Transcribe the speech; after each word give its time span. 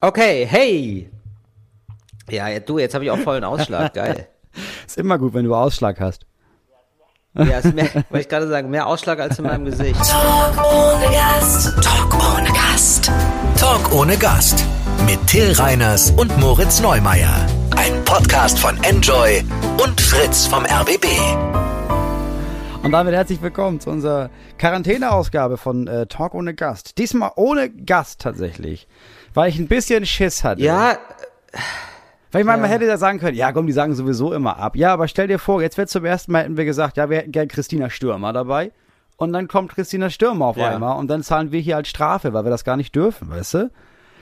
Okay, 0.00 0.46
hey. 0.46 1.10
Ja, 2.30 2.58
du, 2.60 2.78
jetzt 2.78 2.94
habe 2.94 3.04
ich 3.04 3.10
auch 3.10 3.18
vollen 3.18 3.44
Ausschlag, 3.44 3.94
geil. 3.94 4.28
Ist 4.86 4.98
immer 4.98 5.18
gut, 5.18 5.32
wenn 5.32 5.46
du 5.46 5.54
Ausschlag 5.54 6.00
hast. 6.00 6.26
Ja, 7.34 7.58
ist 7.58 7.74
mehr, 7.74 7.86
wollte 7.94 8.20
ich 8.20 8.28
gerade 8.28 8.46
sagen, 8.48 8.68
mehr 8.68 8.86
Ausschlag 8.86 9.18
als 9.20 9.38
in 9.38 9.46
meinem 9.46 9.64
Gesicht. 9.64 9.98
Talk 10.04 10.58
ohne 10.58 11.06
Gast. 11.12 11.82
Talk 11.82 12.14
ohne 12.14 12.48
Gast. 12.52 13.10
Talk 13.58 13.92
ohne 13.92 14.16
Gast. 14.18 14.64
Mit 15.06 15.26
Till 15.28 15.52
Reiners 15.52 16.10
und 16.10 16.36
Moritz 16.38 16.80
Neumeier. 16.80 17.46
Ein 17.76 18.04
Podcast 18.04 18.58
von 18.58 18.76
Enjoy 18.84 19.42
und 19.82 19.98
Fritz 19.98 20.46
vom 20.46 20.64
RBB. 20.66 21.06
Und 22.82 22.92
damit 22.92 23.14
herzlich 23.14 23.40
willkommen 23.40 23.80
zu 23.80 23.90
unserer 23.90 24.28
Quarantäneausgabe 24.58 25.56
von 25.56 25.86
äh, 25.86 26.06
Talk 26.06 26.34
ohne 26.34 26.54
Gast. 26.54 26.98
Diesmal 26.98 27.32
ohne 27.36 27.70
Gast 27.70 28.20
tatsächlich, 28.20 28.86
weil 29.36 29.50
ich 29.50 29.58
ein 29.58 29.68
bisschen 29.68 30.04
Schiss 30.06 30.42
hatte. 30.42 30.62
Ja, 30.62 30.98
Weil 32.32 32.40
ich 32.40 32.46
meine, 32.46 32.60
man 32.60 32.70
hätte 32.70 32.84
ja 32.86 32.96
sagen 32.98 33.18
können, 33.18 33.36
ja 33.36 33.52
komm, 33.52 33.66
die 33.66 33.72
sagen 33.72 33.94
sowieso 33.94 34.32
immer 34.32 34.58
ab. 34.58 34.76
Ja, 34.76 34.92
aber 34.92 35.08
stell 35.08 35.28
dir 35.28 35.38
vor, 35.38 35.62
jetzt 35.62 35.78
wird 35.78 35.88
zum 35.88 36.04
ersten 36.04 36.32
Mal 36.32 36.42
hätten 36.44 36.56
wir 36.56 36.64
gesagt, 36.64 36.96
ja, 36.96 37.08
wir 37.08 37.18
hätten 37.18 37.32
gern 37.32 37.48
Christina 37.48 37.88
Stürmer 37.88 38.32
dabei. 38.32 38.72
Und 39.16 39.32
dann 39.32 39.48
kommt 39.48 39.72
Christina 39.74 40.10
Stürmer 40.10 40.46
auf 40.46 40.56
Ja. 40.58 40.68
einmal 40.70 40.98
und 40.98 41.08
dann 41.08 41.22
zahlen 41.22 41.50
wir 41.52 41.60
hier 41.60 41.76
als 41.76 41.88
Strafe, 41.88 42.32
weil 42.34 42.44
wir 42.44 42.50
das 42.50 42.64
gar 42.64 42.76
nicht 42.76 42.94
dürfen, 42.94 43.30
weißt 43.30 43.54
du? 43.54 43.70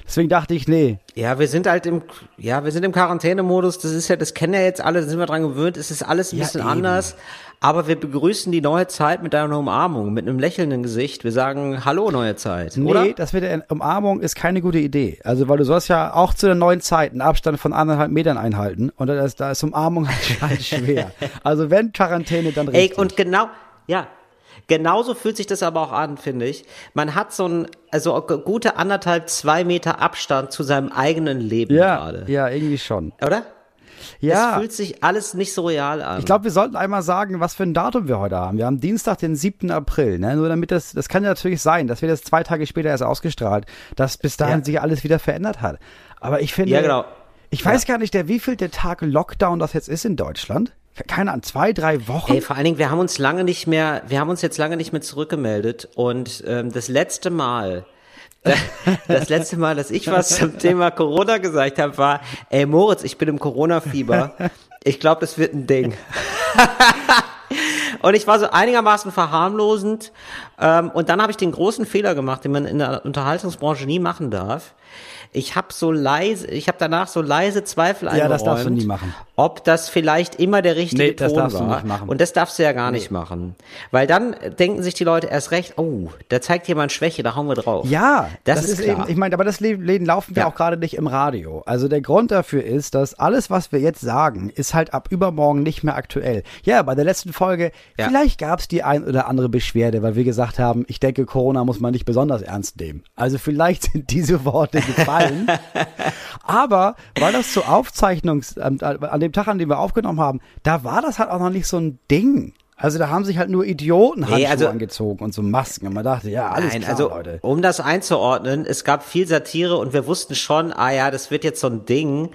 Deswegen 0.06 0.28
dachte 0.28 0.52
ich, 0.54 0.68
nee, 0.68 0.98
ja, 1.14 1.38
wir 1.38 1.48
sind 1.48 1.66
halt 1.66 1.86
im, 1.86 2.02
ja, 2.36 2.62
wir 2.64 2.72
sind 2.72 2.84
im 2.84 2.92
Quarantänemodus. 2.92 3.78
Das 3.78 3.90
ist 3.92 4.08
ja, 4.08 4.16
das 4.16 4.34
kennen 4.34 4.52
ja 4.54 4.60
jetzt 4.60 4.80
alle, 4.82 5.00
da 5.00 5.06
sind 5.08 5.18
wir 5.18 5.26
dran 5.26 5.42
gewöhnt. 5.42 5.76
Es 5.78 5.90
ist 5.90 6.02
alles 6.02 6.32
ein 6.32 6.38
Ja, 6.38 6.44
bisschen 6.44 6.60
eben. 6.60 6.68
anders. 6.70 7.16
Aber 7.60 7.86
wir 7.88 7.98
begrüßen 7.98 8.52
die 8.52 8.60
neue 8.60 8.86
Zeit 8.88 9.22
mit 9.22 9.34
einer 9.34 9.58
Umarmung, 9.58 10.12
mit 10.12 10.28
einem 10.28 10.38
lächelnden 10.38 10.82
Gesicht. 10.82 11.24
Wir 11.24 11.32
sagen 11.32 11.86
Hallo, 11.86 12.10
neue 12.10 12.36
Zeit, 12.36 12.76
Nee, 12.76 12.90
oder? 12.90 13.06
das 13.14 13.32
mit 13.32 13.42
der 13.42 13.64
Umarmung 13.70 14.20
ist 14.20 14.34
keine 14.36 14.60
gute 14.60 14.78
Idee. 14.78 15.18
Also, 15.24 15.48
weil 15.48 15.56
du 15.56 15.64
sollst 15.64 15.88
ja 15.88 16.12
auch 16.12 16.34
zu 16.34 16.44
der 16.44 16.54
neuen 16.56 16.82
Zeit 16.82 17.12
einen 17.12 17.22
Abstand 17.22 17.58
von 17.58 17.72
anderthalb 17.72 18.10
Metern 18.10 18.36
einhalten. 18.36 18.90
Und 18.96 19.06
da 19.06 19.24
ist, 19.24 19.40
da 19.40 19.52
ist 19.52 19.62
Umarmung 19.64 20.06
halt, 20.42 20.62
schwer. 20.62 21.12
Also, 21.42 21.70
wenn 21.70 21.92
Quarantäne, 21.92 22.52
dann 22.52 22.68
Ey, 22.68 22.80
richtig. 22.82 22.98
und 22.98 23.16
genau, 23.16 23.46
ja, 23.86 24.08
genauso 24.66 25.14
fühlt 25.14 25.36
sich 25.36 25.46
das 25.46 25.62
aber 25.62 25.80
auch 25.82 25.92
an, 25.92 26.16
finde 26.16 26.46
ich. 26.46 26.64
Man 26.94 27.14
hat 27.14 27.32
so 27.32 27.46
ein, 27.48 27.66
also 27.90 28.20
gute 28.44 28.76
anderthalb, 28.76 29.28
zwei 29.28 29.64
Meter 29.64 30.00
Abstand 30.00 30.52
zu 30.52 30.62
seinem 30.62 30.90
eigenen 30.90 31.40
Leben 31.40 31.74
ja, 31.74 31.96
gerade. 31.96 32.24
ja, 32.28 32.48
irgendwie 32.48 32.78
schon. 32.78 33.12
Oder? 33.24 33.42
Es 34.20 34.28
Ja, 34.28 34.58
fühlt 34.58 34.72
sich 34.72 35.02
alles 35.02 35.34
nicht 35.34 35.54
so 35.54 35.66
real 35.66 36.02
an. 36.02 36.18
ich 36.18 36.26
glaube, 36.26 36.44
wir 36.44 36.50
sollten 36.50 36.76
einmal 36.76 37.02
sagen, 37.02 37.40
was 37.40 37.54
für 37.54 37.62
ein 37.62 37.72
Datum 37.74 38.06
wir 38.08 38.18
heute 38.18 38.36
haben. 38.36 38.58
Wir 38.58 38.66
haben 38.66 38.80
Dienstag, 38.80 39.18
den 39.18 39.34
7. 39.34 39.70
April. 39.70 40.18
Ne? 40.18 40.36
Nur 40.36 40.48
damit 40.48 40.70
das, 40.70 40.92
das 40.92 41.08
kann 41.08 41.22
ja 41.24 41.30
natürlich 41.30 41.62
sein, 41.62 41.86
dass 41.86 42.02
wir 42.02 42.08
das 42.08 42.22
zwei 42.22 42.42
Tage 42.42 42.66
später 42.66 42.90
erst 42.90 43.02
ausgestrahlt, 43.02 43.64
dass 43.96 44.18
bis 44.18 44.36
dahin 44.36 44.58
Ja. 44.60 44.64
sich 44.64 44.80
alles 44.80 45.04
wieder 45.04 45.18
verändert 45.18 45.62
hat. 45.62 45.78
Aber 46.20 46.40
ich 46.42 46.52
finde, 46.52 46.72
Ja, 46.72 46.82
genau. 46.82 47.04
ich 47.50 47.64
weiß 47.64 47.86
gar 47.86 47.96
nicht, 47.98 48.12
der 48.14 48.28
wievielte 48.28 48.70
Tag 48.70 49.00
Lockdown 49.00 49.58
das 49.58 49.72
jetzt 49.72 49.88
ist 49.88 50.04
in 50.04 50.16
Deutschland. 50.16 50.72
Keine 51.08 51.32
Ahnung, 51.32 51.42
zwei, 51.42 51.72
drei 51.72 52.06
Wochen? 52.06 52.32
Ey, 52.32 52.40
vor 52.40 52.54
allen 52.54 52.64
Dingen, 52.64 52.78
wir 52.78 52.90
haben 52.90 53.00
uns 53.00 53.18
lange 53.18 53.42
nicht 53.42 53.66
mehr, 53.66 54.02
wir 54.06 54.20
haben 54.20 54.30
uns 54.30 54.42
jetzt 54.42 54.58
lange 54.58 54.76
nicht 54.76 54.92
mehr 54.92 55.02
zurückgemeldet 55.02 55.88
und 55.96 56.44
ähm, 56.46 56.72
das 56.72 56.88
letzte 56.88 57.30
Mal, 57.30 57.84
das 59.08 59.28
letzte 59.28 59.56
Mal, 59.56 59.74
dass 59.74 59.90
ich 59.90 60.10
was 60.10 60.28
zum 60.36 60.58
Thema 60.58 60.92
Corona 60.92 61.38
gesagt 61.38 61.80
habe, 61.80 61.98
war, 61.98 62.20
ey 62.50 62.64
Moritz, 62.66 63.02
ich 63.02 63.18
bin 63.18 63.28
im 63.28 63.40
Corona-Fieber. 63.40 64.36
Ich 64.84 65.00
glaube, 65.00 65.20
das 65.22 65.36
wird 65.38 65.54
ein 65.54 65.66
Ding. 65.66 65.94
Und 68.04 68.12
ich 68.12 68.26
war 68.26 68.38
so 68.38 68.50
einigermaßen 68.50 69.10
verharmlosend. 69.12 70.12
Ähm, 70.60 70.90
und 70.90 71.08
dann 71.08 71.22
habe 71.22 71.30
ich 71.30 71.38
den 71.38 71.52
großen 71.52 71.86
Fehler 71.86 72.14
gemacht, 72.14 72.44
den 72.44 72.52
man 72.52 72.66
in 72.66 72.78
der 72.78 73.02
Unterhaltungsbranche 73.06 73.86
nie 73.86 73.98
machen 73.98 74.30
darf. 74.30 74.74
Ich 75.36 75.56
habe 75.56 75.66
so 75.72 75.90
leise, 75.90 76.46
ich 76.46 76.68
habe 76.68 76.78
danach 76.78 77.08
so 77.08 77.20
leise 77.20 77.64
Zweifel 77.64 78.08
Ja, 78.16 78.28
das 78.28 78.44
darfst 78.44 78.66
du 78.66 78.70
nie 78.70 78.84
machen. 78.86 79.12
ob 79.34 79.64
das 79.64 79.88
vielleicht 79.88 80.36
immer 80.36 80.62
der 80.62 80.76
richtige 80.76 81.02
Nee, 81.02 81.12
das 81.14 81.32
Ton 81.32 81.40
darfst 81.42 81.58
du 81.58 81.66
war. 81.66 81.74
nicht 81.74 81.86
machen. 81.86 82.08
Und 82.08 82.20
das 82.20 82.32
darfst 82.32 82.56
du 82.56 82.62
ja 82.62 82.70
gar 82.70 82.92
nicht 82.92 83.10
machen. 83.10 83.56
Weil 83.90 84.06
dann 84.06 84.36
denken 84.60 84.80
sich 84.84 84.94
die 84.94 85.02
Leute 85.02 85.26
erst 85.26 85.50
recht, 85.50 85.74
oh, 85.76 86.08
da 86.28 86.40
zeigt 86.40 86.68
jemand 86.68 86.92
Schwäche, 86.92 87.24
da 87.24 87.34
hauen 87.34 87.48
wir 87.48 87.56
drauf. 87.56 87.84
Ja, 87.90 88.28
das, 88.44 88.64
ist, 88.64 88.80
klar. 88.82 89.00
eben, 89.00 89.10
ich 89.10 89.16
meine, 89.16 89.34
aber 89.34 89.42
das 89.42 89.58
Le- 89.58 89.74
Läden 89.74 90.06
laufen 90.06 90.36
wir 90.36 90.42
Ja. 90.42 90.48
auch 90.48 90.54
gerade 90.54 90.76
nicht 90.76 90.94
im 90.94 91.08
Radio. 91.08 91.64
Also 91.66 91.88
der 91.88 92.00
Grund 92.00 92.30
dafür 92.30 92.62
ist, 92.62 92.94
dass 92.94 93.14
alles, 93.14 93.50
was 93.50 93.72
wir 93.72 93.80
jetzt 93.80 94.02
sagen, 94.02 94.50
ist 94.54 94.72
halt 94.72 94.94
ab 94.94 95.08
übermorgen 95.10 95.64
nicht 95.64 95.82
mehr 95.82 95.96
aktuell. 95.96 96.44
Ja, 96.62 96.80
bei 96.82 96.94
der 96.94 97.04
letzten 97.04 97.32
Folge, 97.32 97.72
Ja. 97.98 98.06
vielleicht 98.06 98.38
gab 98.38 98.60
es 98.60 98.68
die 98.68 98.84
ein 98.84 99.02
oder 99.02 99.26
andere 99.26 99.48
Beschwerde, 99.48 100.00
weil 100.04 100.14
wir 100.14 100.22
gesagt 100.22 100.60
haben, 100.60 100.84
ich 100.86 101.00
denke, 101.00 101.26
Corona 101.26 101.64
muss 101.64 101.80
man 101.80 101.90
nicht 101.90 102.04
besonders 102.04 102.40
ernst 102.42 102.78
nehmen. 102.78 103.02
Also 103.16 103.38
vielleicht 103.38 103.82
sind 103.92 104.10
diese 104.12 104.44
Worte 104.44 104.80
gefallen. 104.80 105.23
aber 106.42 106.96
weil 107.18 107.32
das 107.32 107.52
zur 107.52 107.68
Aufzeichnungs, 107.68 108.58
an, 108.58 108.78
an 108.80 109.20
dem 109.20 109.32
Tag, 109.32 109.48
an 109.48 109.58
dem 109.58 109.68
wir 109.68 109.78
aufgenommen 109.78 110.20
haben, 110.20 110.40
da 110.62 110.84
war 110.84 111.02
das 111.02 111.18
halt 111.18 111.30
auch 111.30 111.38
noch 111.38 111.50
nicht 111.50 111.66
so 111.66 111.78
ein 111.78 111.98
Ding. 112.10 112.52
Also 112.76 112.98
da 112.98 113.08
haben 113.08 113.24
sich 113.24 113.38
halt 113.38 113.50
nur 113.50 113.64
Idioten 113.64 114.22
Handschuhe 114.24 114.38
Nee, 114.40 114.46
also- 114.48 114.66
angezogen 114.68 115.24
und 115.24 115.32
so 115.32 115.42
Masken. 115.42 115.86
Und 115.86 115.94
man 115.94 116.02
dachte, 116.02 116.28
ja, 116.28 116.50
alles 116.50 116.72
Nein, 116.72 116.80
klar, 116.82 116.90
also 116.90 117.08
Leute. 117.08 117.38
um 117.42 117.62
das 117.62 117.78
einzuordnen, 117.78 118.66
es 118.66 118.82
gab 118.82 119.04
viel 119.04 119.28
Satire 119.28 119.76
und 119.76 119.92
wir 119.92 120.08
wussten 120.08 120.34
schon, 120.34 120.72
ah 120.72 120.90
ja, 120.90 121.12
das 121.12 121.30
wird 121.30 121.44
jetzt 121.44 121.60
so 121.60 121.68
ein 121.68 121.86
Ding. 121.86 122.30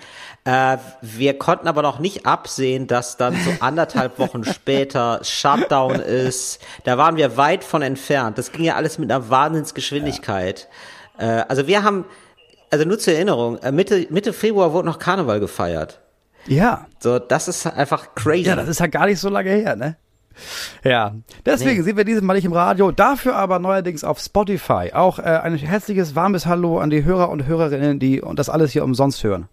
Äh, 0.46 0.78
wir 1.02 1.38
konnten 1.38 1.68
aber 1.68 1.82
noch 1.82 2.00
nicht 2.00 2.26
absehen, 2.26 2.88
dass 2.88 3.18
dann 3.18 3.36
so 3.36 3.52
anderthalb 3.60 4.18
Wochen 4.18 4.44
später 4.46 5.20
Shutdown 5.24 5.96
ist. 5.96 6.60
Da 6.86 6.98
waren 6.98 7.18
wir 7.18 7.36
weit 7.36 7.66
von 7.66 7.82
entfernt. 7.82 8.38
Das 8.38 8.54
ging 8.54 8.64
ja 8.64 8.76
alles 8.76 8.98
mit 8.98 9.12
einer 9.12 9.30
Wahnsinnsgeschwindigkeit. 9.30 10.70
Äh, 11.18 11.26
also 11.50 11.68
wir 11.68 11.84
haben, 11.84 12.06
also 12.72 12.86
nur 12.86 13.00
zur 13.00 13.14
Erinnerung, 13.14 13.58
äh, 13.60 13.72
Mitte, 13.72 14.08
Mitte 14.10 14.34
Februar 14.34 14.74
wurde 14.74 14.88
noch 14.88 15.00
Karneval 15.00 15.40
gefeiert. 15.40 16.00
Ja, 16.48 16.88
So, 17.00 17.20
das 17.20 17.48
ist 17.48 17.66
einfach 17.68 18.16
crazy. 18.16 18.48
Ja, 18.48 18.56
das 18.56 18.68
ist 18.70 18.80
halt 18.80 18.92
gar 18.92 19.06
nicht 19.06 19.20
so 19.20 19.30
lange 19.30 19.50
her, 19.52 19.76
ne? 19.76 19.98
Ja, 20.86 21.16
deswegen 21.46 21.80
Nee. 21.80 21.84
sind 21.84 21.98
wir 21.98 22.06
dieses 22.06 22.22
Mal 22.22 22.34
nicht 22.36 22.46
im 22.46 22.54
Radio, 22.54 22.92
dafür 22.92 23.36
aber 23.36 23.60
neuerdings 23.60 24.06
auf 24.06 24.20
Spotify. 24.20 24.92
Auch 24.94 25.20
äh, 25.20 25.24
ein 25.24 25.56
herzliches, 25.58 26.16
warmes 26.16 26.46
Hallo 26.46 26.80
an 26.80 26.90
die 26.90 27.04
Hörer 27.04 27.30
und 27.30 27.46
Hörerinnen, 27.46 28.00
die 28.00 28.22
und 28.22 28.40
das 28.40 28.50
alles 28.50 28.72
hier 28.72 28.86
umsonst 28.86 29.22
hören. 29.24 29.50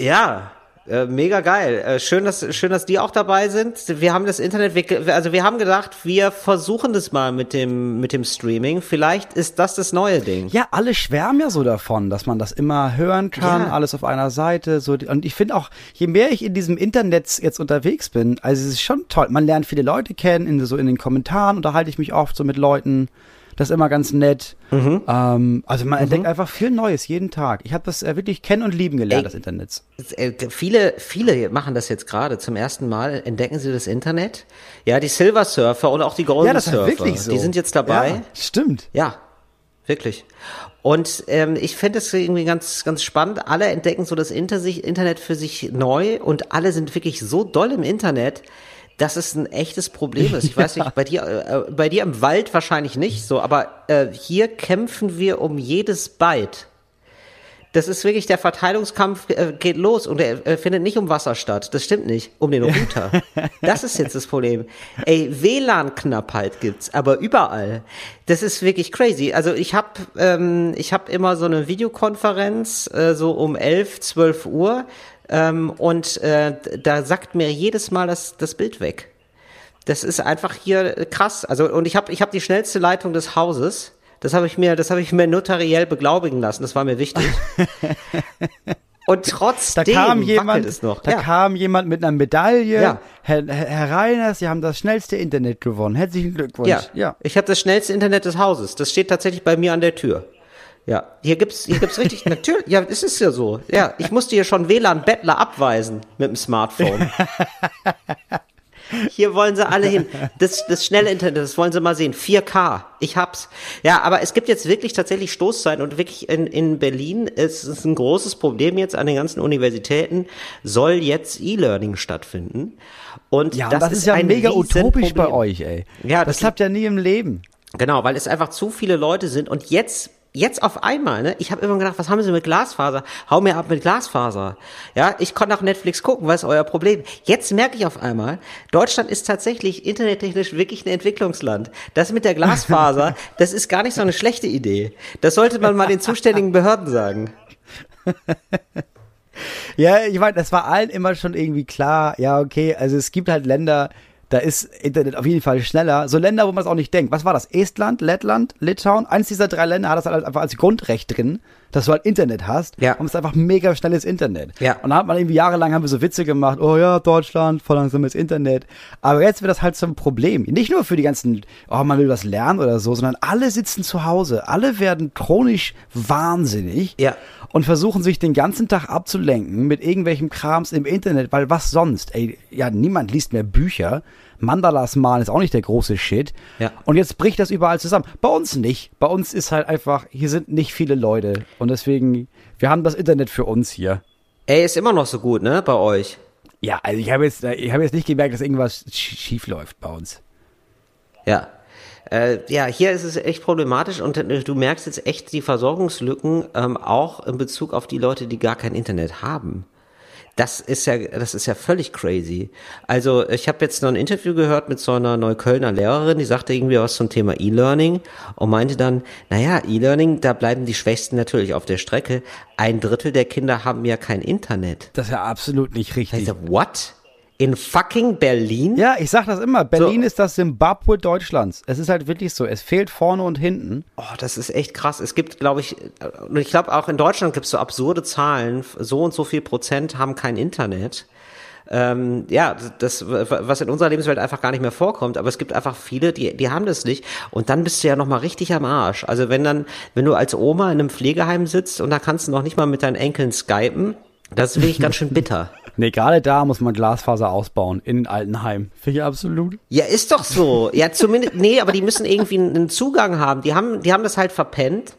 Ja, 0.00 0.50
äh, 0.88 1.06
mega 1.06 1.40
geil. 1.40 1.78
Äh, 1.78 1.98
schön, 2.00 2.24
dass 2.24 2.44
schön, 2.54 2.70
dass 2.70 2.86
die 2.86 2.98
auch 2.98 3.10
dabei 3.10 3.48
sind. 3.48 4.00
Wir 4.00 4.12
haben 4.12 4.26
das 4.26 4.38
Internet, 4.38 4.74
wir, 4.74 5.14
also 5.14 5.32
wir 5.32 5.42
haben 5.42 5.58
gedacht, 5.58 5.92
wir 6.04 6.30
versuchen 6.30 6.92
das 6.92 7.12
mal 7.12 7.32
mit 7.32 7.52
dem 7.52 8.00
mit 8.00 8.12
dem 8.12 8.24
Streaming. 8.24 8.82
Vielleicht 8.82 9.32
ist 9.34 9.58
das 9.58 9.74
das 9.74 9.92
neue 9.92 10.20
Ding. 10.20 10.48
Ja, 10.48 10.68
alle 10.70 10.94
schwärmen 10.94 11.40
ja 11.40 11.50
so 11.50 11.62
davon, 11.62 12.10
dass 12.10 12.26
man 12.26 12.38
das 12.38 12.52
immer 12.52 12.96
hören 12.96 13.30
kann, 13.30 13.62
Ja. 13.62 13.70
alles 13.72 13.94
auf 13.94 14.04
einer 14.04 14.30
Seite. 14.30 14.80
So, 14.80 14.92
und 15.06 15.24
ich 15.24 15.34
finde 15.34 15.54
auch, 15.56 15.70
je 15.94 16.06
mehr 16.06 16.30
ich 16.32 16.44
in 16.44 16.54
diesem 16.54 16.76
Internet 16.76 17.38
jetzt 17.42 17.58
unterwegs 17.60 18.08
bin, 18.08 18.38
also 18.42 18.62
es 18.62 18.68
ist 18.74 18.82
schon 18.82 19.04
toll. 19.08 19.26
Man 19.30 19.46
lernt 19.46 19.66
viele 19.66 19.82
Leute 19.82 20.14
kennen, 20.14 20.46
in, 20.46 20.64
so 20.66 20.76
in 20.76 20.86
den 20.86 20.98
Kommentaren 20.98 21.56
unterhalte 21.56 21.90
ich 21.90 21.98
mich 21.98 22.12
oft 22.12 22.36
so 22.36 22.44
mit 22.44 22.56
Leuten. 22.56 23.08
Das 23.56 23.70
ist 23.70 23.74
immer 23.74 23.88
ganz 23.88 24.12
nett. 24.12 24.54
Mhm. 24.70 25.02
Ähm, 25.08 25.64
also 25.66 25.84
man 25.86 25.98
entdeckt 26.00 26.26
einfach 26.26 26.48
viel 26.48 26.70
Neues 26.70 27.08
jeden 27.08 27.30
Tag. 27.30 27.60
Ich 27.64 27.72
habe 27.72 27.84
das 27.86 28.02
äh, 28.02 28.14
wirklich 28.14 28.42
kennen 28.42 28.62
und 28.62 28.74
lieben 28.74 28.98
gelernt, 28.98 29.20
Ey. 29.20 29.24
das 29.24 29.34
Internet. 29.34 29.82
Äh, 30.16 30.32
Viele, 30.50 30.94
viele 30.98 31.48
machen 31.48 31.74
das 31.74 31.88
jetzt 31.88 32.06
gerade 32.06 32.36
zum 32.38 32.54
ersten 32.54 32.88
Mal. 32.88 33.22
Entdecken 33.24 33.58
sie 33.58 33.72
das 33.72 33.86
Internet? 33.86 34.44
Ja, 34.84 35.00
die 35.00 35.08
Silver 35.08 35.44
Surfer 35.46 35.90
und 35.90 36.02
auch 36.02 36.14
die 36.14 36.24
Golden 36.24 36.48
Ja, 36.48 36.52
das 36.52 36.66
ist 36.66 36.72
Surfer. 36.74 36.86
wirklich 36.86 37.20
so. 37.20 37.30
Die 37.32 37.38
sind 37.38 37.56
jetzt 37.56 37.74
dabei. 37.74 38.08
Ja, 38.10 38.22
stimmt. 38.34 38.88
Ja, 38.92 39.16
wirklich. 39.86 40.24
Und 40.82 41.24
ähm, 41.26 41.56
ich 41.58 41.76
finde 41.76 41.98
es 41.98 42.12
irgendwie 42.12 42.44
ganz, 42.44 42.84
ganz 42.84 43.02
spannend. 43.02 43.48
Alle 43.48 43.66
entdecken 43.66 44.04
so 44.04 44.14
das 44.14 44.30
Inter 44.30 44.60
sich, 44.60 44.84
Internet 44.84 45.18
für 45.18 45.34
sich 45.34 45.70
neu 45.72 46.20
und 46.22 46.52
alle 46.52 46.72
sind 46.72 46.94
wirklich 46.94 47.20
so 47.20 47.42
doll 47.42 47.72
im 47.72 47.82
Internet, 47.82 48.42
dass 48.96 49.16
es 49.16 49.34
ein 49.34 49.46
echtes 49.46 49.90
Problem 49.90 50.34
ist. 50.34 50.44
Ich 50.44 50.56
weiß 50.56 50.76
nicht, 50.76 50.94
bei 50.94 51.04
dir, 51.04 51.66
äh, 51.68 51.70
bei 51.70 51.88
dir 51.88 52.02
im 52.02 52.20
Wald 52.20 52.54
wahrscheinlich 52.54 52.96
nicht 52.96 53.26
so, 53.26 53.40
aber 53.40 53.84
äh, 53.88 54.06
hier 54.12 54.48
kämpfen 54.48 55.18
wir 55.18 55.40
um 55.40 55.58
jedes 55.58 56.08
Byte. 56.08 56.66
Das 57.76 57.88
ist 57.88 58.04
wirklich, 58.04 58.24
der 58.24 58.38
Verteilungskampf 58.38 59.28
äh, 59.28 59.52
geht 59.52 59.76
los 59.76 60.06
und 60.06 60.18
er 60.18 60.46
äh, 60.46 60.56
findet 60.56 60.82
nicht 60.82 60.96
um 60.96 61.10
Wasser 61.10 61.34
statt. 61.34 61.74
Das 61.74 61.84
stimmt 61.84 62.06
nicht. 62.06 62.30
Um 62.38 62.50
den 62.50 62.62
Router. 62.62 63.10
Das 63.60 63.84
ist 63.84 63.98
jetzt 63.98 64.14
das 64.14 64.26
Problem. 64.26 64.64
Ey, 65.04 65.28
WLAN-Knappheit 65.42 66.62
gibt's, 66.62 66.94
aber 66.94 67.18
überall. 67.18 67.82
Das 68.24 68.42
ist 68.42 68.62
wirklich 68.62 68.92
crazy. 68.92 69.34
Also 69.34 69.52
ich 69.52 69.74
habe 69.74 69.90
ähm, 70.16 70.72
ich 70.76 70.94
hab 70.94 71.10
immer 71.10 71.36
so 71.36 71.44
eine 71.44 71.68
Videokonferenz, 71.68 72.88
äh, 72.94 73.14
so 73.14 73.32
um 73.32 73.56
11, 73.56 74.00
12 74.00 74.46
Uhr. 74.46 74.86
Ähm, 75.28 75.70
und 75.70 76.18
äh, 76.22 76.54
da 76.82 77.02
sagt 77.02 77.34
mir 77.34 77.52
jedes 77.52 77.90
Mal 77.90 78.06
das, 78.06 78.36
das 78.36 78.54
Bild 78.54 78.80
weg. 78.80 79.08
Das 79.86 80.04
ist 80.04 80.20
einfach 80.20 80.54
hier 80.54 81.06
krass. 81.06 81.44
Also 81.44 81.70
und 81.72 81.86
ich 81.86 81.96
habe 81.96 82.12
ich 82.12 82.22
hab 82.22 82.30
die 82.30 82.40
schnellste 82.40 82.78
Leitung 82.78 83.12
des 83.12 83.36
Hauses. 83.36 83.92
Das 84.20 84.34
habe 84.34 84.46
ich 84.46 84.58
mir, 84.58 84.76
das 84.76 84.90
habe 84.90 85.00
ich 85.00 85.12
mir 85.12 85.26
notariell 85.26 85.86
beglaubigen 85.86 86.40
lassen. 86.40 86.62
Das 86.62 86.74
war 86.74 86.84
mir 86.84 86.98
wichtig. 86.98 87.24
Und 89.08 89.24
Da 89.28 89.36
trotzdem 89.36 89.84
kam 89.84 90.08
wackelt 90.18 90.26
jemand, 90.26 90.66
es 90.66 90.82
noch. 90.82 91.00
da 91.00 91.12
ja. 91.12 91.22
kam 91.22 91.54
jemand 91.54 91.88
mit 91.88 92.02
einer 92.02 92.10
Medaille. 92.10 92.82
Ja. 92.82 93.00
Herr, 93.22 93.46
Herr 93.46 93.90
Reiners, 93.92 94.40
Sie 94.40 94.48
haben 94.48 94.60
das 94.60 94.78
schnellste 94.78 95.14
Internet 95.14 95.60
gewonnen. 95.60 95.94
Herzlichen 95.94 96.34
Glückwunsch. 96.34 96.68
ja. 96.68 96.82
ja. 96.92 97.16
Ich 97.22 97.36
habe 97.36 97.46
das 97.46 97.60
schnellste 97.60 97.92
Internet 97.92 98.24
des 98.24 98.36
Hauses. 98.36 98.74
Das 98.74 98.90
steht 98.90 99.08
tatsächlich 99.08 99.44
bei 99.44 99.56
mir 99.56 99.72
an 99.72 99.80
der 99.80 99.94
Tür. 99.94 100.24
Ja, 100.86 101.04
hier 101.22 101.34
gibt's, 101.36 101.64
hier 101.66 101.78
gibt's 101.80 101.98
richtig, 101.98 102.24
natürlich, 102.26 102.66
ja, 102.68 102.80
es 102.88 103.02
ist 103.02 103.18
ja 103.18 103.32
so. 103.32 103.60
Ja, 103.68 103.94
ich 103.98 104.12
musste 104.12 104.36
hier 104.36 104.44
schon 104.44 104.68
WLAN-Bettler 104.68 105.36
abweisen 105.36 106.00
mit 106.18 106.28
dem 106.28 106.36
Smartphone. 106.36 107.10
Hier 109.10 109.34
wollen 109.34 109.56
sie 109.56 109.66
alle 109.66 109.88
hin. 109.88 110.06
Das, 110.38 110.64
das 110.68 110.86
schnelle 110.86 111.10
Internet, 111.10 111.38
das 111.38 111.58
wollen 111.58 111.72
sie 111.72 111.80
mal 111.80 111.96
sehen. 111.96 112.14
4K. 112.14 112.82
Ich 113.00 113.16
hab's. 113.16 113.48
Ja, 113.82 114.02
aber 114.02 114.22
es 114.22 114.32
gibt 114.32 114.46
jetzt 114.48 114.68
wirklich 114.68 114.92
tatsächlich 114.92 115.32
Stoßzeiten 115.32 115.82
und 115.82 115.98
wirklich 115.98 116.28
in, 116.28 116.46
in 116.46 116.78
Berlin 116.78 117.26
ist 117.26 117.64
es 117.64 117.84
ein 117.84 117.96
großes 117.96 118.36
Problem 118.36 118.78
jetzt 118.78 118.94
an 118.94 119.06
den 119.08 119.16
ganzen 119.16 119.40
Universitäten, 119.40 120.26
soll 120.62 120.92
jetzt 120.92 121.40
E-Learning 121.40 121.96
stattfinden. 121.96 122.78
Und 123.28 123.56
Ja, 123.56 123.68
das, 123.70 123.80
das, 123.80 123.92
ist 123.92 124.06
ja 124.06 124.14
ein 124.14 124.28
mega 124.28 124.52
utopisch 124.52 125.14
bei 125.14 125.32
euch, 125.32 125.62
ey. 125.62 125.84
Ja, 126.04 126.24
das 126.24 126.36
das- 126.36 126.38
klappt 126.38 126.60
ja 126.60 126.68
nie 126.68 126.84
im 126.84 126.96
Leben. 126.96 127.42
Genau, 127.76 128.04
weil 128.04 128.14
es 128.14 128.28
einfach 128.28 128.50
zu 128.50 128.70
viele 128.70 128.94
Leute 128.94 129.26
sind 129.28 129.48
und 129.48 129.68
jetzt 129.68 130.10
jetzt 130.36 130.62
auf 130.62 130.82
einmal, 130.82 131.22
ne? 131.22 131.34
Ich 131.38 131.50
habe 131.50 131.64
immer 131.64 131.78
gedacht, 131.78 131.94
was 131.98 132.08
haben 132.08 132.22
Sie 132.22 132.30
mit 132.30 132.44
Glasfaser? 132.44 133.04
Hau 133.30 133.40
mir 133.40 133.56
ab 133.56 133.66
mit 133.68 133.82
Glasfaser. 133.82 134.56
Ja, 134.94 135.16
ich 135.18 135.34
konnte 135.34 135.56
auch 135.56 135.62
Netflix 135.62 136.02
gucken, 136.02 136.28
was 136.28 136.42
ist 136.42 136.48
euer 136.48 136.64
Problem? 136.64 137.02
Jetzt 137.24 137.52
merke 137.52 137.76
ich 137.76 137.86
auf 137.86 138.02
einmal, 138.02 138.38
Deutschland 138.70 139.10
ist 139.10 139.26
tatsächlich 139.26 139.86
internettechnisch 139.86 140.52
wirklich 140.52 140.84
ein 140.84 140.90
Entwicklungsland. 140.90 141.70
Das 141.94 142.12
mit 142.12 142.24
der 142.24 142.34
Glasfaser, 142.34 143.16
das 143.38 143.52
ist 143.52 143.68
gar 143.68 143.82
nicht 143.82 143.94
so 143.94 144.02
eine 144.02 144.12
schlechte 144.12 144.46
Idee. 144.46 144.92
Das 145.20 145.34
sollte 145.34 145.58
man 145.58 145.74
mal 145.74 145.86
den 145.86 146.00
zuständigen 146.00 146.52
Behörden 146.52 146.86
sagen. 146.88 147.32
Ja, 149.76 150.06
ich 150.06 150.18
meine, 150.18 150.32
das 150.32 150.50
war 150.50 150.66
allen 150.66 150.88
immer 150.88 151.14
schon 151.14 151.34
irgendwie 151.34 151.64
klar. 151.64 152.14
Ja, 152.18 152.40
okay, 152.40 152.74
also 152.74 152.96
es 152.96 153.12
gibt 153.12 153.28
halt 153.28 153.44
Länder, 153.44 153.90
da 154.28 154.38
ist 154.38 154.64
Internet 154.64 155.16
auf 155.16 155.26
jeden 155.26 155.40
Fall 155.40 155.60
schneller. 155.62 156.08
So 156.08 156.18
Länder, 156.18 156.46
wo 156.48 156.52
man 156.52 156.62
es 156.62 156.66
auch 156.66 156.74
nicht 156.74 156.92
denkt. 156.92 157.12
Was 157.12 157.24
war 157.24 157.32
das? 157.32 157.46
Estland, 157.46 158.00
Lettland, 158.00 158.54
Litauen? 158.58 159.06
Eins 159.06 159.28
dieser 159.28 159.48
drei 159.48 159.66
Länder 159.66 159.88
hat 159.88 159.98
das 159.98 160.06
halt 160.06 160.24
einfach 160.24 160.40
als 160.40 160.56
Grundrecht 160.56 161.16
drin, 161.16 161.40
dass 161.72 161.86
du 161.86 161.92
halt 161.92 162.04
Internet 162.06 162.46
hast. 162.46 162.80
Ja. 162.80 162.94
Und 162.94 163.06
es 163.06 163.12
ist 163.12 163.16
einfach 163.16 163.34
mega 163.34 163.74
schnelles 163.74 164.04
Internet. 164.04 164.58
Ja. 164.60 164.76
Und 164.82 164.90
da 164.90 164.96
hat 164.96 165.06
man 165.06 165.16
irgendwie 165.16 165.34
jahrelang 165.34 165.74
haben 165.74 165.82
wir 165.82 165.88
so 165.88 166.00
Witze 166.00 166.24
gemacht. 166.24 166.60
Oh 166.60 166.76
ja, 166.76 166.98
Deutschland, 167.00 167.62
voll 167.62 167.76
langsames 167.76 168.14
Internet. 168.14 168.66
Aber 169.02 169.22
jetzt 169.22 169.42
wird 169.42 169.50
das 169.50 169.62
halt 169.62 169.76
zum 169.76 169.94
Problem. 169.94 170.42
Nicht 170.42 170.70
nur 170.70 170.84
für 170.84 170.96
die 170.96 171.02
ganzen, 171.02 171.42
oh, 171.68 171.82
man 171.84 171.98
will 171.98 172.08
was 172.08 172.24
lernen 172.24 172.60
oder 172.60 172.78
so, 172.80 172.94
sondern 172.94 173.16
alle 173.20 173.50
sitzen 173.50 173.82
zu 173.82 174.04
Hause. 174.04 174.48
Alle 174.48 174.78
werden 174.78 175.12
chronisch 175.14 175.74
wahnsinnig 175.92 176.94
Ja. 176.98 177.16
und 177.52 177.64
versuchen 177.64 178.02
sich 178.02 178.18
den 178.18 178.32
ganzen 178.32 178.68
Tag 178.68 178.88
abzulenken 178.88 179.66
mit 179.66 179.82
irgendwelchem 179.84 180.30
Krams 180.30 180.72
im 180.72 180.84
Internet, 180.84 181.32
weil 181.32 181.50
was 181.50 181.70
sonst? 181.70 182.14
Ey, 182.14 182.38
ja, 182.50 182.70
niemand 182.70 183.10
liest 183.12 183.32
mehr 183.32 183.42
Bücher. 183.42 184.02
Mandalas 184.38 184.96
malen 184.96 185.22
ist 185.22 185.28
auch 185.28 185.38
nicht 185.38 185.54
der 185.54 185.62
große 185.62 185.96
Shit. 185.96 186.32
Ja. 186.58 186.72
Und 186.84 186.96
jetzt 186.96 187.18
bricht 187.18 187.38
das 187.38 187.50
überall 187.50 187.80
zusammen. 187.80 188.04
Bei 188.20 188.28
uns 188.28 188.56
nicht. 188.56 188.90
Bei 188.98 189.06
uns 189.06 189.34
ist 189.34 189.52
halt 189.52 189.68
einfach, 189.68 190.06
hier 190.10 190.28
sind 190.28 190.48
nicht 190.48 190.72
viele 190.72 190.94
Leute. 190.94 191.44
Und 191.58 191.68
deswegen, 191.70 192.28
wir 192.58 192.70
haben 192.70 192.84
das 192.84 192.94
Internet 192.94 193.30
für 193.30 193.44
uns 193.44 193.70
hier. 193.70 194.02
Ey, 194.46 194.64
ist 194.64 194.76
immer 194.76 194.92
noch 194.92 195.06
so 195.06 195.18
gut, 195.20 195.42
ne, 195.42 195.62
bei 195.62 195.74
euch. 195.74 196.18
Ja, 196.60 196.80
also 196.82 196.98
ich 196.98 197.10
habe 197.10 197.24
jetzt, 197.24 197.44
ich 197.44 197.72
habe 197.72 197.82
jetzt 197.82 197.94
nicht 197.94 198.06
gemerkt, 198.06 198.32
dass 198.34 198.40
irgendwas 198.40 198.86
sch- 198.86 199.16
schief 199.16 199.46
läuft 199.46 199.78
bei 199.80 199.90
uns. 199.90 200.22
Ja. 201.26 201.48
Äh, 202.10 202.38
ja, 202.48 202.66
hier 202.66 202.92
ist 202.92 203.02
es 203.02 203.16
echt 203.16 203.42
problematisch 203.42 204.00
und 204.00 204.16
äh, 204.16 204.42
du 204.44 204.54
merkst 204.54 204.86
jetzt 204.86 205.06
echt 205.06 205.32
die 205.32 205.42
Versorgungslücken 205.42 206.44
ähm, 206.54 206.76
auch 206.76 207.26
in 207.26 207.36
Bezug 207.36 207.72
auf 207.74 207.88
die 207.88 207.98
Leute, 207.98 208.28
die 208.28 208.38
gar 208.38 208.54
kein 208.54 208.76
Internet 208.76 209.22
haben. 209.22 209.64
Das 210.36 210.60
ist 210.60 210.84
ja, 210.86 210.98
das 210.98 211.34
ist 211.34 211.46
ja 211.46 211.54
völlig 211.54 211.94
crazy. 211.94 212.50
Also 212.86 213.26
ich 213.28 213.48
habe 213.48 213.58
jetzt 213.62 213.82
noch 213.82 213.88
ein 213.88 213.96
Interview 213.96 214.34
gehört 214.34 214.68
mit 214.68 214.78
so 214.78 214.92
einer 214.92 215.16
Neuköllner 215.16 215.72
Lehrerin, 215.72 216.18
die 216.18 216.26
sagte 216.26 216.52
irgendwie 216.52 216.78
was 216.78 216.94
zum 216.96 217.08
Thema 217.08 217.40
E-Learning 217.40 218.00
und 218.34 218.50
meinte 218.50 218.76
dann, 218.76 219.02
naja, 219.30 219.62
E-Learning, 219.66 220.20
da 220.20 220.34
bleiben 220.34 220.66
die 220.66 220.74
Schwächsten 220.74 221.16
natürlich 221.16 221.54
auf 221.54 221.64
der 221.64 221.78
Strecke. 221.78 222.22
Ein 222.58 222.80
Drittel 222.80 223.12
der 223.12 223.24
Kinder 223.24 223.64
haben 223.64 223.86
ja 223.86 223.96
kein 223.96 224.20
Internet. 224.20 224.90
Das 224.92 225.06
ist 225.06 225.12
ja 225.12 225.24
absolut 225.24 225.74
nicht 225.74 225.90
Ich 225.92 225.96
richtig. 225.96 226.26
sag, 226.26 226.36
what? 226.46 226.92
In 227.38 227.54
fucking 227.54 228.16
Berlin? 228.16 228.76
Ja, 228.76 228.96
ich 228.98 229.10
sag 229.10 229.26
das 229.26 229.40
immer. 229.40 229.64
Berlin 229.64 230.00
So. 230.00 230.06
ist 230.06 230.18
das 230.18 230.34
Zimbabwe 230.36 230.96
Deutschlands. 230.96 231.62
Es 231.66 231.78
ist 231.78 231.90
halt 231.90 232.06
wirklich 232.06 232.32
so. 232.32 232.46
Es 232.46 232.62
fehlt 232.62 232.88
vorne 232.88 233.22
und 233.22 233.36
hinten. 233.38 233.84
Oh, 233.96 234.02
das 234.18 234.38
ist 234.38 234.54
echt 234.54 234.72
krass. 234.72 235.00
Es 235.00 235.14
gibt, 235.14 235.38
glaube 235.38 235.60
ich, 235.60 235.76
äh, 236.00 236.08
und 236.28 236.36
ich 236.38 236.48
glaube 236.48 236.72
auch 236.74 236.88
in 236.88 236.96
Deutschland 236.96 237.34
gibt 237.34 237.44
es 237.44 237.50
so 237.50 237.58
absurde 237.58 238.02
Zahlen. 238.02 238.64
So 238.78 239.02
und 239.02 239.12
so 239.12 239.24
viel 239.24 239.42
Prozent 239.42 239.98
haben 239.98 240.14
kein 240.14 240.36
Internet. 240.38 241.06
Ähm, 241.68 242.26
ja, 242.30 242.56
das, 242.78 243.04
was 243.08 243.60
in 243.60 243.68
unserer 243.68 243.88
Lebenswelt 243.88 244.18
einfach 244.18 244.40
gar 244.40 244.52
nicht 244.52 244.60
mehr 244.62 244.70
vorkommt. 244.70 245.18
Aber 245.18 245.28
es 245.28 245.36
gibt 245.36 245.52
einfach 245.52 245.76
viele, 245.76 246.12
die, 246.12 246.34
die 246.36 246.48
haben 246.48 246.64
das 246.64 246.84
nicht. 246.84 247.04
Und 247.32 247.50
dann 247.50 247.64
bist 247.64 247.82
du 247.82 247.88
ja 247.88 247.96
noch 247.96 248.06
mal 248.06 248.18
richtig 248.18 248.54
am 248.54 248.64
Arsch. 248.64 249.04
Also 249.04 249.28
wenn 249.28 249.44
dann, 249.44 249.66
wenn 249.94 250.04
du 250.04 250.14
als 250.14 250.32
Oma 250.34 250.66
in 250.72 250.78
einem 250.78 250.90
Pflegeheim 250.90 251.46
sitzt 251.46 251.80
und 251.80 251.90
da 251.90 251.98
kannst 251.98 252.28
du 252.28 252.32
noch 252.32 252.42
nicht 252.42 252.56
mal 252.56 252.66
mit 252.66 252.82
deinen 252.82 252.94
Enkeln 252.96 253.32
skypen, 253.32 253.96
das 254.34 254.56
ist 254.56 254.62
wirklich 254.62 254.78
ganz 254.78 254.96
schön 254.96 255.10
bitter. 255.10 255.50
Nee, 255.78 255.90
gerade 255.90 256.22
da 256.22 256.46
muss 256.46 256.62
man 256.62 256.72
Glasfaser 256.72 257.30
ausbauen 257.30 257.82
in 257.84 257.98
den 257.98 258.06
Altenheim. 258.06 258.70
Finde 258.80 259.00
ich 259.00 259.04
absolut. 259.04 259.58
Ja, 259.68 259.84
ist 259.84 260.10
doch 260.10 260.24
so. 260.24 260.70
Ja, 260.72 260.90
zumindest, 260.90 261.34
nee, 261.34 261.60
aber 261.60 261.72
die 261.72 261.82
müssen 261.82 262.06
irgendwie 262.06 262.38
einen 262.38 262.70
Zugang 262.70 263.18
haben. 263.18 263.42
Die 263.42 263.54
haben, 263.54 263.82
die 263.82 263.92
haben 263.92 264.02
das 264.02 264.16
halt 264.16 264.32
verpennt. 264.32 264.96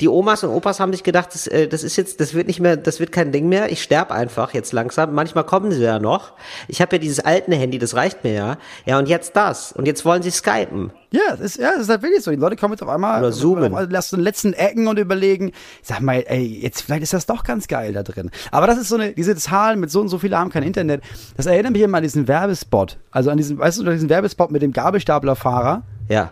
Die 0.00 0.08
Omas 0.08 0.44
und 0.44 0.50
Opas 0.50 0.78
haben 0.78 0.92
sich 0.92 1.02
gedacht, 1.02 1.30
das, 1.34 1.48
äh, 1.48 1.66
das 1.66 1.82
ist 1.82 1.96
jetzt, 1.96 2.20
das 2.20 2.32
wird 2.32 2.46
nicht 2.46 2.60
mehr, 2.60 2.76
das 2.76 3.00
wird 3.00 3.10
kein 3.10 3.32
Ding 3.32 3.48
mehr. 3.48 3.72
Ich 3.72 3.82
sterb 3.82 4.12
einfach 4.12 4.54
jetzt 4.54 4.72
langsam. 4.72 5.12
Manchmal 5.12 5.44
kommen 5.44 5.72
sie 5.72 5.82
ja 5.82 5.98
noch. 5.98 6.34
Ich 6.68 6.80
habe 6.80 6.96
ja 6.96 7.00
dieses 7.00 7.18
alte 7.20 7.54
Handy, 7.54 7.78
das 7.78 7.96
reicht 7.96 8.22
mir 8.22 8.32
ja. 8.32 8.58
Ja, 8.86 8.98
und 8.98 9.08
jetzt 9.08 9.34
das. 9.34 9.72
Und 9.72 9.86
jetzt 9.86 10.04
wollen 10.04 10.22
sie 10.22 10.30
skypen. 10.30 10.92
Ja, 11.10 11.22
das 11.30 11.40
ist, 11.40 11.58
ja, 11.58 11.72
das 11.72 11.82
ist 11.82 11.88
halt 11.88 12.02
wirklich 12.02 12.22
so. 12.22 12.30
Die 12.30 12.36
Leute 12.36 12.54
kommen 12.54 12.74
jetzt 12.74 12.82
auf 12.82 12.88
einmal, 12.88 13.20
Oder 13.20 13.32
zoomen. 13.32 13.72
lassen 13.90 14.16
den 14.16 14.24
letzten 14.24 14.52
Ecken 14.52 14.86
und 14.86 14.98
überlegen, 14.98 15.52
sag 15.82 16.00
mal, 16.00 16.22
ey, 16.26 16.44
jetzt 16.62 16.82
vielleicht 16.82 17.02
ist 17.02 17.14
das 17.14 17.26
doch 17.26 17.42
ganz 17.42 17.66
geil 17.66 17.92
da 17.92 18.02
drin. 18.04 18.30
Aber 18.52 18.66
das 18.68 18.78
ist 18.78 18.90
so 18.90 18.96
eine, 18.96 19.12
diese 19.12 19.34
Zahlen 19.34 19.80
mit 19.80 19.90
so 19.90 20.00
und 20.00 20.08
so 20.08 20.18
viele 20.18 20.38
haben 20.38 20.50
kein 20.50 20.62
Internet. 20.62 21.02
Das 21.36 21.46
erinnert 21.46 21.72
mich 21.72 21.82
immer 21.82 21.96
an 21.96 22.02
diesen 22.04 22.28
Werbespot. 22.28 22.98
Also 23.10 23.30
an 23.30 23.36
diesen, 23.36 23.58
weißt 23.58 23.80
du, 23.80 23.84
diesen 23.84 24.08
Werbespot 24.08 24.50
mit 24.52 24.62
dem 24.62 24.72
Gabelstaplerfahrer. 24.72 25.82
Ja. 26.08 26.30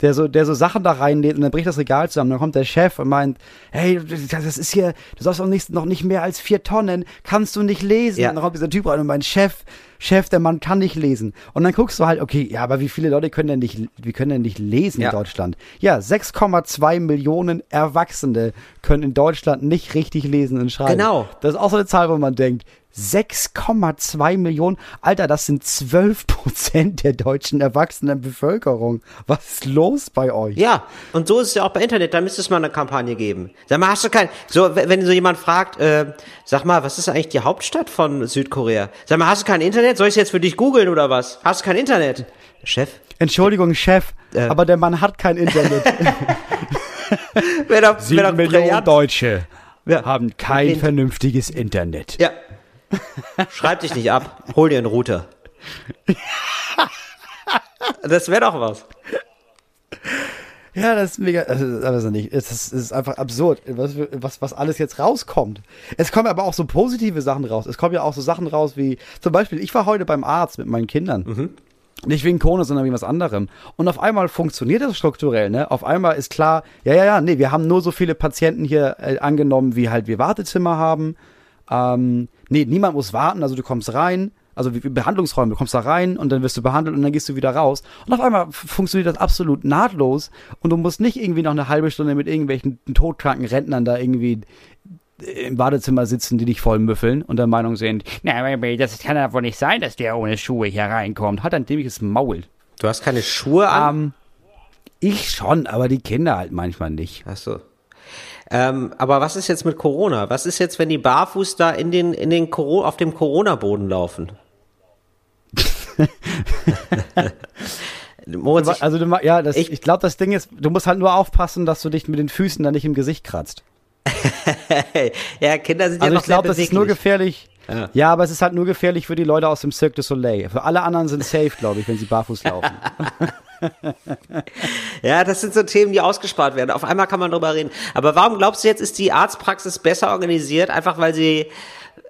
Der 0.00 0.14
so, 0.14 0.28
der 0.28 0.46
so 0.46 0.54
Sachen 0.54 0.82
da 0.82 0.92
reinlädt 0.92 1.36
und 1.36 1.42
dann 1.42 1.50
bricht 1.50 1.66
das 1.66 1.78
Regal 1.78 2.08
zusammen. 2.08 2.30
Dann 2.30 2.38
kommt 2.38 2.54
der 2.54 2.64
Chef 2.64 2.98
und 2.98 3.08
meint, 3.08 3.38
hey, 3.70 4.00
das 4.30 4.58
ist 4.58 4.72
hier, 4.72 4.94
du 5.16 5.24
sollst 5.24 5.40
doch 5.40 5.46
nicht, 5.46 5.70
noch 5.70 5.84
nicht 5.84 6.04
mehr 6.04 6.22
als 6.22 6.40
vier 6.40 6.62
Tonnen, 6.62 7.04
kannst 7.24 7.56
du 7.56 7.62
nicht 7.62 7.82
lesen. 7.82 8.20
Ja. 8.20 8.28
Und 8.30 8.36
dann 8.36 8.42
kommt 8.44 8.56
dieser 8.56 8.70
Typ 8.70 8.86
rein 8.86 9.00
und 9.00 9.06
meint, 9.06 9.24
Chef, 9.24 9.64
Chef, 9.98 10.28
der 10.28 10.38
Mann 10.38 10.60
kann 10.60 10.78
nicht 10.78 10.94
lesen. 10.94 11.34
Und 11.54 11.64
dann 11.64 11.72
guckst 11.72 11.98
du 11.98 12.06
halt, 12.06 12.20
okay, 12.20 12.48
ja, 12.48 12.62
aber 12.62 12.78
wie 12.78 12.88
viele 12.88 13.08
Leute 13.08 13.30
können 13.30 13.48
denn 13.48 13.58
nicht, 13.58 13.80
wie 13.96 14.12
können 14.12 14.30
denn 14.30 14.42
nicht 14.42 14.58
lesen 14.60 15.00
Ja. 15.00 15.10
in 15.10 15.16
Deutschland? 15.16 15.56
Ja, 15.80 15.98
6,2 15.98 17.00
Millionen 17.00 17.62
Erwachsene 17.68 18.52
können 18.82 19.02
in 19.02 19.14
Deutschland 19.14 19.62
nicht 19.64 19.94
richtig 19.94 20.24
lesen 20.24 20.60
und 20.60 20.70
schreiben. 20.70 20.98
Genau. 20.98 21.28
Das 21.40 21.54
ist 21.54 21.60
auch 21.60 21.70
so 21.70 21.76
eine 21.76 21.86
Zahl, 21.86 22.08
wo 22.10 22.16
man 22.16 22.34
denkt, 22.36 22.64
6,2 22.96 24.36
Millionen. 24.38 24.76
Alter, 25.00 25.26
das 25.26 25.46
sind 25.46 25.62
12 25.64 26.26
Prozent 26.26 27.04
der 27.04 27.12
deutschen 27.12 27.60
erwachsenen 27.60 28.20
Bevölkerung. 28.20 29.02
Was 29.26 29.38
ist 29.52 29.64
los 29.66 30.10
bei 30.10 30.32
euch? 30.32 30.56
Ja, 30.56 30.84
und 31.12 31.28
so 31.28 31.40
ist 31.40 31.48
es 31.48 31.54
ja 31.54 31.64
auch 31.64 31.72
bei 31.72 31.82
Internet, 31.82 32.14
da 32.14 32.20
müsste 32.20 32.40
es 32.40 32.50
mal 32.50 32.56
eine 32.56 32.70
Kampagne 32.70 33.14
geben. 33.14 33.50
Sag 33.66 33.78
mal, 33.78 33.88
hast 33.88 34.04
du 34.04 34.10
kein, 34.10 34.28
so, 34.48 34.74
wenn 34.74 35.04
so 35.04 35.12
jemand 35.12 35.38
fragt, 35.38 35.78
äh, 35.80 36.12
sag 36.44 36.64
mal, 36.64 36.82
was 36.82 36.98
ist 36.98 37.08
eigentlich 37.08 37.28
die 37.28 37.40
Hauptstadt 37.40 37.88
von 37.90 38.26
Südkorea? 38.26 38.88
Sag 39.06 39.18
mal, 39.18 39.28
hast 39.28 39.42
du 39.42 39.46
kein 39.46 39.60
Internet? 39.60 39.96
Soll 39.96 40.08
ich 40.08 40.16
jetzt 40.16 40.30
für 40.30 40.40
dich 40.40 40.56
googeln 40.56 40.88
oder 40.88 41.08
was? 41.10 41.38
Hast 41.44 41.60
du 41.60 41.64
kein 41.66 41.76
Internet? 41.76 42.26
Chef? 42.64 42.90
Entschuldigung, 43.20 43.74
Chef, 43.74 44.12
Äh. 44.34 44.40
aber 44.42 44.64
der 44.66 44.76
Mann 44.76 45.00
hat 45.00 45.18
kein 45.18 45.36
Internet. 45.36 45.82
Wer 47.68 47.80
da 47.80 47.92
brillant- 47.92 48.86
Deutsche 48.86 49.46
Ja. 49.86 50.04
haben 50.04 50.36
kein 50.36 50.76
vernünftiges 50.76 51.50
Internet. 51.50 52.16
Ja. 52.20 52.30
Schreib 53.50 53.80
dich 53.80 53.94
nicht 53.94 54.10
ab. 54.10 54.44
Hol 54.56 54.70
dir 54.70 54.78
einen 54.78 54.86
Router. 54.86 55.26
Das 58.02 58.28
wäre 58.28 58.40
doch 58.42 58.60
was. 58.60 58.84
Ja, 60.74 60.94
das 60.94 61.12
ist 61.12 61.18
mega, 61.18 61.42
also, 61.42 61.64
also 61.86 62.10
nicht, 62.10 62.32
es 62.32 62.52
ist, 62.52 62.72
ist 62.72 62.92
einfach 62.92 63.18
absurd, 63.18 63.62
was, 63.66 63.94
was, 64.12 64.40
was 64.40 64.52
alles 64.52 64.78
jetzt 64.78 64.98
rauskommt. 64.98 65.60
Es 65.96 66.12
kommen 66.12 66.28
aber 66.28 66.44
auch 66.44 66.54
so 66.54 66.66
positive 66.66 67.20
Sachen 67.20 67.44
raus. 67.44 67.66
Es 67.66 67.78
kommen 67.78 67.94
ja 67.94 68.02
auch 68.02 68.14
so 68.14 68.20
Sachen 68.20 68.46
raus 68.46 68.76
wie, 68.76 68.98
zum 69.20 69.32
Beispiel, 69.32 69.58
ich 69.58 69.74
war 69.74 69.86
heute 69.86 70.04
beim 70.04 70.22
Arzt 70.22 70.58
mit 70.58 70.68
meinen 70.68 70.86
Kindern. 70.86 71.24
Nicht 72.06 72.22
wegen 72.22 72.38
Corona, 72.38 72.62
sondern 72.62 72.84
wegen 72.84 72.94
was 72.94 73.02
anderem. 73.02 73.48
Und 73.74 73.88
auf 73.88 73.98
einmal 73.98 74.28
funktioniert 74.28 74.82
das 74.82 74.96
strukturell, 74.96 75.50
ne? 75.50 75.68
Auf 75.72 75.82
einmal 75.82 76.16
ist 76.16 76.30
klar, 76.30 76.62
ja, 76.84 76.94
ja, 76.94 77.04
ja, 77.04 77.20
nee, 77.20 77.38
wir 77.38 77.50
haben 77.50 77.66
nur 77.66 77.80
so 77.80 77.90
viele 77.90 78.14
Patienten 78.14 78.64
hier 78.64 78.96
äh, 79.00 79.18
angenommen, 79.18 79.74
wie 79.74 79.90
halt 79.90 80.06
wir 80.06 80.18
Wartezimmer 80.20 80.76
haben. 80.76 81.16
Ähm, 81.70 82.28
nee, 82.48 82.64
niemand 82.64 82.94
muss 82.94 83.12
warten, 83.12 83.42
also 83.42 83.54
du 83.54 83.62
kommst 83.62 83.92
rein, 83.92 84.32
also 84.54 84.74
wie, 84.74 84.80
Behandlungsräume, 84.80 85.50
du 85.50 85.56
kommst 85.56 85.74
da 85.74 85.80
rein 85.80 86.16
und 86.16 86.30
dann 86.30 86.42
wirst 86.42 86.56
du 86.56 86.62
behandelt 86.62 86.96
und 86.96 87.02
dann 87.02 87.12
gehst 87.12 87.28
du 87.28 87.36
wieder 87.36 87.54
raus. 87.54 87.82
Und 88.06 88.12
auf 88.12 88.20
einmal 88.20 88.48
funktioniert 88.50 89.06
das 89.06 89.16
absolut 89.20 89.64
nahtlos 89.64 90.30
und 90.60 90.70
du 90.70 90.76
musst 90.76 91.00
nicht 91.00 91.16
irgendwie 91.16 91.42
noch 91.42 91.52
eine 91.52 91.68
halbe 91.68 91.90
Stunde 91.90 92.14
mit 92.14 92.26
irgendwelchen 92.26 92.78
todkranken 92.92 93.46
Rentnern 93.46 93.84
da 93.84 93.98
irgendwie 93.98 94.40
im 95.20 95.56
Badezimmer 95.56 96.06
sitzen, 96.06 96.38
die 96.38 96.44
dich 96.44 96.60
voll 96.60 96.78
müffeln 96.78 97.22
und 97.22 97.36
der 97.36 97.46
Meinung 97.46 97.76
sind, 97.76 98.04
na, 98.22 98.56
das 98.76 98.98
kann 98.98 99.16
ja 99.16 99.32
wohl 99.32 99.42
nicht 99.42 99.58
sein, 99.58 99.80
dass 99.80 99.96
der 99.96 100.16
ohne 100.16 100.36
Schuhe 100.36 100.68
hier 100.68 100.84
reinkommt. 100.84 101.42
Hat 101.42 101.54
ein 101.54 101.66
dämliches 101.66 102.00
Maul. 102.00 102.42
Du 102.80 102.88
hast 102.88 103.02
keine 103.02 103.22
Schuhe 103.22 103.68
an? 103.68 103.96
Ähm, 103.96 104.12
ich 105.00 105.30
schon, 105.30 105.66
aber 105.66 105.88
die 105.88 106.00
Kinder 106.00 106.36
halt 106.36 106.52
manchmal 106.52 106.90
nicht. 106.90 107.24
Ach 107.26 107.36
so. 107.36 107.60
Ähm, 108.50 108.94
aber 108.98 109.20
was 109.20 109.36
ist 109.36 109.48
jetzt 109.48 109.64
mit 109.66 109.76
Corona? 109.76 110.30
Was 110.30 110.46
ist 110.46 110.58
jetzt, 110.58 110.78
wenn 110.78 110.88
die 110.88 110.96
barfuß 110.98 111.56
da 111.56 111.70
in 111.70 111.90
den, 111.90 112.14
in 112.14 112.30
den 112.30 112.48
Coro 112.50 112.84
auf 112.84 112.96
dem 112.96 113.14
Corona-Boden 113.14 113.88
laufen? 113.88 114.32
Moritz, 118.26 118.68
ich, 118.68 118.82
Also 118.82 118.98
du, 118.98 119.06
ja, 119.22 119.42
das, 119.42 119.56
Ich- 119.56 119.72
ich, 119.72 119.80
glaube, 119.80 120.00
das 120.02 120.16
Ding 120.16 120.32
ist, 120.32 120.48
du 120.52 120.70
musst 120.70 120.86
halt 120.86 120.98
nur 120.98 121.14
aufpassen, 121.14 121.66
dass 121.66 121.80
du 121.82 121.88
dich 121.90 122.08
mit 122.08 122.18
den 122.18 122.28
Füßen 122.28 122.62
da 122.62 122.70
nicht 122.70 122.84
im 122.84 122.94
Gesicht 122.94 123.24
kratzt. 123.24 123.62
ja, 125.40 125.58
Kinder 125.58 125.90
sind 125.90 126.00
Also 126.02 126.06
ja 126.06 126.06
ich 126.06 126.14
noch 126.14 126.24
sehr 126.24 126.34
glaube, 126.36 126.48
das 126.48 126.58
ist 126.58 126.72
nur 126.72 126.86
gefährlich. 126.86 127.48
Ja. 127.68 127.90
Ja. 127.92 128.12
aber 128.12 128.24
es 128.24 128.30
ist 128.30 128.40
halt 128.40 128.54
nur 128.54 128.64
gefährlich 128.64 129.06
für 129.06 129.14
die 129.14 129.24
Leute 129.24 129.46
aus 129.48 129.60
dem 129.60 129.72
Cirque 129.72 129.96
du 129.96 130.02
Soleil. 130.02 130.48
Für 130.48 130.62
alle 130.62 130.82
anderen 130.82 131.08
sind 131.08 131.22
safe, 131.22 131.50
glaube 131.58 131.80
ich, 131.80 131.88
wenn 131.88 131.98
sie 131.98 132.06
barfuß 132.06 132.44
laufen. 132.44 132.70
Ja, 135.02 135.24
das 135.24 135.40
sind 135.40 135.54
so 135.54 135.62
Themen, 135.62 135.92
die 135.92 136.00
ausgespart 136.00 136.56
werden. 136.56 136.70
Auf 136.70 136.84
einmal 136.84 137.06
kann 137.06 137.20
man 137.20 137.30
drüber 137.30 137.54
reden. 137.54 137.70
Aber 137.94 138.14
warum 138.14 138.38
glaubst 138.38 138.64
du 138.64 138.68
jetzt, 138.68 138.80
ist 138.80 138.98
die 138.98 139.12
Arztpraxis 139.12 139.78
besser 139.78 140.10
organisiert, 140.10 140.70
einfach 140.70 140.98
weil 140.98 141.14
sie 141.14 141.46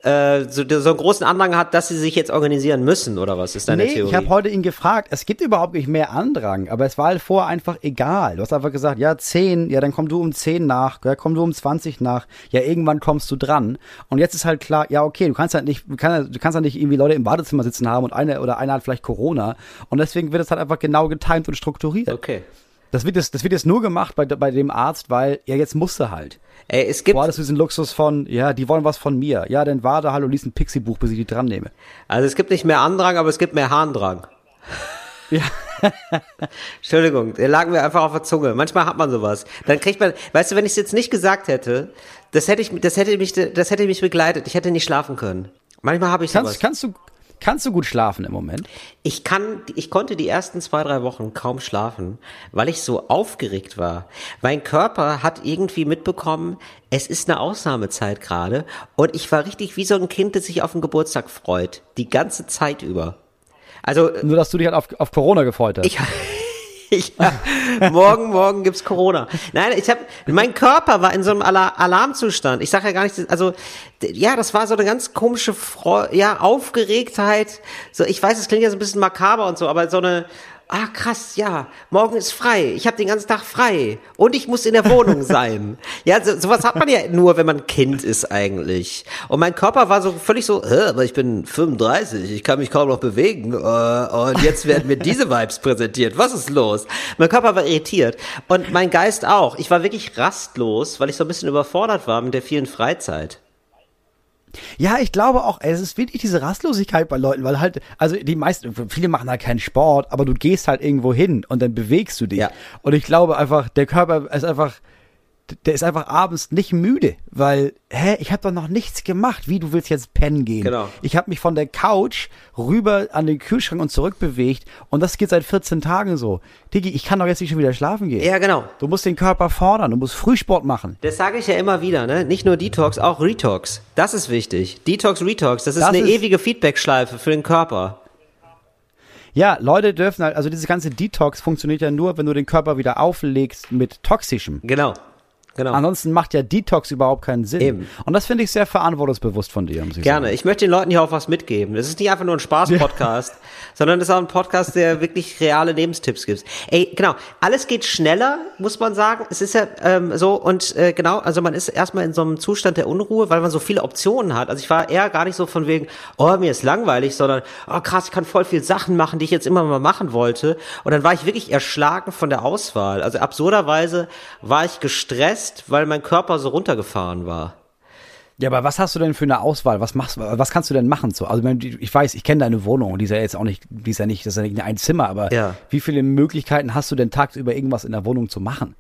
äh, 0.09 0.49
so, 0.49 0.65
so 0.69 0.91
einen 0.91 0.99
großen 0.99 1.27
Andrang 1.27 1.57
hat, 1.57 1.75
dass 1.75 1.89
sie 1.89 1.97
sich 1.97 2.15
jetzt 2.15 2.31
organisieren 2.31 2.85
müssen, 2.85 3.19
oder 3.19 3.39
was 3.39 3.55
ist 3.55 3.69
deine 3.69 3.85
nee, 3.85 3.95
Theorie? 3.95 4.11
ich 4.11 4.15
habe 4.15 4.29
heute 4.29 4.49
ihn 4.49 4.63
gefragt. 4.63 5.09
Es 5.11 5.27
gibt 5.27 5.41
überhaupt 5.41 5.75
nicht 5.75 5.89
mehr 5.89 6.13
Andrang, 6.13 6.69
aber 6.69 6.87
es 6.87 6.97
war 6.99 7.07
halt 7.07 7.21
vorher 7.21 7.49
einfach 7.49 7.77
egal. 7.83 8.37
Du 8.37 8.43
hast 8.43 8.53
einfach 8.53 8.73
gesagt, 8.73 8.99
ja, 8.99 9.17
10, 9.17 9.71
ja, 9.71 9.81
dann 9.81 9.93
komm 9.93 10.09
du 10.09 10.21
um 10.21 10.33
10 10.33 10.67
nach, 10.67 11.05
ja, 11.05 11.15
komm 11.15 11.35
du 11.35 11.43
um 11.43 11.53
20 11.53 12.01
nach, 12.01 12.27
ja, 12.51 12.61
irgendwann 12.61 13.01
kommst 13.01 13.31
du 13.31 13.37
dran. 13.37 13.79
Und 14.09 14.19
jetzt 14.19 14.35
ist 14.35 14.45
halt 14.45 14.61
klar, 14.61 14.87
ja, 14.91 15.05
okay, 15.05 15.29
du 15.29 15.35
kannst 15.35 15.55
halt 15.55 15.65
nicht, 15.65 15.85
du 15.89 15.97
kannst, 15.97 16.35
du 16.35 16.39
kannst 16.39 16.55
halt 16.55 16.65
nicht 16.65 16.77
irgendwie 16.77 16.97
Leute 16.97 17.15
im 17.15 17.25
Badezimmer 17.25 17.63
sitzen 17.63 17.89
haben 17.89 18.05
und 18.05 18.13
eine 18.13 18.41
oder 18.41 18.59
einer 18.59 18.75
hat 18.75 18.83
vielleicht 18.83 19.03
Corona. 19.03 19.57
Und 19.89 19.99
deswegen 19.99 20.33
wird 20.33 20.43
es 20.43 20.51
halt 20.51 20.61
einfach 20.61 20.79
genau 20.79 21.09
getimt 21.09 21.49
und 21.49 21.55
strukturiert. 21.55 22.13
okay. 22.13 22.43
Das 22.91 23.05
wird 23.05 23.17
jetzt, 23.17 23.35
das 23.35 23.43
wird 23.43 23.53
jetzt 23.53 23.67
nur 23.67 23.83
gemacht 23.83 24.17
bei, 24.17 24.25
bei 24.25 24.51
dem 24.51 24.71
Arzt, 24.71 25.11
weil, 25.11 25.41
ja, 25.45 25.57
jetzt 25.57 25.75
musste 25.75 26.11
halt. 26.11 26.39
Ey, 26.69 26.87
es 26.87 27.05
gibt, 27.05 27.17
Boah, 27.17 27.27
das 27.27 27.39
ist 27.39 27.45
diesen 27.45 27.57
Luxus 27.57 27.93
von, 27.93 28.27
ja, 28.27 28.53
die 28.53 28.69
wollen 28.69 28.85
was 28.85 28.97
von 28.97 29.19
mir. 29.19 29.47
Ja, 29.49 29.65
dann 29.65 29.83
warte 29.83 30.13
halt 30.13 30.25
und 30.25 30.31
lies 30.31 30.45
ein 30.45 30.53
Pixie-Buch, 30.53 30.99
bis 30.99 31.11
ich 31.11 31.17
die 31.19 31.25
dran 31.25 31.47
nehme. 31.47 31.71
also 32.09 32.27
es 32.27 32.35
gibt 32.35 32.51
nicht 32.51 32.65
mehr 32.65 32.81
Andrang, 32.81 33.17
aber 33.17 33.29
es 33.29 33.39
gibt 33.39 33.55
mehr 33.55 33.71
Harndrang. 33.71 34.27
Ja. 35.31 35.43
Entschuldigung, 36.79 37.35
der 37.35 37.49
lag 37.49 37.69
mir 37.69 37.83
einfach 37.83 38.03
auf 38.03 38.13
der 38.13 38.23
Zunge. 38.23 38.55
Manchmal 38.55 38.87
hat 38.87 38.97
man 38.97 39.11
sowas. 39.11 39.45
Dann 39.67 39.79
kriegt 39.79 40.01
man, 40.01 40.15
weißt 40.33 40.51
du, 40.51 40.57
wenn 40.57 40.65
ich 40.65 40.73
es 40.73 40.77
jetzt 40.77 40.95
nicht 40.95 41.11
gesagt 41.11 41.49
hätte, 41.49 41.93
das 42.31 42.49
hätte 42.49 42.63
ich, 42.63 42.71
das 42.81 42.97
hätte 42.97 43.19
mich, 43.19 43.35
das 43.35 43.71
hätte 43.71 43.87
mich 43.87 44.01
begleitet. 44.01 44.47
Ich 44.47 44.55
hätte 44.55 44.71
nicht 44.71 44.85
schlafen 44.85 45.17
können. 45.17 45.51
Manchmal 45.83 46.11
habe 46.11 46.25
ich 46.25 46.33
sowas. 46.33 46.59
Kannst, 46.59 46.83
kannst 46.83 46.83
du, 46.83 46.95
kannst 47.41 47.67
du 47.67 47.73
gut 47.73 47.87
schlafen 47.87 48.25
im 48.25 48.33
Moment? 48.33 48.69
Ich 49.03 49.25
kann, 49.25 49.63
ich 49.75 49.91
konnte 49.91 50.17
die 50.17 50.29
ersten 50.29 50.61
zwei, 50.61 50.83
drei 50.83 51.03
Wochen 51.03 51.35
kaum 51.35 51.61
schlafen, 51.61 52.19
weil 52.53 52.69
ich 52.69 52.83
so 52.83 53.09
aufgeregt 53.09 53.79
war. 53.79 54.09
Mein 54.43 54.65
Körper 54.65 55.23
hat 55.23 55.41
irgendwie 55.45 55.85
mitbekommen, 55.85 56.59
es 56.91 57.07
ist 57.07 57.29
eine 57.29 57.41
Ausnahmezeit 57.41 58.21
gerade 58.21 58.65
und 58.97 59.15
ich 59.15 59.31
war 59.31 59.47
richtig 59.47 59.77
wie 59.77 59.85
so 59.85 59.95
ein 59.95 60.09
Kind, 60.09 60.37
das 60.37 60.47
sich 60.47 60.63
auf 60.63 60.73
den 60.73 60.81
Geburtstag 60.81 61.31
freut. 61.31 61.83
Die 61.97 62.09
ganze 62.09 62.47
Zeit 62.47 62.83
über. 62.83 63.19
Also, 63.83 64.11
Nur, 64.23 64.37
dass 64.37 64.51
du 64.51 64.59
dich 64.59 64.67
halt 64.67 64.77
auf, 64.77 64.89
auf 64.99 65.11
Corona 65.13 65.45
gefreut 65.45 65.79
hast. 65.79 65.87
ich, 65.87 65.99
ich 66.91 67.13
morgen, 67.91 68.31
morgen 68.31 68.65
gibt's 68.65 68.83
Corona. 68.83 69.29
Nein, 69.53 69.73
ich 69.77 69.91
habe, 69.91 70.01
mein 70.27 70.55
Körper 70.55 71.03
war 71.03 71.13
in 71.13 71.23
so 71.23 71.31
einem 71.33 71.43
Ala 71.43 71.69
Alarmzustand. 71.77 72.63
Ich 72.63 72.71
sage 72.71 72.87
ja 72.87 72.93
gar 72.93 73.05
nicht, 73.05 73.31
also 73.31 73.53
ja, 74.03 74.37
das 74.37 74.55
war 74.55 74.67
so 74.67 74.75
eine 74.75 74.85
ganz 74.85 75.13
komische, 75.13 75.53
Freu 75.53 76.09
ja, 76.13 76.41
Aufgeregtheit. 76.41 77.61
So, 77.93 78.05
ich 78.05 78.23
weiß, 78.23 78.39
es 78.39 78.49
klingt 78.49 78.63
ja 78.63 78.71
so 78.71 78.77
ein 78.77 78.79
bisschen 78.79 79.01
makaber 79.01 79.47
und 79.47 79.59
so, 79.59 79.69
aber 79.69 79.91
so 79.91 79.99
eine, 79.99 80.25
ah 80.69 80.87
krass, 80.93 81.37
ja, 81.37 81.67
morgen 81.91 82.17
ist 82.17 82.33
frei. 82.33 82.73
Ich 82.75 82.87
habe 82.87 82.97
den 82.97 83.09
ganzen 83.09 83.27
Tag 83.27 83.41
frei 83.41 83.99
und 84.17 84.35
ich 84.35 84.49
muss 84.49 84.67
in 84.67 84.75
der 84.75 84.89
Wohnung 84.89 85.23
sein. 85.23 85.79
ja, 86.05 86.23
so, 86.23 86.39
sowas 86.39 86.65
hat 86.65 86.77
man 86.77 86.89
ja 86.89 87.09
nur, 87.11 87.37
wenn 87.37 87.47
man 87.47 87.67
Kind 87.67 88.05
ist 88.05 88.31
eigentlich. 88.31 89.05
Und 89.29 89.41
mein 89.41 89.55
Körper 89.55 89.89
war 89.89 90.03
so 90.03 90.13
völlig 90.13 90.45
so, 90.47 90.63
Hä, 90.63 90.89
aber 90.89 91.05
ich 91.05 91.15
bin 91.15 91.47
35, 91.47 92.31
ich 92.31 92.45
kann 92.45 92.59
mich 92.59 92.71
kaum 92.71 92.89
noch 92.89 92.99
bewegen. 92.99 93.55
Äh, 93.55 93.57
und 93.57 94.43
jetzt 94.43 94.67
werden 94.67 94.87
mir 94.87 94.97
diese 94.97 95.31
Vibes 95.31 95.59
präsentiert. 95.59 96.19
Was 96.19 96.35
ist 96.35 96.51
los? 96.51 96.87
Mein 97.17 97.29
Körper 97.29 97.55
war 97.55 97.65
irritiert 97.65 98.17
und 98.49 98.71
mein 98.73 98.91
Geist 98.91 99.27
auch. 99.27 99.57
Ich 99.59 99.71
war 99.71 99.83
wirklich 99.83 100.17
rastlos, 100.19 101.01
weil 101.01 101.09
ich 101.11 101.17
so 101.17 101.25
ein 101.25 101.29
bisschen 101.29 101.49
überfordert 101.49 102.07
war 102.07 102.21
mit 102.21 102.35
der 102.35 102.43
vielen 102.43 102.67
Freizeit. 102.67 103.41
Ja, 104.79 104.99
ich 105.01 105.13
glaube 105.13 105.45
auch, 105.45 105.59
es 105.61 105.81
ist 105.81 105.97
wirklich 105.99 106.21
diese 106.23 106.43
Rastlosigkeit 106.43 107.09
bei 107.09 107.17
Leuten, 107.17 107.45
weil 107.45 107.61
halt, 107.61 107.81
also 107.99 108.17
die 108.17 108.37
meisten, 108.37 108.75
viele 108.89 109.09
machen 109.09 109.29
halt 109.29 109.41
keinen 109.41 109.59
Sport, 109.59 110.11
aber 110.11 110.25
du 110.25 110.35
gehst 110.35 110.69
halt 110.69 110.83
irgendwo 110.83 111.13
hin 111.13 111.45
und 111.49 111.63
dann 111.63 111.75
bewegst 111.75 112.21
du 112.21 112.27
dich. 112.27 112.39
Ja. 112.39 112.51
Und 112.83 112.95
ich 112.95 113.05
glaube 113.05 113.37
einfach, 113.37 113.69
der 113.69 113.87
Körper 113.87 114.33
ist 114.33 114.45
einfach, 114.45 114.75
der 115.67 115.75
ist 115.75 115.83
einfach 115.83 116.07
abends 116.09 116.51
nicht 116.51 116.73
müde, 116.73 117.17
weil, 117.31 117.73
hä, 117.91 118.17
ich 118.21 118.33
habe 118.33 118.43
doch 118.43 118.51
noch 118.51 118.69
nichts 118.69 119.05
gemacht. 119.05 119.49
Wie, 119.49 119.59
du 119.59 119.73
willst 119.73 119.89
jetzt 119.89 120.13
pennen 120.15 120.45
gehen? 120.45 120.65
Genau. 120.65 120.89
Ich 121.03 121.17
habe 121.17 121.31
mich 121.31 121.41
von 121.41 121.55
der 121.55 121.67
Couch 121.67 122.29
rüber 122.57 123.09
an 123.13 123.27
den 123.27 123.39
Kühlschrank 123.39 123.81
und 123.81 123.91
zurück 123.91 124.19
bewegt 124.19 124.65
und 124.91 125.01
das 125.03 125.17
geht 125.17 125.31
seit 125.31 125.45
14 125.45 125.81
Tagen 125.81 126.17
so. 126.17 126.41
Digi, 126.75 126.91
ich 126.91 127.05
kann 127.05 127.19
doch 127.19 127.27
jetzt 127.27 127.41
nicht 127.41 127.51
schon 127.51 127.59
wieder 127.59 127.73
schlafen 127.73 128.09
gehen. 128.09 128.23
Ja, 128.23 128.39
genau. 128.39 128.65
Du 128.79 128.89
musst 128.89 129.07
den 129.07 129.17
Körper 129.17 129.49
fordern, 129.51 129.91
du 129.91 129.97
musst 129.97 130.15
Frühsport 130.15 130.65
machen. 130.65 130.97
Das 131.01 131.17
sage 131.17 131.39
ich 131.39 131.47
ja 131.47 131.55
immer 131.57 131.81
wieder, 131.81 132.07
ne? 132.07 132.25
Nicht 132.25 132.45
nur 132.45 132.57
Detox, 132.57 132.99
auch 132.99 133.21
Retox. 133.21 133.81
Das 133.95 134.15
ist 134.15 134.29
wichtig. 134.29 134.83
Detox, 134.85 135.23
Retox, 135.23 135.65
das 135.65 135.77
ist 135.77 135.81
Das 135.81 135.89
eine 135.89 135.99
ist- 136.01 136.09
ewige 136.11 136.39
Feedbackschleife 136.39 137.19
für 137.19 137.31
den 137.31 137.43
Körper. 137.43 138.01
Ja, 139.35 139.57
Leute 139.61 139.95
dürfen 139.95 140.25
halt, 140.25 140.35
also 140.37 140.49
dieses 140.51 140.67
ganze 140.67 140.91
Detox 140.91 141.41
funktioniert 141.41 141.81
ja 141.81 141.91
nur, 141.91 142.19
wenn 142.19 142.27
du 142.27 142.33
den 142.35 142.47
Körper 142.47 142.77
wieder 142.77 142.99
auflegst 142.99 143.71
mit 143.71 144.03
toxischem. 144.03 144.61
Genau. 144.65 144.95
Genau. 145.59 145.73
Ansonsten 145.73 146.13
macht 146.13 146.35
ja 146.35 146.45
Detox 146.45 146.93
überhaupt 146.93 147.23
keinen 147.23 147.45
Sinn. 147.45 147.61
Eben. 147.61 147.89
Und 148.05 148.13
das 148.13 148.27
finde 148.27 148.45
ich 148.45 148.53
sehr 148.53 148.65
verantwortungsbewusst 148.65 149.51
von 149.51 149.67
dir, 149.67 149.83
ich 149.83 150.01
Gerne. 150.03 150.27
sagen. 150.27 150.35
Ich 150.37 150.45
möchte 150.45 150.67
den 150.67 150.71
Leuten 150.71 150.91
hier 150.93 151.03
auch 151.03 151.11
was 151.11 151.27
mitgeben. 151.27 151.75
Das 151.75 151.89
ist 151.89 151.99
nicht 151.99 152.09
einfach 152.13 152.25
nur 152.25 152.37
ein 152.37 152.39
Spaß-Podcast, 152.39 153.35
sondern 153.75 153.99
das 153.99 154.09
ist 154.09 154.15
auch 154.15 154.19
ein 154.19 154.29
Podcast, 154.29 154.77
der 154.77 155.01
wirklich 155.01 155.41
reale 155.41 155.73
Lebenstipps 155.73 156.27
gibt. 156.27 156.45
Ey, 156.69 156.93
genau. 156.95 157.17
Alles 157.41 157.67
geht 157.67 157.85
schneller, 157.85 158.39
muss 158.59 158.79
man 158.79 158.95
sagen. 158.95 159.27
Es 159.31 159.43
ist 159.43 159.55
ja 159.55 159.67
ähm, 159.83 160.17
so 160.17 160.37
und 160.37 160.77
äh, 160.77 160.93
genau, 160.93 161.19
also 161.19 161.43
man 161.43 161.55
ist 161.55 161.71
erstmal 161.71 162.05
in 162.05 162.13
so 162.13 162.23
einem 162.23 162.39
Zustand 162.39 162.77
der 162.77 162.87
Unruhe, 162.87 163.29
weil 163.29 163.41
man 163.41 163.51
so 163.51 163.59
viele 163.59 163.83
Optionen 163.83 164.35
hat. 164.35 164.51
Also 164.51 164.63
ich 164.63 164.71
war 164.71 164.89
eher 164.89 165.11
gar 165.11 165.25
nicht 165.25 165.35
so 165.35 165.47
von 165.47 165.67
wegen, 165.67 165.89
oh, 166.19 166.37
mir 166.37 166.53
ist 166.53 166.63
langweilig, 166.63 167.17
sondern, 167.17 167.43
oh 167.67 167.81
krass, 167.81 168.05
ich 168.05 168.11
kann 168.13 168.25
voll 168.25 168.45
viel 168.45 168.63
Sachen 168.63 168.97
machen, 168.97 169.19
die 169.19 169.25
ich 169.25 169.33
jetzt 169.33 169.47
immer 169.49 169.65
mal 169.65 169.81
machen 169.81 170.13
wollte. 170.13 170.57
Und 170.85 170.93
dann 170.93 171.03
war 171.03 171.15
ich 171.15 171.27
wirklich 171.27 171.51
erschlagen 171.51 172.13
von 172.13 172.31
der 172.31 172.45
Auswahl. 172.45 173.03
Also 173.03 173.19
absurderweise 173.19 174.07
war 174.41 174.65
ich 174.65 174.79
gestresst, 174.79 175.48
weil 175.69 175.87
mein 175.87 176.03
Körper 176.03 176.39
so 176.39 176.49
runtergefahren 176.51 177.27
war. 177.27 177.55
Ja, 178.41 178.49
aber 178.51 178.63
was 178.63 178.79
hast 178.79 178.95
du 178.95 179.01
denn 179.01 179.15
für 179.15 179.25
eine 179.25 179.41
Auswahl? 179.41 179.81
Was 179.81 179.97
machst 179.97 180.17
was 180.17 180.51
kannst 180.51 180.71
du 180.71 180.75
denn 180.75 180.87
machen? 180.87 181.11
So, 181.11 181.27
also 181.27 181.43
ich 181.49 181.93
weiß, 181.93 182.15
ich 182.15 182.23
kenne 182.23 182.41
deine 182.45 182.65
Wohnung, 182.65 182.97
die 182.97 183.05
ist 183.05 183.11
ja 183.11 183.17
jetzt 183.17 183.35
auch 183.35 183.43
nicht, 183.43 183.65
die 183.69 183.91
ist 183.91 183.99
ja 183.99 184.07
nicht, 184.07 184.25
das 184.25 184.37
ist 184.37 184.43
ja 184.43 184.49
nicht 184.49 184.63
ein 184.63 184.77
Zimmer, 184.77 185.09
aber 185.09 185.33
Ja. 185.33 185.55
wie 185.71 185.81
viele 185.81 186.05
Möglichkeiten 186.05 186.73
hast 186.75 186.91
du 186.93 186.95
denn 186.95 187.11
tagsüber 187.11 187.55
irgendwas 187.55 187.85
in 187.85 187.91
der 187.91 188.05
Wohnung 188.05 188.29
zu 188.29 188.39
machen? 188.41 188.77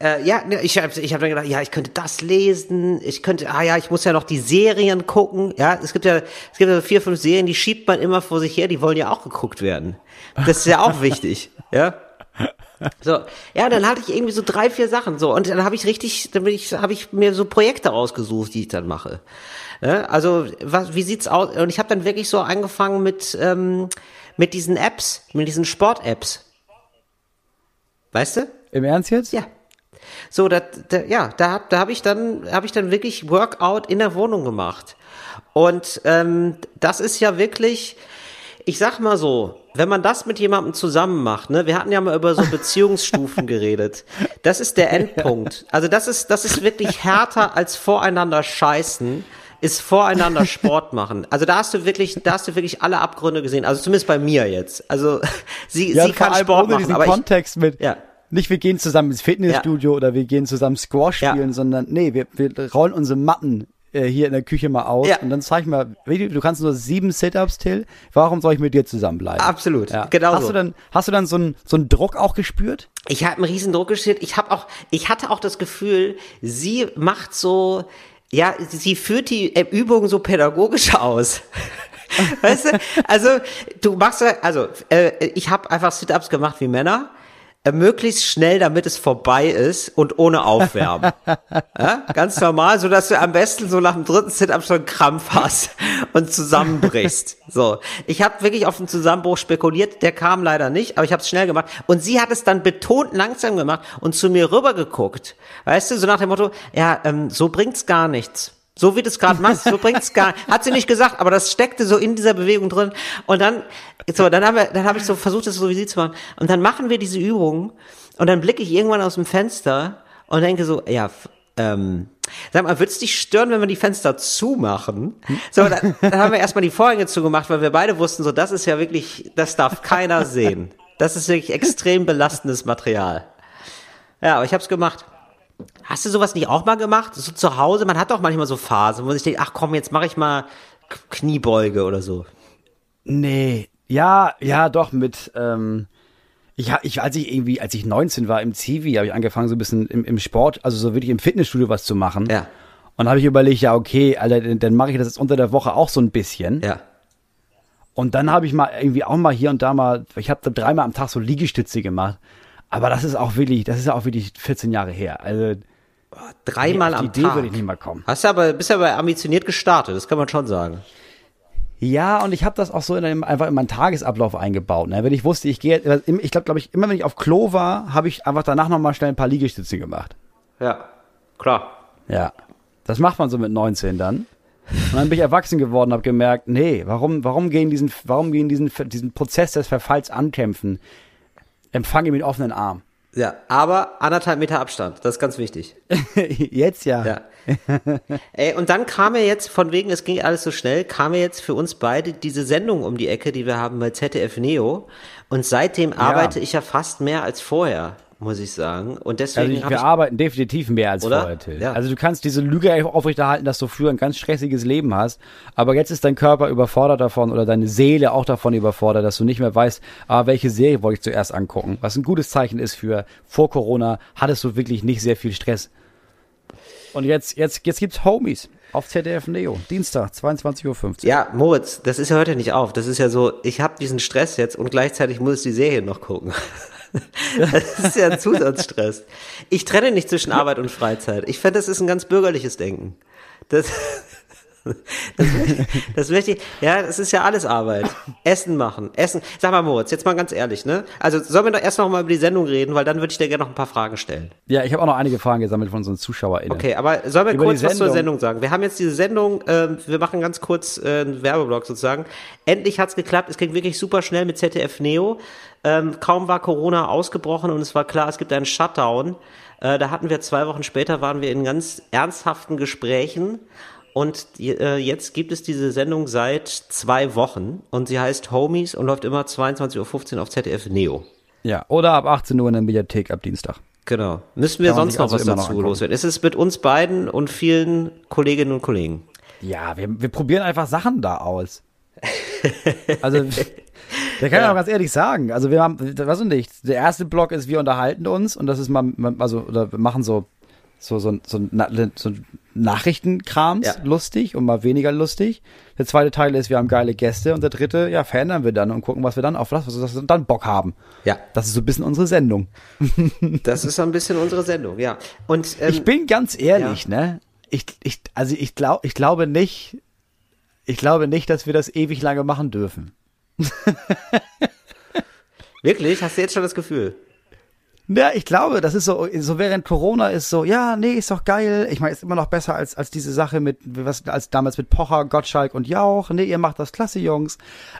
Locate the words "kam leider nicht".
100.12-100.96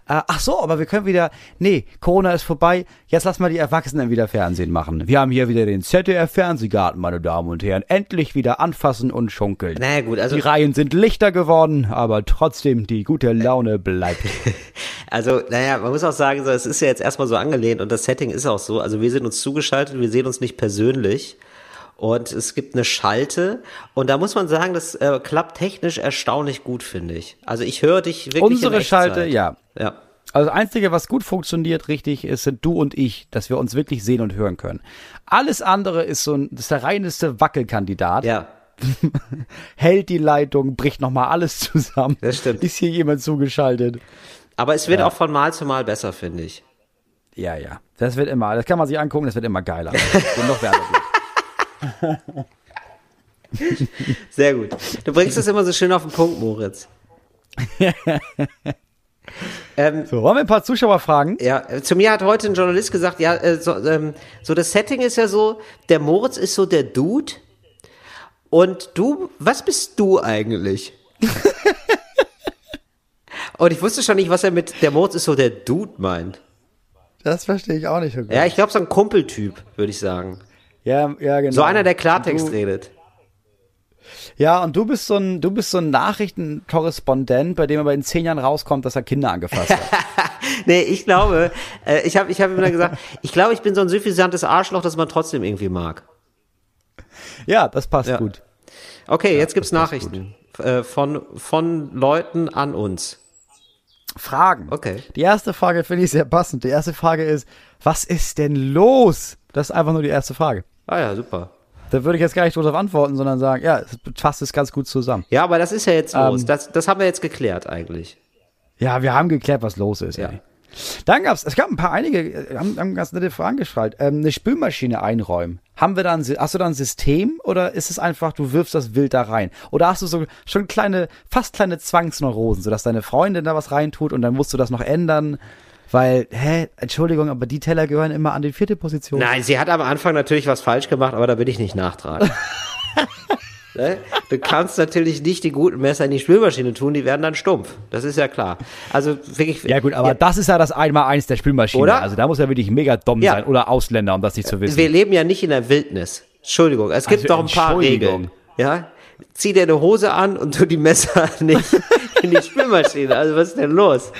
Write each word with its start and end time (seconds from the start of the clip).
Äh, 0.08 0.20
ach 0.26 0.40
so, 0.40 0.60
aber 0.60 0.78
wir 0.80 0.86
können 0.86 1.06
wieder, 1.06 1.30
nee, 1.60 1.84
Corona 2.00 2.32
ist 2.32 2.42
vorbei. 2.42 2.84
Jetzt 3.06 3.24
lass 3.24 3.38
mal 3.38 3.48
die 3.48 3.58
Erwachsenen 3.58 4.10
wieder 4.10 4.26
Fernsehen 4.26 4.72
machen. 4.72 5.06
Wir 5.06 5.20
haben 5.20 5.30
hier 5.30 5.48
wieder 5.48 5.66
den 5.66 5.82
ZDF-Fernsehgarten, 5.82 7.00
meine 7.00 7.20
Damen 7.20 7.48
und 7.48 7.62
Herren. 7.62 7.84
Endlich 7.86 8.34
wieder 8.34 8.58
anfassen 8.60 9.12
und 9.12 9.30
schunkeln. 9.30 9.76
Naja, 9.78 10.00
gut, 10.02 10.18
also- 10.18 10.34
Die 10.34 10.42
Reihen 10.42 10.74
sind 10.74 10.94
lichter 10.94 11.30
geworden, 11.32 11.86
aber 11.88 12.24
trotzdem, 12.24 12.86
die 12.88 13.04
gute 13.04 13.32
Laune 13.32 13.78
bleibt. 13.78 14.22
Also, 15.10 15.42
naja, 15.50 15.76
man 15.76 15.92
muss 15.92 16.02
auch 16.04 16.12
sagen, 16.12 16.42
so, 16.42 16.50
es 16.50 16.64
ist 16.64 16.80
ja 16.80 16.88
jetzt 16.88 17.02
erstmal 17.02 17.28
so 17.28 17.36
angelehnt 17.36 17.82
und 17.82 17.92
das 17.92 18.04
Setting 18.04 18.30
ist 18.30 18.46
auch 18.46 18.58
so. 18.58 18.80
Also 18.80 19.02
wir 19.02 19.10
sind 19.10 19.26
uns 19.26 19.42
zugeschaltet, 19.42 19.91
wir 20.00 20.08
sehen 20.10 20.26
uns 20.26 20.40
nicht 20.40 20.56
persönlich. 20.56 21.36
Und 21.96 22.32
es 22.32 22.54
gibt 22.54 22.74
eine 22.74 22.84
Schalte. 22.84 23.62
Und 23.94 24.10
da 24.10 24.18
muss 24.18 24.34
man 24.34 24.48
sagen, 24.48 24.74
das 24.74 24.96
äh, 24.96 25.20
klappt 25.22 25.58
technisch 25.58 25.98
erstaunlich 25.98 26.64
gut, 26.64 26.82
finde 26.82 27.14
ich. 27.14 27.36
Also 27.46 27.62
ich 27.62 27.82
höre 27.82 28.02
dich 28.02 28.26
wirklich 28.26 28.42
Unsere. 28.42 28.82
Schalte, 28.82 29.24
ja. 29.24 29.56
Ja. 29.78 29.94
Also 30.32 30.46
das 30.48 30.56
Einzige, 30.56 30.90
was 30.90 31.06
gut 31.08 31.22
funktioniert, 31.22 31.88
richtig, 31.88 32.24
ist, 32.24 32.42
sind 32.44 32.64
du 32.64 32.72
und 32.72 32.94
ich, 32.98 33.28
dass 33.30 33.50
wir 33.50 33.58
uns 33.58 33.74
wirklich 33.74 34.02
sehen 34.02 34.20
und 34.20 34.34
hören 34.34 34.56
können. 34.56 34.80
Alles 35.26 35.62
andere 35.62 36.02
ist 36.04 36.24
so 36.24 36.34
ein, 36.34 36.48
das 36.50 36.60
ist 36.62 36.70
der 36.70 36.82
reineste 36.82 37.40
Wackelkandidat. 37.40 38.24
Ja. 38.24 38.48
Hält 39.76 40.08
die 40.08 40.18
Leitung, 40.18 40.74
bricht 40.74 41.00
nochmal 41.00 41.28
alles 41.28 41.58
zusammen. 41.60 42.16
Das 42.20 42.38
stimmt. 42.38 42.64
Ist 42.64 42.76
hier 42.76 42.90
jemand 42.90 43.20
zugeschaltet? 43.22 43.98
Aber 44.56 44.74
es 44.74 44.88
wird 44.88 45.00
Ja. 45.00 45.06
auch 45.06 45.12
von 45.12 45.30
Mal 45.30 45.52
zu 45.52 45.64
Mal 45.64 45.84
besser, 45.84 46.12
finde 46.12 46.42
ich. 46.44 46.64
Ja, 47.34 47.56
ja. 47.56 47.80
Das 47.98 48.16
wird 48.16 48.28
immer, 48.28 48.54
das 48.54 48.64
kann 48.64 48.78
man 48.78 48.86
sich 48.86 48.98
angucken, 48.98 49.26
das 49.26 49.34
wird 49.34 49.44
immer 49.44 49.62
geiler. 49.62 49.92
Und 50.36 50.48
noch 50.48 50.60
Werbeblock. 50.62 51.02
Sehr 54.30 54.54
gut. 54.54 54.70
Du 55.04 55.12
bringst 55.12 55.36
es 55.36 55.46
immer 55.46 55.64
so 55.64 55.72
schön 55.72 55.92
auf 55.92 56.02
den 56.02 56.10
Punkt, 56.10 56.40
Moritz. 56.40 56.88
ähm, 59.76 60.06
So, 60.06 60.22
wollen 60.22 60.36
wir 60.36 60.40
ein 60.40 60.46
paar 60.46 60.64
Zuschauer 60.64 60.98
fragen? 60.98 61.36
ja, 61.40 61.62
äh, 61.68 61.82
zu 61.82 61.96
mir 61.96 62.12
hat 62.12 62.22
heute 62.22 62.48
ein 62.48 62.54
Journalist 62.54 62.92
gesagt, 62.92 63.20
ja, 63.20 63.34
äh, 63.34 63.60
so, 63.60 63.76
ähm, 63.86 64.14
so 64.42 64.54
das 64.54 64.72
Setting 64.72 65.00
ist 65.00 65.16
ja 65.16 65.28
so, 65.28 65.60
der 65.88 66.00
Moritz 66.00 66.36
ist 66.36 66.54
so 66.54 66.66
der 66.66 66.82
Dude 66.82 67.32
und 68.50 68.90
du, 68.94 69.30
was 69.38 69.64
bist 69.64 69.98
du 70.00 70.20
eigentlich? 70.20 70.92
und 73.58 73.72
ich 73.72 73.80
wusste 73.82 74.02
schon 74.02 74.16
nicht, 74.16 74.30
was 74.30 74.44
er 74.44 74.50
mit 74.50 74.82
der 74.82 74.90
Moritz 74.90 75.14
ist 75.14 75.24
so 75.24 75.34
der 75.34 75.50
Dude 75.50 75.92
meint. 75.98 76.40
Das 77.24 77.44
verstehe 77.44 77.76
ich 77.76 77.86
auch 77.86 78.00
nicht 78.00 78.14
so. 78.14 78.20
Ja, 78.22 78.46
ich 78.46 78.54
glaube, 78.54 78.72
so 78.72 78.78
ein 78.78 78.88
Kumpeltyp, 78.88 79.62
würde 79.76 79.90
ich 79.90 79.98
sagen. 79.98 80.40
ja, 80.84 81.14
ja, 81.20 81.40
genau. 81.40 81.52
So 81.52 81.62
einer, 81.62 81.82
der 81.84 81.94
Klartext 81.94 82.48
du, 82.48 82.52
redet. 82.52 82.90
Ja, 84.36 84.62
und 84.64 84.74
du 84.76 84.84
bist 84.84 85.06
so 85.06 85.16
ein, 85.16 85.40
du 85.40 85.50
bist 85.50 85.70
so 85.70 85.78
ein 85.78 85.90
Nachrichtenkorrespondent, 85.90 87.54
bei 87.56 87.66
dem 87.66 87.78
aber 87.80 87.94
in 87.94 88.02
zehn 88.02 88.24
Jahren 88.24 88.38
rauskommt, 88.38 88.84
dass 88.84 88.96
er 88.96 89.02
Kinder 89.02 89.30
angefasst 89.30 89.70
hat. 89.70 89.80
Nee, 90.66 90.82
ich 90.82 91.04
glaube, 91.04 91.52
äh, 91.86 92.02
ich 92.06 92.16
habe 92.16 92.30
ich 92.30 92.40
hab 92.40 92.50
immer 92.50 92.70
gesagt, 92.70 92.98
ich 93.22 93.32
glaube, 93.32 93.54
ich 93.54 93.62
bin 93.62 93.74
so 93.76 93.80
ein 93.80 93.88
suffisantes 93.88 94.42
Arschloch, 94.44 94.82
das 94.82 94.96
man 94.96 95.08
trotzdem 95.08 95.44
irgendwie 95.44 95.68
mag. 95.68 96.02
ja, 97.46 97.68
das 97.68 97.86
passt 97.86 98.08
Ja. 98.10 98.16
gut. 98.18 98.42
Okay, 99.06 99.38
jetzt 99.38 99.54
gibt's 99.54 99.70
Nachrichten 99.72 100.34
äh, 100.58 100.82
von, 100.82 101.22
von 101.36 101.94
Leuten 101.94 102.48
an 102.48 102.74
uns. 102.74 103.21
Fragen. 104.16 104.68
Okay. 104.70 105.02
Die 105.16 105.22
erste 105.22 105.52
Frage 105.52 105.84
finde 105.84 106.04
ich 106.04 106.10
sehr 106.10 106.24
passend. 106.24 106.64
Die 106.64 106.68
erste 106.68 106.92
Frage 106.92 107.24
ist, 107.24 107.46
was 107.82 108.04
ist 108.04 108.38
denn 108.38 108.54
los? 108.54 109.38
Das 109.52 109.70
ist 109.70 109.76
einfach 109.76 109.92
nur 109.92 110.02
die 110.02 110.08
erste 110.08 110.34
Frage. 110.34 110.64
Ah 110.86 110.98
ja, 110.98 111.14
super. 111.14 111.50
Da 111.90 112.04
würde 112.04 112.16
ich 112.16 112.22
jetzt 112.22 112.34
gar 112.34 112.44
nicht 112.44 112.56
darauf 112.56 112.74
antworten, 112.74 113.16
sondern 113.16 113.38
sagen, 113.38 113.62
ja, 113.62 113.80
es 113.80 113.98
fasst 114.16 114.40
es 114.40 114.52
ganz 114.52 114.72
gut 114.72 114.86
zusammen. 114.86 115.24
Ja, 115.28 115.44
aber 115.44 115.58
das 115.58 115.72
ist 115.72 115.84
ja 115.86 115.92
jetzt 115.92 116.14
los. 116.14 116.40
Ähm. 116.40 116.46
das, 116.46 116.72
das 116.72 116.88
haben 116.88 117.00
wir 117.00 117.06
jetzt 117.06 117.20
geklärt 117.20 117.68
eigentlich. 117.68 118.16
Ja, 118.78 119.02
wir 119.02 119.14
haben 119.14 119.28
geklärt, 119.28 119.62
was 119.62 119.76
los 119.76 120.00
ist. 120.00 120.16
Ja. 120.16 120.30
Ey. 120.30 120.40
Dann 121.04 121.22
gab's, 121.22 121.44
es 121.44 121.54
gab 121.54 121.68
ein 121.68 121.76
paar 121.76 121.92
einige, 121.92 122.18
äh, 122.20 122.56
haben, 122.56 122.78
haben 122.78 122.94
ganz 122.94 123.12
nette 123.12 123.30
Fragen 123.30 123.58
gestellt. 123.58 123.96
Ähm, 123.98 124.18
eine 124.18 124.32
Spülmaschine 124.32 125.02
einräumen. 125.02 125.60
Haben 125.76 125.96
wir 125.96 126.04
dann, 126.04 126.22
hast 126.22 126.54
du 126.54 126.58
da 126.58 126.66
ein 126.66 126.74
System 126.74 127.40
oder 127.44 127.72
ist 127.72 127.90
es 127.90 127.98
einfach, 127.98 128.32
du 128.32 128.52
wirfst 128.52 128.74
das 128.74 128.94
wild 128.94 129.14
da 129.14 129.22
rein? 129.22 129.50
Oder 129.70 129.88
hast 129.88 130.02
du 130.02 130.06
so 130.06 130.26
schon 130.44 130.68
kleine, 130.68 131.08
fast 131.30 131.54
kleine 131.54 131.78
Zwangsneurosen, 131.78 132.62
sodass 132.62 132.82
deine 132.82 133.02
Freundin 133.02 133.44
da 133.44 133.54
was 133.54 133.70
reintut 133.70 134.12
und 134.12 134.22
dann 134.22 134.34
musst 134.34 134.52
du 134.52 134.56
das 134.58 134.70
noch 134.70 134.80
ändern? 134.80 135.38
Weil, 135.90 136.26
hä, 136.30 136.68
Entschuldigung, 136.76 137.28
aber 137.28 137.46
die 137.46 137.60
Teller 137.60 137.86
gehören 137.86 138.12
immer 138.12 138.32
an 138.32 138.42
die 138.42 138.52
vierte 138.52 138.76
Position. 138.76 139.20
Nein, 139.20 139.42
sie 139.42 139.58
hat 139.58 139.68
am 139.68 139.82
Anfang 139.82 140.14
natürlich 140.14 140.46
was 140.46 140.62
falsch 140.62 140.88
gemacht, 140.88 141.14
aber 141.14 141.26
da 141.26 141.38
will 141.38 141.48
ich 141.48 141.58
nicht 141.58 141.74
nachtragen. 141.74 142.30
ne? 143.74 143.98
Du 144.30 144.38
kannst 144.38 144.78
natürlich 144.78 145.22
nicht 145.22 145.44
die 145.44 145.50
guten 145.52 145.80
Messer 145.80 146.04
in 146.04 146.10
die 146.10 146.18
Spülmaschine 146.18 146.74
tun, 146.74 146.94
die 146.94 147.04
werden 147.04 147.22
dann 147.22 147.34
stumpf. 147.34 147.68
Das 147.90 148.04
ist 148.04 148.16
ja 148.16 148.28
klar. 148.28 148.58
Also 148.92 149.18
wirklich. 149.36 149.62
Ja 149.64 149.80
gut, 149.80 149.92
aber 149.94 150.14
das 150.14 150.36
ist 150.38 150.48
ja 150.48 150.58
das 150.58 150.72
Einmal-Eins 150.72 151.26
der 151.26 151.36
Spülmaschine. 151.36 151.82
Oder? 151.82 152.02
Also 152.02 152.16
da 152.16 152.26
muss 152.26 152.38
er 152.38 152.48
wirklich 152.48 152.70
mega 152.70 152.96
dumm 152.96 153.22
Ja. 153.22 153.32
sein 153.32 153.44
oder 153.44 153.68
Ausländer, 153.68 154.14
um 154.14 154.20
das 154.22 154.36
nicht 154.36 154.48
zu 154.48 154.60
wissen. 154.60 154.76
Wir 154.76 154.88
leben 154.88 155.12
ja 155.12 155.24
nicht 155.24 155.42
in 155.42 155.50
der 155.50 155.68
Wildnis. 155.68 156.24
Entschuldigung, 156.40 156.90
es 156.90 157.06
gibt 157.06 157.22
Also, 157.30 157.34
doch 157.34 157.40
ein 157.40 157.54
paar. 157.54 157.78
Regeln. 157.78 158.30
Ja? 158.56 158.88
Zieh 159.34 159.52
dir 159.52 159.62
eine 159.62 159.80
Hose 159.80 160.12
an 160.12 160.36
und 160.36 160.56
tu 160.56 160.66
die 160.66 160.76
Messer 160.76 161.28
nicht 161.40 161.64
in 162.22 162.30
die 162.30 162.42
Spülmaschine. 162.42 163.16
Also 163.16 163.36
was 163.36 163.48
ist 163.48 163.58
denn 163.58 163.70
los? 163.70 164.12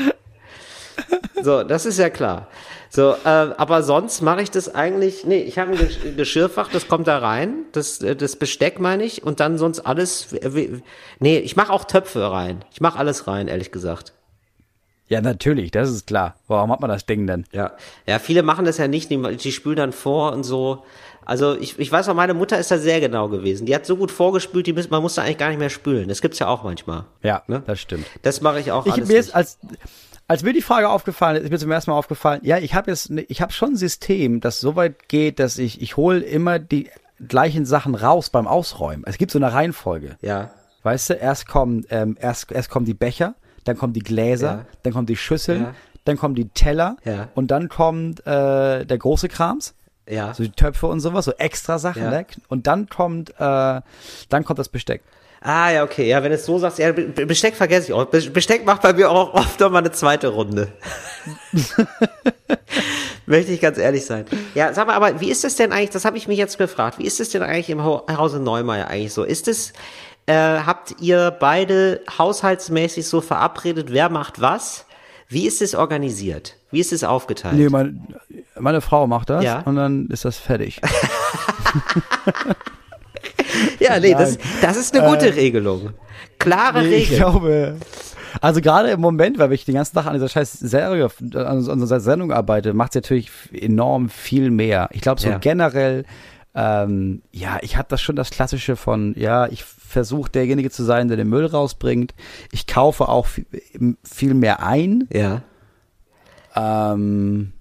So, 1.43 1.63
das 1.65 1.87
ist 1.87 1.99
ja 1.99 2.09
klar. 2.11 2.49
So, 2.91 3.13
äh, 3.25 3.29
aber 3.29 3.83
sonst 3.83 4.21
mache 4.21 4.43
ich 4.43 4.51
das 4.51 4.75
eigentlich, 4.75 5.25
nee, 5.25 5.41
ich 5.41 5.59
habe 5.59 5.73
ein 5.73 5.79
Gesch- 5.79 6.15
Geschirrfach, 6.15 6.69
das 6.71 6.89
kommt 6.89 7.07
da 7.09 7.19
rein, 7.19 7.65
das, 7.73 8.01
äh, 8.03 8.15
das 8.15 8.37
Besteck 8.37 8.79
meine 8.81 9.03
ich, 9.05 9.23
und 9.25 9.41
dann 9.41 9.57
sonst 9.59 9.81
alles, 9.81 10.29
nee, 11.19 11.39
ich 11.39 11.57
mache 11.57 11.73
auch 11.73 11.85
Töpfe 11.85 12.31
rein. 12.31 12.65
Ich 12.73 12.81
mache 12.81 12.99
alles 12.99 13.27
rein, 13.27 13.49
ehrlich 13.49 13.73
gesagt. 13.73 14.13
ja, 15.09 15.21
natürlich, 15.21 15.71
das 15.71 15.91
ist 15.91 16.07
klar. 16.07 16.37
Warum 16.49 16.71
hat 16.73 16.81
man 16.81 16.89
das 16.91 17.05
Ding 17.07 17.27
denn? 17.27 17.45
Ja, 17.53 17.73
ja, 18.07 18.19
viele 18.19 18.43
machen 18.43 18.65
das 18.65 18.79
ja 18.79 18.89
nicht, 18.89 19.11
die, 19.11 19.37
die 19.37 19.53
spülen 19.53 19.77
dann 19.77 19.93
vor 19.93 20.33
und 20.33 20.43
so. 20.45 20.85
Also 21.25 21.55
ich, 21.57 21.79
ich 21.79 21.93
weiß 21.93 22.09
auch, 22.09 22.15
meine 22.15 22.35
Mutter 22.35 22.59
ist 22.59 22.71
da 22.71 22.79
sehr 22.79 23.01
genau 23.01 23.29
gewesen. 23.29 23.65
Die 23.67 23.75
hat 23.75 23.87
so 23.87 23.97
gut 23.97 24.11
vorgespült, 24.11 24.67
die, 24.67 24.73
muss- 24.73 24.91
man 24.91 25.03
musste 25.03 25.23
eigentlich 25.23 25.39
gar 25.39 25.49
nicht 25.51 25.59
mehr 25.59 25.71
spülen. 25.71 26.09
Das 26.09 26.21
gibt's 26.21 26.39
ja 26.41 26.49
auch 26.49 26.63
manchmal. 26.65 27.05
Ja, 27.23 27.43
Ne? 27.47 27.63
das 27.67 27.79
stimmt. 27.81 28.07
Das 28.23 28.41
mache 28.41 28.59
ich 28.61 28.73
auch 28.73 28.87
Ich, 28.87 28.93
alles 28.95 29.09
mir 29.09 29.19
ist, 29.19 29.27
nicht. 29.27 29.37
als, 29.37 29.59
als 30.29 30.43
mir 30.43 30.53
die 30.53 30.63
Frage 30.63 30.89
aufgefallen 30.89 31.37
ist, 31.37 31.45
ist 31.45 31.51
mir 31.51 31.59
zum 31.59 31.71
ersten 31.71 31.91
Mal 31.91 31.97
aufgefallen, 31.99 32.41
ja, 32.45 32.59
ich 32.59 32.75
habe 32.75 32.91
jetzt, 32.91 33.11
ne- 33.11 33.27
ich 33.29 33.43
habe 33.43 33.53
schon 33.53 33.71
ein 33.71 33.77
System, 33.77 34.41
das 34.41 34.61
so 34.61 34.77
weit 34.77 35.09
geht, 35.09 35.39
dass 35.39 35.59
ich, 35.59 35.83
ich 35.83 35.97
hole 35.97 36.21
immer 36.21 36.59
die 36.59 36.89
gleichen 37.29 37.65
Sachen 37.67 37.95
raus 37.95 38.31
beim 38.31 38.47
Ausräumen. 38.47 39.05
Es 39.07 39.19
gibt 39.19 39.31
so 39.31 39.39
eine 39.39 39.53
Reihenfolge. 39.53 40.17
Ja, 40.21 40.51
Weißt 40.85 41.11
du, 41.11 41.15
erst 41.15 41.47
kommen, 41.47 41.87
ähm, 41.91 42.17
erst, 42.21 42.51
erst 42.51 42.69
kommen 42.69 42.87
die 42.87 42.95
Becher, 42.95 43.37
dann 43.63 43.77
kommen 43.79 43.93
die 43.93 44.01
Gläser, 44.01 44.47
Ja. 44.53 44.67
dann 44.83 44.93
kommen 44.93 45.07
die 45.07 45.15
Schüsseln, 45.17 45.63
Ja. 45.63 45.75
dann 46.07 46.17
kommen 46.17 46.35
die 46.35 46.49
Teller 46.49 46.97
Ja. 47.05 47.29
und 47.37 47.53
dann 47.53 47.69
kommt 47.69 48.27
äh, 48.27 48.85
der 48.85 48.99
große 48.99 49.29
Krams, 49.29 49.75
ja. 50.09 50.35
so 50.35 50.43
die 50.43 50.51
Töpfe 50.51 50.89
und 50.89 50.99
sowas, 50.99 51.27
so 51.27 51.33
extra 51.35 51.79
Sachen, 51.79 52.11
ne? 52.11 52.27
Und 52.49 52.67
dann 52.67 52.89
kommt, 52.89 53.31
äh, 53.31 53.35
dann 53.39 54.45
kommt 54.45 54.59
das 54.59 54.69
Besteck. 54.71 55.03
Ah, 55.45 55.71
ja, 55.71 55.83
okay. 55.85 56.09
Ja, 56.09 56.23
wenn 56.23 56.31
du 56.31 56.37
es 56.37 56.47
so 56.47 56.59
sagst, 56.59 56.79
ja, 56.79 56.93
Be- 56.93 57.03
Besteck 57.27 57.57
vergesse 57.57 57.89
ich 57.89 57.93
auch. 57.93 58.05
Be- 58.05 58.31
Besteck 58.31 58.65
macht 58.65 58.83
bei 58.83 58.93
mir 58.93 59.11
auch 59.11 59.35
oft 59.35 59.59
noch 59.61 59.71
mal 59.71 59.79
eine 59.79 59.91
zweite 59.93 60.29
Runde. 60.29 60.69
Möchte 63.27 63.53
ich 63.53 63.61
ganz 63.61 63.79
ehrlich 63.79 64.05
sein. 64.05 64.25
Ja, 64.55 64.73
sag 64.73 64.87
mal, 64.87 64.95
aber 64.95 65.21
wie 65.21 65.31
ist 65.31 65.45
es 65.45 65.57
denn 65.57 65.73
eigentlich, 65.73 65.91
das 65.91 66.05
habe 66.05 66.17
ich 66.17 66.29
mich 66.29 66.39
jetzt 66.39 66.59
gefragt, 66.59 66.99
wie 66.99 67.05
ist 67.07 67.21
es 67.21 67.31
denn 67.31 67.43
eigentlich 67.43 67.71
im 67.71 67.83
Hau- 67.83 68.07
Hause 68.09 68.41
Neumeier 68.41 68.89
eigentlich 68.89 69.13
so? 69.13 69.23
Ist 69.25 69.49
es, 69.49 69.73
äh, 70.27 70.35
habt 70.35 70.97
ihr 71.01 71.31
beide 71.31 72.01
haushaltsmäßig 72.19 73.07
so 73.07 73.21
verabredet, 73.21 73.89
wer 73.93 74.09
macht 74.11 74.41
was? 74.41 74.87
Wie 75.29 75.47
ist 75.47 75.63
es 75.63 75.75
organisiert? 75.75 76.57
Wie 76.71 76.81
ist 76.81 76.93
es 76.93 77.05
aufgeteilt? 77.05 77.55
Nee, 77.55 77.69
meine, 77.69 77.95
meine 78.59 78.81
Frau 78.81 79.07
macht 79.07 79.31
das 79.31 79.45
Ja. 79.45 79.61
und 79.61 79.77
dann 79.77 80.07
ist 80.09 80.25
das 80.25 80.37
fertig. 80.37 80.81
ja, 83.81 83.99
nee, 84.01 84.13
das, 84.13 84.39
das 84.61 84.77
ist 84.77 84.97
eine 84.97 85.09
gute 85.09 85.35
Regelung. 85.35 85.91
Klare 86.39 86.83
Nee, 86.83 86.95
ich 86.97 87.11
Regeln. 87.11 87.19
glaube, 87.21 87.77
also 88.41 88.61
gerade 88.61 88.91
im 88.91 89.01
Moment, 89.01 89.39
weil 89.39 89.53
ich 89.53 89.65
den 89.65 89.75
ganzen 89.75 89.95
Tag 89.95 90.07
an 90.07 90.15
dieser 90.15 90.29
scheiß 90.29 90.53
Serie, 90.53 91.09
an 91.35 91.69
unserer 91.69 92.01
Sendung 92.01 92.33
arbeite, 92.33 92.73
macht 92.75 92.93
es 92.93 92.97
natürlich 92.97 93.31
enorm 93.53 94.09
viel 94.09 94.51
mehr. 94.51 94.89
Ich 94.93 95.01
glaube 95.03 95.21
so 95.21 95.29
Ja. 95.29 95.39
generell, 95.39 96.05
ähm, 96.55 97.23
ja, 97.31 97.59
ich 97.63 97.77
habe 97.77 97.87
das 97.89 98.01
schon 98.03 98.17
das 98.17 98.31
Klassische 98.31 98.77
von, 98.77 99.15
ja, 99.17 99.47
ich 99.49 99.65
versuche 99.65 100.31
derjenige 100.31 100.71
zu 100.71 100.83
sein, 100.85 101.09
der 101.09 101.17
den 101.17 101.29
Müll 101.29 101.47
rausbringt. 101.47 102.15
Ich 102.51 102.67
kaufe 102.67 103.09
auch 103.09 103.27
viel, 103.27 103.47
viel 104.03 104.35
mehr 104.35 104.65
ein. 104.65 105.07
Ja. 105.13 105.43
Ähm, 106.55 107.53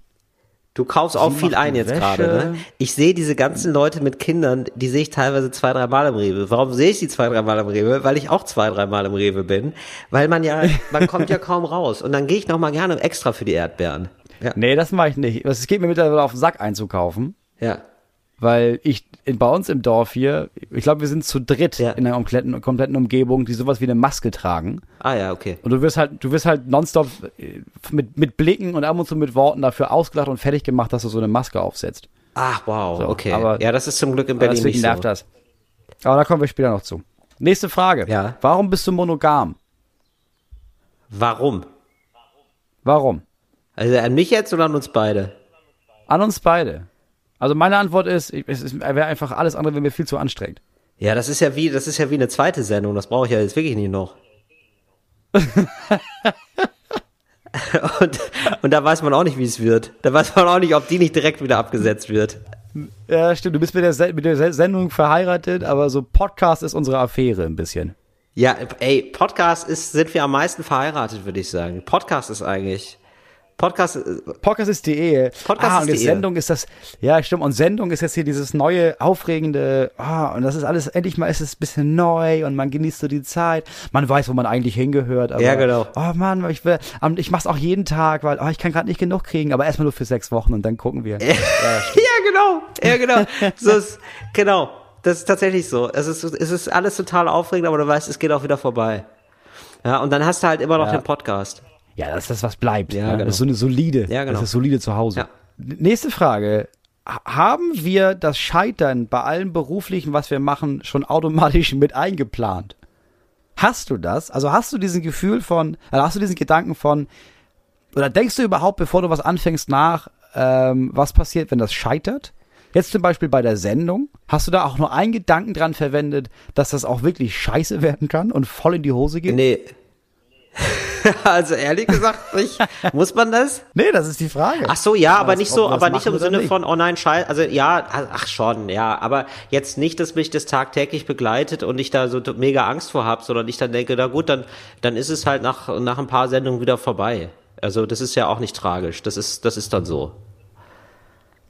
Du 0.74 0.86
kaufst 0.86 1.18
auch 1.18 1.32
viel 1.32 1.54
ein 1.54 1.74
jetzt 1.74 1.90
Wäsche. 1.90 2.00
gerade, 2.00 2.26
ne? 2.26 2.54
Ich 2.78 2.94
sehe 2.94 3.12
diese 3.12 3.34
ganzen 3.36 3.74
Leute 3.74 4.02
mit 4.02 4.18
Kindern, 4.18 4.64
die 4.74 4.88
sehe 4.88 5.02
ich 5.02 5.10
teilweise 5.10 5.50
zwei, 5.50 5.74
drei 5.74 5.86
Mal 5.86 6.06
im 6.06 6.14
Rewe. 6.14 6.48
Warum 6.48 6.72
sehe 6.72 6.90
ich 6.90 6.98
die 6.98 7.08
zwei, 7.08 7.28
drei 7.28 7.42
Mal 7.42 7.58
im 7.58 7.66
Rewe? 7.66 8.04
Weil 8.04 8.16
ich 8.16 8.30
auch 8.30 8.44
zwei, 8.44 8.70
drei 8.70 8.86
Mal 8.86 9.04
im 9.04 9.12
Rewe 9.12 9.44
bin. 9.44 9.74
Weil 10.10 10.28
man 10.28 10.44
ja, 10.44 10.62
man 10.90 11.06
kommt 11.06 11.28
ja 11.28 11.36
kaum 11.36 11.66
raus. 11.66 12.00
Und 12.00 12.12
dann 12.12 12.26
gehe 12.26 12.38
ich 12.38 12.48
noch 12.48 12.58
mal 12.58 12.72
gerne 12.72 12.98
extra 13.00 13.32
für 13.32 13.44
die 13.44 13.52
Erdbeeren. 13.52 14.08
Ja. 14.40 14.52
nee, 14.56 14.74
das 14.74 14.92
mache 14.92 15.10
ich 15.10 15.16
nicht. 15.18 15.44
Es 15.44 15.66
geht 15.66 15.80
mir 15.80 15.88
mittlerweile 15.88 16.22
auf 16.22 16.32
den 16.32 16.40
Sack 16.40 16.60
einzukaufen. 16.60 17.34
Ja. 17.60 17.82
Weil 18.42 18.80
ich 18.82 19.04
in, 19.24 19.38
bei 19.38 19.48
uns 19.48 19.68
im 19.68 19.82
Dorf 19.82 20.12
hier, 20.12 20.50
ich 20.70 20.82
glaube, 20.82 21.00
wir 21.02 21.06
sind 21.08 21.24
zu 21.24 21.40
dritt 21.40 21.78
Ja. 21.78 21.92
in 21.92 22.04
einer 22.04 22.16
kompletten, 22.16 22.60
kompletten 22.60 22.96
Umgebung, 22.96 23.44
die 23.44 23.54
sowas 23.54 23.80
wie 23.80 23.84
eine 23.84 23.94
Maske 23.94 24.32
tragen. 24.32 24.80
Ah 24.98 25.14
ja, 25.14 25.30
okay. 25.32 25.58
Und 25.62 25.70
du 25.70 25.80
wirst 25.80 25.96
halt, 25.96 26.24
du 26.24 26.32
wirst 26.32 26.44
halt 26.44 26.66
nonstop 26.66 27.06
äh, 27.38 27.60
mit, 27.92 28.18
mit 28.18 28.36
Blicken 28.36 28.74
und 28.74 28.82
ab 28.84 28.98
und 28.98 29.06
zu 29.06 29.14
mit 29.14 29.36
Worten 29.36 29.62
dafür 29.62 29.92
ausgelacht 29.92 30.26
und 30.26 30.38
fertig 30.38 30.64
gemacht, 30.64 30.92
dass 30.92 31.02
du 31.02 31.08
so 31.08 31.18
eine 31.18 31.28
Maske 31.28 31.60
aufsetzt. 31.60 32.08
Ach, 32.34 32.62
wow, 32.66 32.98
So, 32.98 33.08
okay. 33.08 33.30
aber- 33.32 33.60
ja, 33.62 33.70
das 33.70 33.86
ist 33.86 33.98
zum 33.98 34.12
Glück 34.12 34.28
in 34.28 34.38
Berlin 34.40 34.56
Deswegen 34.56 34.74
nicht 34.74 34.82
nervt 34.82 35.04
so. 35.04 35.08
das. 35.08 35.24
Aber 36.02 36.16
da 36.16 36.24
kommen 36.24 36.40
wir 36.40 36.48
später 36.48 36.70
noch 36.70 36.82
zu. 36.82 37.00
Nächste 37.38 37.68
Frage. 37.68 38.06
Ja. 38.08 38.36
Warum 38.40 38.70
bist 38.70 38.84
du 38.88 38.92
monogam? 38.92 39.54
Warum? 41.10 41.64
Warum? 42.82 43.22
Also 43.76 43.96
an 43.98 44.14
mich 44.14 44.30
jetzt 44.30 44.52
oder 44.52 44.64
an 44.64 44.74
uns 44.74 44.88
beide? 44.88 45.32
An 46.08 46.20
uns 46.22 46.40
beide. 46.40 46.88
Also 47.42 47.56
meine 47.56 47.76
Antwort 47.76 48.06
ist, 48.06 48.32
es 48.32 48.78
wäre 48.78 49.04
einfach 49.04 49.32
alles 49.32 49.56
andere, 49.56 49.74
wäre 49.74 49.80
mir 49.80 49.90
viel 49.90 50.06
zu 50.06 50.16
anstrengend. 50.16 50.62
Ja, 50.98 51.16
das 51.16 51.28
ist 51.28 51.40
ja 51.40 51.56
wie, 51.56 51.70
das 51.70 51.88
ist 51.88 51.98
ja 51.98 52.08
wie 52.08 52.14
eine 52.14 52.28
zweite 52.28 52.62
Sendung. 52.62 52.94
Das 52.94 53.08
brauche 53.08 53.26
ich 53.26 53.32
ja 53.32 53.40
jetzt 53.40 53.56
wirklich 53.56 53.74
nicht 53.74 53.90
noch. 53.90 54.14
und, 58.00 58.20
und 58.62 58.70
da 58.70 58.84
weiß 58.84 59.02
man 59.02 59.12
auch 59.12 59.24
nicht, 59.24 59.38
wie 59.38 59.42
es 59.42 59.58
wird. 59.58 59.90
Da 60.02 60.12
weiß 60.12 60.36
man 60.36 60.46
auch 60.46 60.60
nicht, 60.60 60.72
ob 60.76 60.86
die 60.86 61.00
nicht 61.00 61.16
direkt 61.16 61.42
wieder 61.42 61.58
abgesetzt 61.58 62.08
wird. 62.10 62.38
Ja, 63.08 63.34
stimmt. 63.34 63.56
Du 63.56 63.58
bist 63.58 63.74
mit 63.74 63.82
der, 63.82 64.14
mit 64.14 64.24
der 64.24 64.36
Se- 64.36 64.52
Sendung 64.52 64.90
verheiratet, 64.90 65.64
aber 65.64 65.90
so 65.90 66.00
Podcast 66.00 66.62
ist 66.62 66.74
unsere 66.74 66.98
Affäre 66.98 67.42
ein 67.44 67.56
bisschen. 67.56 67.96
Ja, 68.34 68.56
ey, 68.78 69.02
Podcast 69.02 69.68
ist, 69.68 69.90
sind 69.90 70.14
wir 70.14 70.22
am 70.22 70.30
meisten 70.30 70.62
verheiratet, 70.62 71.24
würde 71.24 71.40
ich 71.40 71.50
sagen. 71.50 71.84
Podcast 71.84 72.30
ist 72.30 72.42
eigentlich. 72.42 73.00
Podcast, 73.62 73.96
Podcast 74.42 74.68
ist 74.68 74.86
die 74.86 74.98
Ehe. 74.98 75.30
Podcast 75.44 75.72
ah, 75.72 75.76
ist 75.76 75.80
und 75.82 75.86
die 75.86 75.92
jetzt. 75.92 76.02
Sendung 76.02 76.34
ist 76.34 76.50
das, 76.50 76.66
ja, 77.00 77.22
stimmt. 77.22 77.44
Und 77.44 77.52
Sendung 77.52 77.92
ist 77.92 78.00
jetzt 78.00 78.14
hier 78.14 78.24
dieses 78.24 78.54
neue, 78.54 79.00
aufregende, 79.00 79.92
ah, 79.98 80.34
und 80.34 80.42
das 80.42 80.56
ist 80.56 80.64
alles, 80.64 80.88
endlich 80.88 81.16
mal 81.16 81.28
ist 81.28 81.40
es 81.40 81.54
ein 81.54 81.60
bisschen 81.60 81.94
neu 81.94 82.44
und 82.44 82.56
man 82.56 82.72
genießt 82.72 82.98
so 82.98 83.06
die 83.06 83.22
Zeit. 83.22 83.64
Man 83.92 84.08
weiß, 84.08 84.28
wo 84.28 84.32
man 84.32 84.46
eigentlich 84.46 84.74
hingehört. 84.74 85.30
Aber, 85.30 85.40
Ja, 85.40 85.54
genau. 85.54 85.86
Oh 85.94 86.10
Mann, 86.12 86.44
ich 86.50 86.64
will, 86.64 86.80
ich 87.14 87.30
mach's 87.30 87.46
auch 87.46 87.56
jeden 87.56 87.84
Tag, 87.84 88.24
weil, 88.24 88.40
oh, 88.42 88.48
ich 88.48 88.58
kann 88.58 88.72
gerade 88.72 88.88
nicht 88.88 88.98
genug 88.98 89.22
kriegen, 89.22 89.52
aber 89.52 89.64
erstmal 89.64 89.84
nur 89.84 89.92
für 89.92 90.06
sechs 90.06 90.32
Wochen 90.32 90.54
und 90.54 90.62
dann 90.62 90.76
gucken 90.76 91.04
wir. 91.04 91.18
ja, 91.20 91.36
genau. 92.26 92.62
Ja, 92.82 92.96
genau. 92.96 93.52
so 93.54 93.70
ist, 93.70 94.00
genau. 94.32 94.70
Das 95.02 95.18
ist 95.18 95.26
tatsächlich 95.26 95.68
so. 95.68 95.88
Es 95.88 96.08
ist, 96.08 96.24
es 96.24 96.50
ist 96.50 96.66
alles 96.66 96.96
total 96.96 97.28
aufregend, 97.28 97.68
aber 97.68 97.78
du 97.78 97.86
weißt, 97.86 98.08
es 98.08 98.18
geht 98.18 98.32
auch 98.32 98.42
wieder 98.42 98.58
vorbei. 98.58 99.04
Ja, 99.84 99.98
und 99.98 100.10
dann 100.10 100.26
hast 100.26 100.42
du 100.42 100.48
halt 100.48 100.60
immer 100.60 100.78
noch 100.78 100.86
Ja. 100.86 100.94
den 100.98 101.04
Podcast. 101.04 101.62
Ja, 101.94 102.08
das 102.14 102.24
ist 102.24 102.30
das, 102.30 102.42
was 102.42 102.56
bleibt. 102.56 102.92
Ja, 102.94 103.06
ne? 103.06 103.12
genau. 103.12 103.24
Das 103.26 103.34
ist 103.34 103.38
so 103.38 103.44
eine 103.44 103.54
solide, 103.54 104.06
Ja, 104.08 104.24
genau. 104.24 104.34
das 104.34 104.42
ist 104.44 104.50
solide 104.52 104.80
zu 104.80 104.96
Hause. 104.96 105.20
Ja. 105.20 105.28
Nächste 105.58 106.10
Frage. 106.10 106.68
Ha- 107.06 107.20
Haben 107.24 107.72
wir 107.74 108.14
das 108.14 108.38
Scheitern 108.38 109.08
bei 109.08 109.22
allem 109.22 109.52
Beruflichen, 109.52 110.12
was 110.12 110.30
wir 110.30 110.38
machen, 110.40 110.82
schon 110.84 111.04
automatisch 111.04 111.74
mit 111.74 111.94
eingeplant? 111.94 112.76
Hast 113.56 113.90
du 113.90 113.96
das? 113.98 114.30
Also 114.30 114.50
hast 114.52 114.72
du 114.72 114.78
diesen 114.78 115.02
Gefühl 115.02 115.40
von, 115.42 115.76
also 115.90 116.04
hast 116.04 116.16
du 116.16 116.20
diesen 116.20 116.34
Gedanken 116.36 116.74
von, 116.74 117.06
oder 117.94 118.08
denkst 118.08 118.36
du 118.36 118.42
überhaupt, 118.42 118.78
bevor 118.78 119.02
du 119.02 119.10
was 119.10 119.20
anfängst, 119.20 119.68
nach, 119.68 120.08
ähm, 120.34 120.90
was 120.94 121.12
passiert, 121.12 121.50
wenn 121.50 121.58
das 121.58 121.72
scheitert? 121.72 122.32
Jetzt 122.74 122.90
zum 122.90 123.02
Beispiel 123.02 123.28
bei 123.28 123.42
der 123.42 123.58
Sendung, 123.58 124.08
hast 124.28 124.46
du 124.46 124.50
da 124.50 124.64
auch 124.64 124.78
nur 124.78 124.92
einen 124.92 125.12
Gedanken 125.12 125.52
dran 125.52 125.74
verwendet, 125.74 126.30
dass 126.54 126.70
das 126.70 126.86
auch 126.86 127.02
wirklich 127.02 127.36
scheiße 127.36 127.82
werden 127.82 128.08
kann 128.08 128.32
und 128.32 128.46
voll 128.46 128.76
in 128.76 128.82
die 128.82 128.92
Hose 128.92 129.20
geht? 129.20 129.34
Nee. 129.34 129.58
also 131.24 131.54
ehrlich 131.54 131.86
gesagt, 131.86 132.34
nicht. 132.34 132.58
Muss 132.92 133.14
man 133.14 133.32
das? 133.32 133.62
Nee, 133.74 133.90
das 133.92 134.06
ist 134.06 134.20
die 134.20 134.28
Frage. 134.28 134.66
Ach 134.68 134.76
so, 134.76 134.94
ja, 134.94 135.16
aber 135.16 135.36
nicht 135.36 135.50
so, 135.50 135.68
aber 135.68 135.90
nicht 135.90 136.06
im 136.06 136.18
Sinne 136.18 136.38
nicht. 136.38 136.48
von, 136.48 136.64
oh 136.64 136.76
nein, 136.76 136.96
scheiße, 136.96 137.28
also 137.28 137.42
ja, 137.42 137.86
ach 138.12 138.26
schon, 138.26 138.68
ja, 138.68 139.00
aber 139.00 139.26
jetzt 139.50 139.78
nicht, 139.78 139.98
dass 140.00 140.14
mich 140.14 140.30
das 140.30 140.46
tagtäglich 140.46 141.06
begleitet 141.06 141.62
und 141.62 141.78
ich 141.78 141.90
da 141.90 142.08
so 142.08 142.20
mega 142.36 142.66
Angst 142.66 142.90
vor 142.90 143.04
hab, 143.04 143.22
sondern 143.22 143.48
ich 143.48 143.56
dann 143.56 143.72
denke, 143.72 143.94
na 143.96 144.06
gut, 144.06 144.28
dann, 144.28 144.44
dann 144.80 144.96
ist 144.96 145.08
es 145.08 145.26
halt 145.26 145.42
nach, 145.42 145.68
nach 145.80 145.98
ein 145.98 146.06
paar 146.06 146.28
Sendungen 146.28 146.60
wieder 146.60 146.78
vorbei. 146.78 147.30
Also 147.60 147.86
das 147.86 148.00
ist 148.00 148.14
ja 148.14 148.26
auch 148.26 148.38
nicht 148.38 148.56
tragisch, 148.56 149.02
das 149.02 149.16
ist, 149.16 149.44
das 149.44 149.56
ist 149.56 149.72
dann 149.72 149.84
so. 149.84 150.12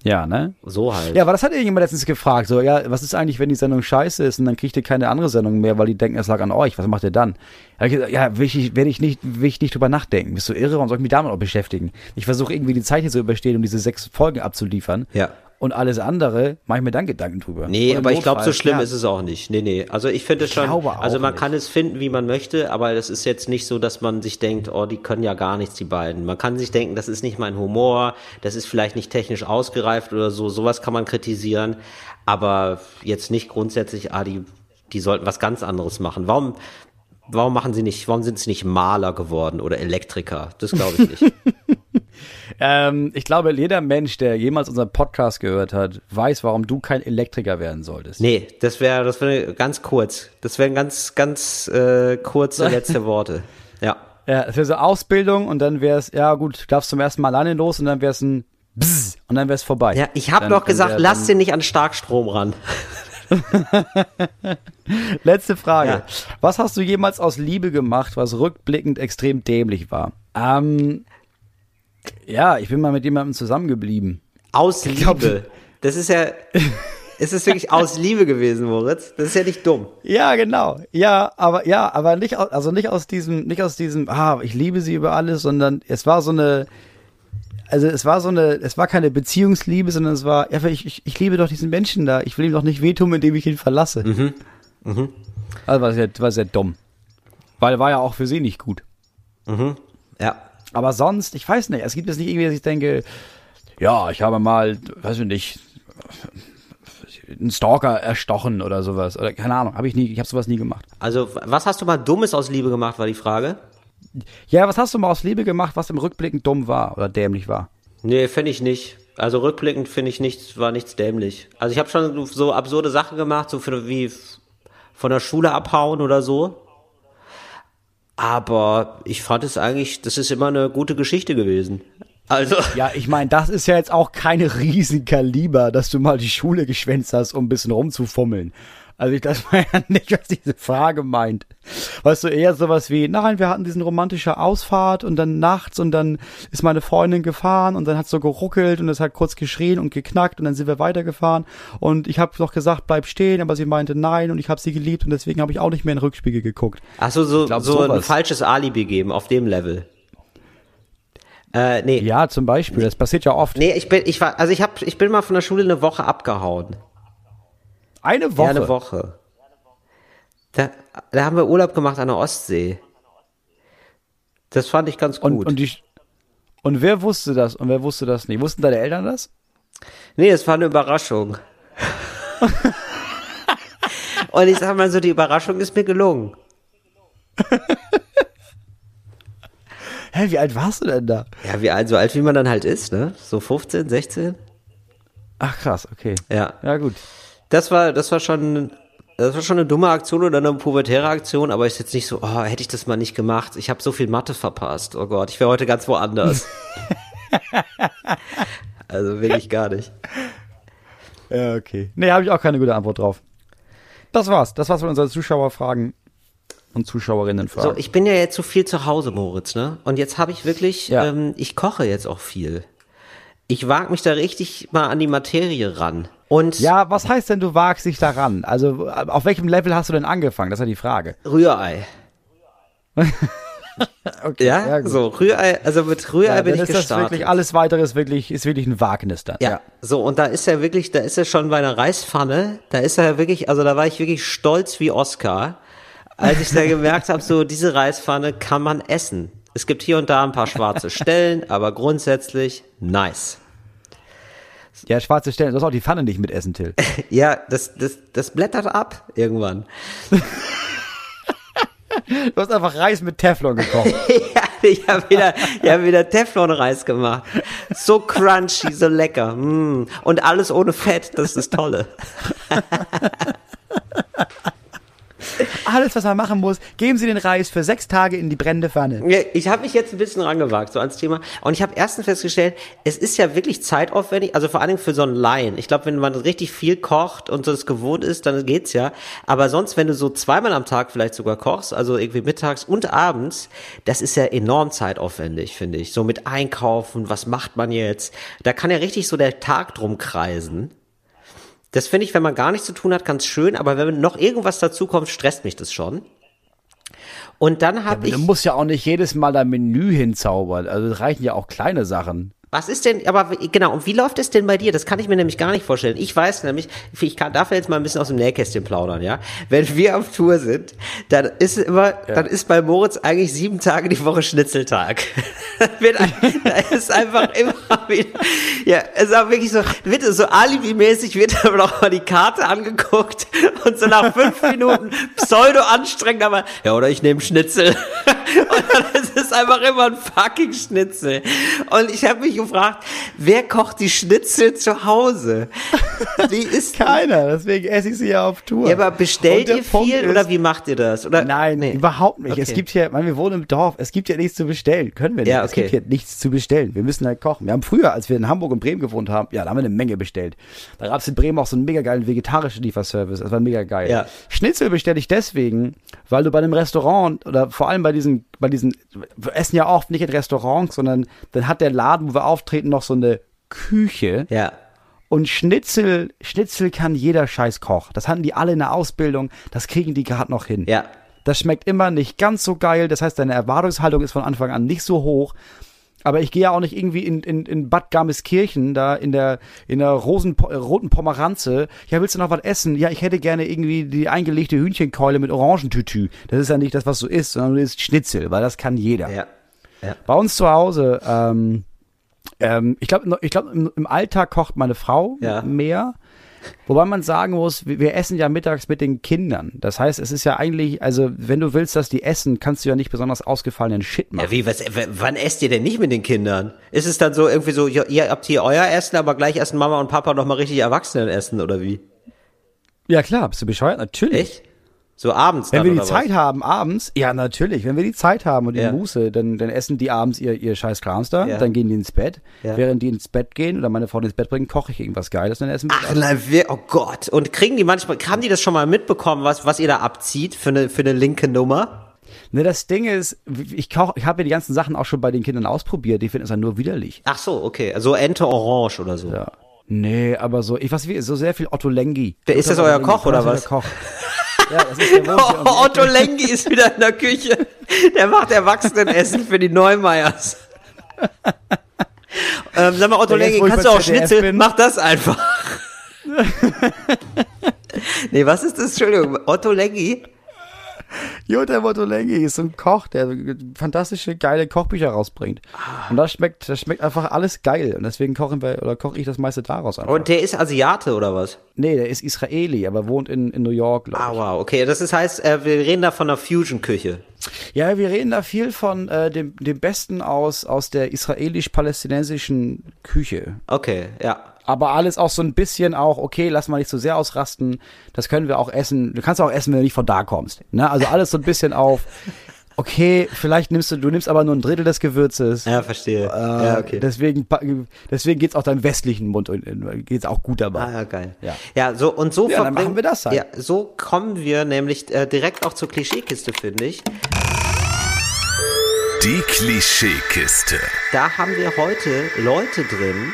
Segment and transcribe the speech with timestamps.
[0.05, 0.55] Ja, ne?
[0.65, 1.15] So halt.
[1.15, 2.49] Ja, aber das hat irgendjemand letztens gefragt.
[2.49, 5.09] So, ja, was ist eigentlich, wenn die Sendung scheiße ist und dann kriegt ihr keine
[5.09, 6.79] andere Sendung mehr, weil die denken, es lag an euch.
[6.79, 7.35] Was macht ihr dann?
[7.79, 10.35] Da hab ich gesagt, ja, will ich, werde ich nicht, will ich nicht drüber nachdenken.
[10.35, 11.93] Bist du irre und soll ich mich damit auch beschäftigen?
[12.17, 15.07] Ich versuche irgendwie die Zeit hier zu überstehen, um diese sechs Folgen abzuliefern.
[15.13, 15.31] Ja.
[15.63, 17.69] Und alles andere mache ich mir dann Gedanken drüber.
[17.69, 19.49] Nee, aber ich glaube, so Notfall, schlimm ja, ist es auch nicht.
[19.49, 19.87] Nee, nee.
[19.89, 21.41] Also ich finde schon, glaube auch also man nicht.
[21.41, 24.41] kann es finden, wie man möchte, aber das ist jetzt nicht so, dass man sich
[24.41, 26.25] denkt, oh, die können ja gar nichts, die beiden.
[26.25, 30.13] Man kann sich denken, das ist nicht mein Humor, das ist vielleicht nicht technisch ausgereift
[30.13, 31.77] oder so, sowas kann man kritisieren,
[32.27, 34.45] aber jetzt nicht grundsätzlich, ah, die,
[34.93, 36.27] die sollten was ganz anderes machen.
[36.27, 36.57] Warum,
[37.29, 40.49] warum machen sie nicht, warum sind sie nicht Maler geworden oder Elektriker?
[40.59, 41.35] Das glaube ich nicht.
[42.61, 47.03] Ähm, ich glaube, jeder Mensch, der jemals unseren Podcast gehört hat, weiß, warum du kein
[47.03, 48.21] Elektriker werden solltest.
[48.21, 50.31] nee, das wäre, das wäre ganz kurz.
[50.41, 53.43] Das wären ganz, ganz äh, kurze letzte Worte.
[53.81, 53.97] Ja.
[54.27, 57.23] Ja, es wäre so Ausbildung und dann wäre es, ja gut, du darfst zum ersten
[57.23, 58.45] Mal alleine los und dann wäre es ein
[58.77, 59.95] Bzz und dann wäre es vorbei.
[59.95, 62.53] Ja, ich habe noch gesagt, wär- lass den nicht an Starkstrom ran.
[65.25, 65.91] Letzte Frage.
[65.91, 66.03] Ja.
[66.41, 70.13] Was hast du jemals aus Liebe gemacht, was rückblickend extrem dämlich war?
[70.35, 71.05] Ähm,
[72.27, 74.21] ja, ich bin mal mit jemandem zusammengeblieben.
[74.53, 75.47] Aus glaub- Liebe.
[75.81, 76.27] Das ist ja,
[77.19, 79.15] es ist wirklich aus Liebe gewesen, Moritz.
[79.17, 79.87] Das ist ja nicht dumm.
[80.03, 80.81] Ja, genau.
[80.93, 84.55] Ja, aber ja, aber nicht aus, also nicht aus diesem, nicht aus diesem, ah, ich
[84.55, 86.67] liebe sie über alles, sondern es war so eine,
[87.69, 91.03] also es war so eine, es war keine Beziehungsliebe, sondern es war, ja, ich, ich,
[91.05, 92.21] ich liebe doch diesen Menschen da.
[92.21, 94.05] Ich will ihm doch nicht wehtun, indem ich ihn verlasse.
[95.67, 96.77] Also war sehr, war sehr dumm.
[97.59, 98.83] Weil war ja auch für sie nicht gut.
[100.21, 100.37] Ja.
[100.73, 103.05] Aber sonst, ich weiß nicht, es gibt jetzt nicht irgendwie, dass ich denke,
[103.79, 105.61] ja, ich habe mal, weiß ich nicht,
[107.41, 109.19] einen Stalker erstochen oder sowas.
[109.19, 110.85] Oder keine Ahnung, habe ich nie, ich habe sowas nie gemacht.
[110.99, 113.57] Also, was hast du mal Dummes aus Liebe gemacht, war die Frage?
[114.49, 117.49] Ja, was hast du mal aus Liebe gemacht, was im Rückblicken dumm war oder dämlich
[117.49, 117.71] war?
[118.03, 118.99] Nee, finde ich nicht.
[119.17, 121.49] Also rückblickend finde ich nichts, war nichts dämlich.
[121.59, 124.11] Also ich habe schon so absurde Sachen gemacht, so für, wie
[124.95, 126.62] von der Schule abhauen oder so.
[128.17, 131.81] Aber ich fand es eigentlich, das ist immer eine gute Geschichte gewesen.
[132.29, 136.29] Also, Ja, ich meine, das ist ja jetzt auch keine Riesenkaliber, dass du mal die
[136.29, 138.53] Schule geschwänzt hast, um ein bisschen rumzufummeln.
[139.03, 141.45] Also ich, das war ja nicht, was diese Frage meint.
[142.05, 145.91] Weißt du, eher sowas wie, nein, wir hatten diesen romantische Ausfahrt und dann nachts und
[145.91, 146.19] dann
[146.53, 149.93] ist meine Freundin gefahren und dann hat so geruckelt und es hat kurz geschrien und
[149.93, 151.47] geknackt und dann sind wir weitergefahren
[151.81, 154.73] und ich habe noch gesagt, bleib stehen, aber sie meinte nein und ich habe sie
[154.73, 156.81] geliebt und deswegen habe ich auch nicht mehr in den Rückspiegel geguckt.
[156.99, 159.85] ach so, so, glaub, so ein falsches Alibi geben auf dem Level.
[161.53, 161.99] Äh, nee.
[161.99, 163.59] Ja, zum Beispiel, das passiert ja oft.
[163.59, 165.83] Nee, ich bin, ich war, also ich hab, ich bin mal von der Schule eine
[165.83, 166.77] Woche abgehauen.
[168.03, 168.45] Eine Woche.
[168.45, 169.19] Ja, eine Woche.
[170.53, 170.71] Da,
[171.13, 172.79] da haben wir Urlaub gemacht an der Ostsee.
[174.51, 175.31] Das fand ich ganz gut.
[175.33, 175.71] Und, und, die,
[176.63, 178.41] und wer wusste das und wer wusste das nicht?
[178.41, 179.31] Wussten deine Eltern das?
[180.17, 181.39] nee, es war eine Überraschung.
[184.31, 186.37] und ich sag mal so, die Überraschung ist mir gelungen.
[190.13, 191.25] Hä, wie alt warst du denn da?
[191.45, 193.15] Ja, wie alt, so alt wie man dann halt ist, ne?
[193.17, 194.35] So 15, 16?
[195.39, 196.15] Ach krass, okay.
[196.31, 196.53] Ja.
[196.63, 196.95] Ja, gut.
[197.53, 198.71] Das war, das war schon,
[199.19, 202.21] das war schon eine dumme Aktion oder eine pubertäre Aktion, aber ist jetzt nicht so,
[202.23, 203.57] oh, hätte ich das mal nicht gemacht.
[203.57, 204.97] Ich habe so viel Mathe verpasst.
[204.97, 206.47] Oh Gott, ich wäre heute ganz woanders.
[208.89, 209.93] also will ich gar nicht.
[211.29, 211.91] Ja, okay.
[211.95, 213.23] Nee, habe ich auch keine gute Antwort drauf.
[214.13, 214.55] Das war's.
[214.55, 215.93] Das war's von unseren Zuschauerfragen
[216.73, 217.73] und Zuschauerinnenfragen.
[217.73, 219.77] So, ich bin ja jetzt so viel zu Hause, Moritz, ne?
[219.85, 221.05] Und jetzt habe ich wirklich, Ja.
[221.05, 222.65] ähm, ich koche jetzt auch viel.
[223.53, 226.09] Ich wage mich da richtig mal an die Materie ran.
[226.29, 228.45] Und ja, was heißt denn, du wagst dich daran?
[228.45, 230.51] Also, auf welchem Level hast du denn angefangen?
[230.51, 231.17] Das ist ja die Frage.
[231.25, 231.87] Rührei.
[234.23, 234.91] Okay, Ja, gut.
[234.91, 237.11] so Rührei, also mit Rührei Ja, bin ich ist das gestartet.
[237.11, 239.39] wirklich, alles weitere ist wirklich, ist wirklich ein Wagnis dann.
[239.41, 242.79] Ja, so und da ist er wirklich, da ist er schon bei einer Reispfanne, da
[242.79, 245.59] ist er wirklich, also da war ich wirklich stolz wie Oscar,
[246.19, 249.33] als ich da gemerkt habe, so diese Reispfanne kann man essen.
[249.55, 253.39] Es gibt hier und da ein paar schwarze Stellen, aber grundsätzlich nice.
[254.87, 255.51] Ja, schwarze Stellen.
[255.51, 256.75] Du hast auch die Pfanne nicht mitessen, Till.
[257.11, 259.67] Ja, das, das, das blättert ab irgendwann.
[262.35, 263.87] Du hast einfach Reis mit Teflon gekocht.
[264.35, 267.25] ja, ich habe wieder, ich hab wieder Teflonreis gemacht.
[267.75, 269.37] So crunchy, so lecker.
[269.37, 269.89] Mm.
[270.03, 271.87] Und alles ohne Fett, das ist das Tolle.
[275.65, 278.71] Alles, was man machen muss, geben Sie den Reis für sechs Tage in die brennende
[278.71, 279.03] Pfanne.
[279.33, 281.21] Ich habe mich jetzt ein bisschen rangewagt, so ans Thema.
[281.41, 284.95] Und ich habe erstens festgestellt, es ist ja wirklich zeitaufwendig, also vor allen Dingen für
[284.95, 285.59] so einen Laien.
[285.59, 288.93] Ich glaube, wenn man richtig viel kocht und so das gewohnt ist, dann geht's ja.
[289.27, 292.93] Aber sonst, wenn du so zweimal am Tag vielleicht sogar kochst, also irgendwie mittags und
[292.93, 293.49] abends,
[293.85, 295.93] das ist ja enorm zeitaufwendig, finde ich.
[295.93, 298.15] So mit Einkaufen, was macht man jetzt?
[298.43, 300.71] Da kann ja richtig so der Tag drum kreisen.
[301.73, 304.17] Das finde ich, wenn man gar nichts zu tun hat, ganz schön, aber wenn noch
[304.17, 306.03] irgendwas dazu kommt, stresst mich das schon.
[307.39, 310.69] Und dann habe ich Du musst ja auch nicht jedes Mal dein Menü hinzaubern.
[310.69, 312.35] Also es reichen ja auch kleine Sachen.
[312.55, 314.73] Was ist denn, aber genau, und wie läuft es denn bei dir?
[314.73, 315.97] Das kann ich mir nämlich gar nicht vorstellen.
[315.97, 316.69] Ich weiß nämlich,
[317.01, 319.21] ich kann, darf jetzt mal ein bisschen aus dem Nähkästchen plaudern, ja.
[319.49, 320.75] Wenn wir auf Tour sind,
[321.09, 325.03] dann ist es immer, dann ist bei Moritz eigentlich sieben Tage die Woche Schnitzeltag.
[326.45, 327.55] Da ist einfach immer
[327.89, 328.19] wieder,
[328.65, 333.29] ja, es ist auch wirklich so, wird so alibimäßig wird aber mal die Karte angeguckt
[333.65, 337.77] und so nach fünf Minuten pseudo anstrengend, aber, ja, oder ich nehme Schnitzel.
[338.35, 341.23] Und dann ist es einfach immer ein fucking Schnitzel.
[341.71, 342.85] Und ich habe mich gefragt,
[343.17, 345.49] wer kocht die Schnitzel zu Hause?
[346.31, 348.69] Wie ist Keiner, deswegen esse ich sie ja auf Tour.
[348.69, 351.07] Ja, aber bestellt ihr Punkt viel ist- oder wie macht ihr das?
[351.07, 351.73] Oder Nein, Nee.
[351.73, 352.39] überhaupt nicht.
[352.39, 352.55] Es Okay.
[352.57, 354.95] gibt hier, man, wir wohnen im Dorf, es gibt ja nichts zu bestellen.
[354.95, 355.31] Können wir nicht.
[355.33, 355.63] Ja, Es okay.
[355.63, 356.75] gibt hier nichts zu bestellen.
[356.75, 357.47] Wir müssen halt kochen.
[357.47, 359.61] Wir haben früher, als wir in Hamburg und Bremen gewohnt haben, ja, da haben wir
[359.65, 360.37] eine Menge bestellt.
[360.79, 363.21] Da gab es in Bremen auch so einen mega geilen vegetarischen Lieferservice.
[363.21, 363.91] Das war mega geil.
[363.91, 364.07] Ja.
[364.29, 365.75] Schnitzel bestelle ich deswegen,
[366.09, 368.75] weil du bei einem Restaurant oder vor allem bei diesen, bei diesen,
[369.17, 372.69] wir essen ja oft nicht in Restaurants, sondern dann hat der Laden, wo wir auftreten,
[372.69, 374.27] noch so eine Küche.
[374.31, 374.53] Ja.
[375.09, 377.93] Und Schnitzel, Schnitzel kann jeder scheiß Koch.
[377.93, 379.31] Das hatten die alle in der Ausbildung.
[379.51, 380.65] Das kriegen die gerade noch hin.
[380.67, 380.87] Ja.
[381.25, 382.89] Das schmeckt immer nicht ganz so geil.
[382.89, 385.35] Das heißt, deine Erwartungshaltung ist von Anfang an nicht so hoch.
[386.05, 389.39] Aber ich gehe ja auch nicht irgendwie in, in, in Bad Garmiskirchen, da in der,
[389.69, 391.69] in der Rosen, roten Pomeranze.
[391.89, 392.77] Ja, willst du noch was essen?
[392.77, 396.09] Ja, ich hätte gerne irgendwie die eingelegte Hühnchenkeule mit Orangentütü.
[396.29, 398.77] Das ist ja nicht das, was du isst, sondern du isst Schnitzel, weil das kann
[398.77, 399.11] jeder.
[399.11, 399.27] Ja.
[399.83, 399.97] Ja.
[400.07, 401.65] Bei uns zu Hause, ähm,
[402.41, 405.43] ähm, ich glaube, ich glaub, im, im Alltag kocht meine Frau Ja.
[405.43, 405.95] mehr.
[406.67, 409.53] Wobei man sagen muss, wir, essen ja mittags mit den Kindern.
[409.55, 412.69] Das heißt, es ist ja eigentlich, also wenn du willst, dass die essen, kannst du
[412.69, 414.27] ja nicht besonders ausgefallenen Shit machen.
[414.27, 416.53] Ja, wie, was, wann esst ihr denn nicht mit den Kindern?
[416.73, 419.79] Ist es dann so irgendwie so, ihr, habt hier euer Essen, aber gleich essen Mama
[419.81, 421.79] und Papa noch mal richtig Erwachsenenessen oder wie?
[422.89, 423.79] Ja klar, bist du bescheuert?
[423.79, 424.21] Natürlich.
[424.21, 424.43] Echt?
[424.95, 426.15] So abends Wenn dann wir die Zeit was?
[426.17, 428.71] haben, abends, ja natürlich, wenn wir die Zeit haben und die Ja.
[428.73, 431.39] Muße, dann, dann essen die abends ihr, ihr scheiß Krams da, Ja.
[431.39, 432.21] dann gehen die ins Bett.
[432.45, 432.57] Ja.
[432.57, 435.39] Während die ins Bett gehen oder meine Frau ins Bett bringen, koche ich irgendwas Geiles,
[435.39, 437.09] dann essen wir Ach, na, wer, oh Gott.
[437.09, 440.35] Und kriegen die manchmal, haben die das schon mal mitbekommen, was, was ihr da abzieht
[440.37, 441.95] für eine, für eine linke Nummer?
[442.31, 443.17] Ne, das Ding ist,
[443.55, 446.11] ich, koch, ich habe ja die ganzen Sachen auch schon bei den Kindern ausprobiert, die
[446.11, 447.03] finden es dann nur widerlich.
[447.07, 447.73] Ach so, okay.
[447.75, 449.09] Also Ente Orange oder so.
[449.11, 449.33] Ja.
[449.67, 452.17] Nee, aber so, ich weiß wie, so sehr viel Otto Lengi.
[452.27, 453.41] Wer- ist das euer Lengi, Koch, oder was?
[453.43, 453.65] der Koch.
[454.51, 455.85] Ja, das ist der Oh, Otto.
[455.85, 457.47] Lengi ist wieder in der Küche.
[457.95, 460.37] Der macht Erwachsenenessen für die Neumeyers.
[462.57, 464.23] ähm, sag mal, Otto Lengi, kannst du auch ZDF Schnitzel?
[464.23, 464.37] bin.
[464.37, 465.19] Mach das einfach.
[468.11, 468.71] nee, was ist das?
[468.73, 470.05] Entschuldigung, Otto Lengi?
[471.27, 473.17] Jutta Otto Lengi ist so ein Koch, der
[473.57, 475.41] fantastische, geile Kochbücher rausbringt.
[475.91, 477.75] Und das schmeckt, das schmeckt einfach alles geil.
[477.77, 479.93] Und deswegen kochen wir, oder koche ich das meiste daraus einfach.
[479.93, 481.39] Und der ist Asiate oder was?
[481.55, 484.19] nee, der ist Israeli, aber wohnt in, in New York, glaube ich.
[484.19, 484.65] Ah, wow, okay.
[484.65, 487.01] Das ist, heißt, äh, wir reden da von einer Fusion-Küche.
[487.55, 493.37] Ja, wir reden da viel von äh, dem, dem Besten aus, aus der israelisch-palästinensischen Küche.
[493.47, 494.32] Okay, ja.
[494.45, 497.61] Aber alles auch so ein bisschen auch, okay, lass mal nicht so sehr ausrasten.
[497.93, 498.95] Das können wir auch essen.
[498.95, 500.41] Du kannst auch essen, wenn du nicht von da kommst.
[500.51, 500.69] Ne?
[500.71, 501.85] Also alles so ein bisschen auf,
[502.57, 505.45] okay, vielleicht nimmst du, du nimmst aber nur ein Drittel des Gewürzes.
[505.45, 506.07] Ja, verstehe.
[506.07, 506.81] Äh, ja, okay.
[506.81, 507.27] Deswegen,
[507.91, 510.61] deswegen geht's auch deinem westlichen Mund und geht's auch gut dabei.
[510.61, 511.17] Ah, ja, geil.
[511.21, 511.37] Ja.
[511.55, 513.17] ja, so und so Ja, machen wir das halt.
[513.17, 516.83] Ja, so kommen wir nämlich äh, direkt auch zur Klischeekiste, finde ich.
[519.05, 520.59] Die Klischeekiste.
[520.93, 523.13] Da haben wir heute Leute drin,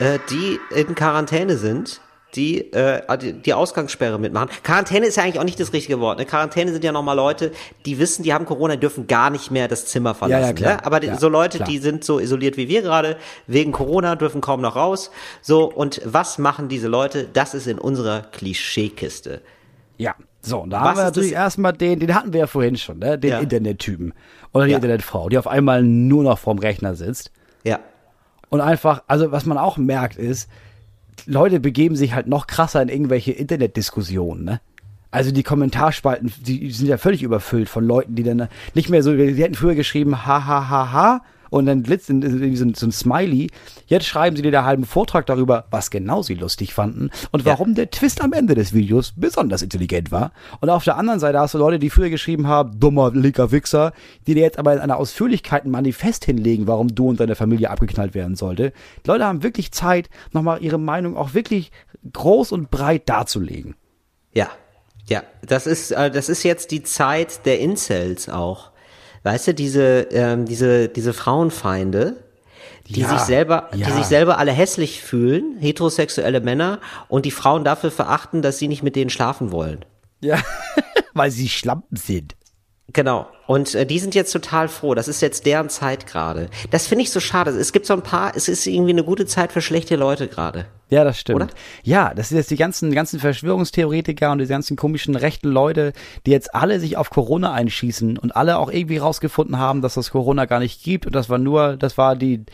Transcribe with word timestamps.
äh, 0.00 0.18
die 0.30 0.58
in 0.74 0.94
Quarantäne 0.94 1.56
sind, 1.56 2.00
die, 2.34 2.72
äh, 2.72 3.00
die 3.18 3.32
die 3.32 3.54
Ausgangssperre 3.54 4.18
mitmachen. 4.18 4.48
Quarantäne 4.64 5.06
ist 5.06 5.16
ja 5.16 5.22
eigentlich 5.22 5.38
auch 5.38 5.44
nicht 5.44 5.60
das 5.60 5.72
richtige 5.72 6.00
Wort. 6.00 6.18
Ne? 6.18 6.24
Quarantäne 6.26 6.72
sind 6.72 6.82
ja 6.82 6.90
nochmal 6.90 7.14
Leute, 7.14 7.52
die 7.86 8.00
wissen, 8.00 8.24
die 8.24 8.34
haben 8.34 8.44
Corona, 8.44 8.74
die 8.74 8.80
dürfen 8.80 9.06
gar 9.06 9.30
nicht 9.30 9.52
mehr 9.52 9.68
das 9.68 9.86
Zimmer 9.86 10.16
verlassen. 10.16 10.40
Ja, 10.42 10.46
ja, 10.48 10.52
klar. 10.52 10.76
Ne? 10.78 10.84
Aber 10.86 10.98
die, 10.98 11.06
Ja, 11.06 11.16
so 11.16 11.28
Leute, 11.28 11.58
klar. 11.58 11.68
die 11.68 11.78
sind 11.78 12.02
so 12.04 12.18
isoliert 12.18 12.56
wie 12.56 12.68
wir 12.68 12.82
gerade, 12.82 13.18
wegen 13.46 13.70
Corona, 13.70 14.16
dürfen 14.16 14.40
kaum 14.40 14.60
noch 14.62 14.74
raus. 14.74 15.12
So, 15.42 15.70
und 15.72 16.00
was 16.04 16.38
machen 16.38 16.68
diese 16.68 16.88
Leute? 16.88 17.28
Das 17.32 17.54
ist 17.54 17.68
in 17.68 17.78
unserer 17.78 18.22
Klischeekiste. 18.32 19.40
Ja. 19.96 20.16
So, 20.42 20.58
und 20.60 20.70
da 20.70 20.80
Was 20.80 20.88
haben 20.88 20.96
wir 20.98 21.04
natürlich 21.04 21.30
das- 21.30 21.38
erstmal 21.38 21.72
den, 21.72 22.00
den 22.00 22.14
hatten 22.14 22.32
wir 22.32 22.40
ja 22.40 22.46
vorhin 22.48 22.76
schon, 22.76 22.98
ne? 22.98 23.16
Den 23.18 23.30
Ja. 23.30 23.38
Internettypen. 23.38 24.12
Oder 24.52 24.66
die. 24.66 24.72
Internetfrau, 24.72 25.28
die 25.28 25.38
auf 25.38 25.46
einmal 25.46 25.82
nur 25.82 26.24
noch 26.24 26.38
vorm 26.38 26.58
Rechner 26.58 26.94
sitzt. 26.96 27.30
Ja. 27.62 27.78
Und 28.54 28.60
einfach, 28.60 29.02
also 29.08 29.32
was 29.32 29.46
man 29.46 29.58
auch 29.58 29.78
merkt 29.78 30.14
ist, 30.14 30.48
Leute 31.26 31.58
begeben 31.58 31.96
sich 31.96 32.14
halt 32.14 32.28
noch 32.28 32.46
krasser 32.46 32.80
in 32.80 32.88
irgendwelche 32.88 33.32
Internetdiskussionen, 33.32 34.44
ne? 34.44 34.60
Also 35.10 35.32
die 35.32 35.42
Kommentarspalten, 35.42 36.32
die 36.46 36.70
sind 36.70 36.86
ja 36.86 36.96
völlig 36.96 37.24
überfüllt 37.24 37.68
von 37.68 37.84
Leuten, 37.84 38.14
die 38.14 38.22
dann 38.22 38.46
nicht 38.74 38.90
mehr 38.90 39.02
so, 39.02 39.12
die 39.12 39.42
hätten 39.42 39.56
früher 39.56 39.74
geschrieben, 39.74 40.24
ha, 40.24 40.46
ha, 40.46 40.68
ha, 40.68 40.92
ha, 40.92 41.24
und 41.54 41.66
dann 41.66 41.82
blitzt 41.82 42.10
in- 42.10 42.22
in 42.22 42.56
so, 42.56 42.64
ein- 42.64 42.74
so 42.74 42.86
ein 42.86 42.92
Smiley. 42.92 43.48
Jetzt 43.86 44.06
schreiben 44.06 44.34
sie 44.36 44.42
dir 44.42 44.50
da 44.50 44.64
halben 44.64 44.84
Vortrag 44.84 45.26
darüber, 45.26 45.66
was 45.70 45.90
genau 45.90 46.22
sie 46.22 46.34
lustig 46.34 46.74
fanden 46.74 47.10
und 47.30 47.40
Ja. 47.44 47.52
warum 47.52 47.74
der 47.74 47.90
Twist 47.90 48.20
am 48.22 48.32
Ende 48.32 48.54
des 48.54 48.72
Videos 48.72 49.12
besonders 49.16 49.62
intelligent 49.62 50.10
war. 50.12 50.32
Und 50.60 50.68
auf 50.70 50.84
der 50.84 50.96
anderen 50.96 51.20
Seite 51.20 51.38
hast 51.38 51.54
du 51.54 51.58
Leute, 51.58 51.78
die 51.78 51.90
früher 51.90 52.10
geschrieben 52.10 52.48
haben, 52.48 52.78
dummer, 52.80 53.12
linker 53.12 53.52
Wichser, 53.52 53.92
die 54.26 54.34
dir 54.34 54.42
jetzt 54.42 54.58
aber 54.58 54.72
in 54.74 54.80
einer 54.80 54.96
Ausführlichkeit 54.96 55.64
ein 55.64 55.70
Manifest 55.70 56.24
hinlegen, 56.24 56.66
warum 56.66 56.94
du 56.94 57.08
und 57.08 57.20
deine 57.20 57.34
Familie 57.36 57.70
abgeknallt 57.70 58.14
werden 58.14 58.34
sollte. 58.36 58.72
Die 59.04 59.08
Leute 59.10 59.24
haben 59.24 59.42
wirklich 59.42 59.70
Zeit, 59.72 60.08
nochmal 60.32 60.62
ihre 60.62 60.78
Meinung 60.78 61.16
auch 61.16 61.34
wirklich 61.34 61.70
groß 62.12 62.52
und 62.52 62.70
breit 62.70 63.08
darzulegen. 63.08 63.74
Ja, 64.34 64.48
ja, 65.08 65.22
das 65.46 65.66
ist, 65.66 65.92
äh, 65.92 66.10
das 66.10 66.28
ist 66.28 66.42
jetzt 66.42 66.70
die 66.70 66.82
Zeit 66.82 67.46
der 67.46 67.60
Incels 67.60 68.28
auch. 68.28 68.70
Weißt 69.24 69.48
du, 69.48 69.54
diese, 69.54 70.06
ähm, 70.12 70.44
diese, 70.44 70.88
diese 70.88 71.12
Frauenfeinde, 71.14 72.16
die 72.86 73.00
Ja, 73.00 73.08
sich 73.08 73.20
selber, 73.20 73.70
die 73.74 73.80
ja. 73.80 73.90
sich 73.90 74.04
selber 74.04 74.38
alle 74.38 74.52
hässlich 74.52 75.00
fühlen, 75.00 75.56
heterosexuelle 75.58 76.40
Männer, 76.40 76.78
und 77.08 77.24
die 77.24 77.30
Frauen 77.30 77.64
dafür 77.64 77.90
verachten, 77.90 78.42
dass 78.42 78.58
sie 78.58 78.68
nicht 78.68 78.82
mit 78.82 78.94
denen 78.96 79.08
schlafen 79.08 79.50
wollen. 79.50 79.84
Ja, 80.20 80.38
weil 81.14 81.30
sie 81.30 81.48
Schlampen 81.48 81.96
sind. 81.96 82.36
Genau. 82.92 83.26
Und 83.46 83.74
äh, 83.74 83.86
die 83.86 83.98
sind 83.98 84.14
jetzt 84.14 84.32
total 84.32 84.68
froh. 84.68 84.94
Das 84.94 85.08
ist 85.08 85.22
jetzt 85.22 85.46
deren 85.46 85.68
Zeit 85.68 86.06
gerade. 86.06 86.48
Das 86.70 86.86
finde 86.86 87.02
ich 87.02 87.10
so 87.10 87.18
schade. 87.18 87.50
Es 87.50 87.72
gibt 87.72 87.86
so 87.86 87.94
ein 87.94 88.02
paar, 88.02 88.36
es 88.36 88.46
ist 88.46 88.66
irgendwie 88.66 88.92
eine 88.92 89.04
gute 89.04 89.26
Zeit 89.26 89.52
für 89.52 89.62
schlechte 89.62 89.96
Leute 89.96 90.28
gerade. 90.28 90.66
Ja, 90.90 91.02
das 91.02 91.18
stimmt. 91.18 91.36
Oder? 91.36 91.48
Ja, 91.82 92.12
das 92.14 92.28
sind 92.28 92.38
jetzt 92.38 92.50
die 92.50 92.56
ganzen, 92.56 92.92
ganzen 92.92 93.20
Verschwörungstheoretiker 93.20 94.30
und 94.30 94.38
die 94.38 94.46
ganzen 94.46 94.76
komischen 94.76 95.16
rechten 95.16 95.48
Leute, 95.48 95.92
die 96.26 96.30
jetzt 96.30 96.54
alle 96.54 96.78
sich 96.78 96.96
auf 96.96 97.08
Corona 97.10 97.52
einschießen 97.52 98.18
und 98.18 98.36
alle 98.36 98.58
auch 98.58 98.70
irgendwie 98.70 98.98
rausgefunden 98.98 99.58
haben, 99.58 99.80
dass 99.80 99.94
das 99.94 100.10
Corona 100.10 100.44
gar 100.44 100.60
nicht 100.60 100.82
gibt 100.82 101.06
und 101.06 101.14
das 101.14 101.30
war 101.30 101.38
nur, 101.38 101.76
das 101.76 101.96
war 101.96 102.16
die, 102.16 102.44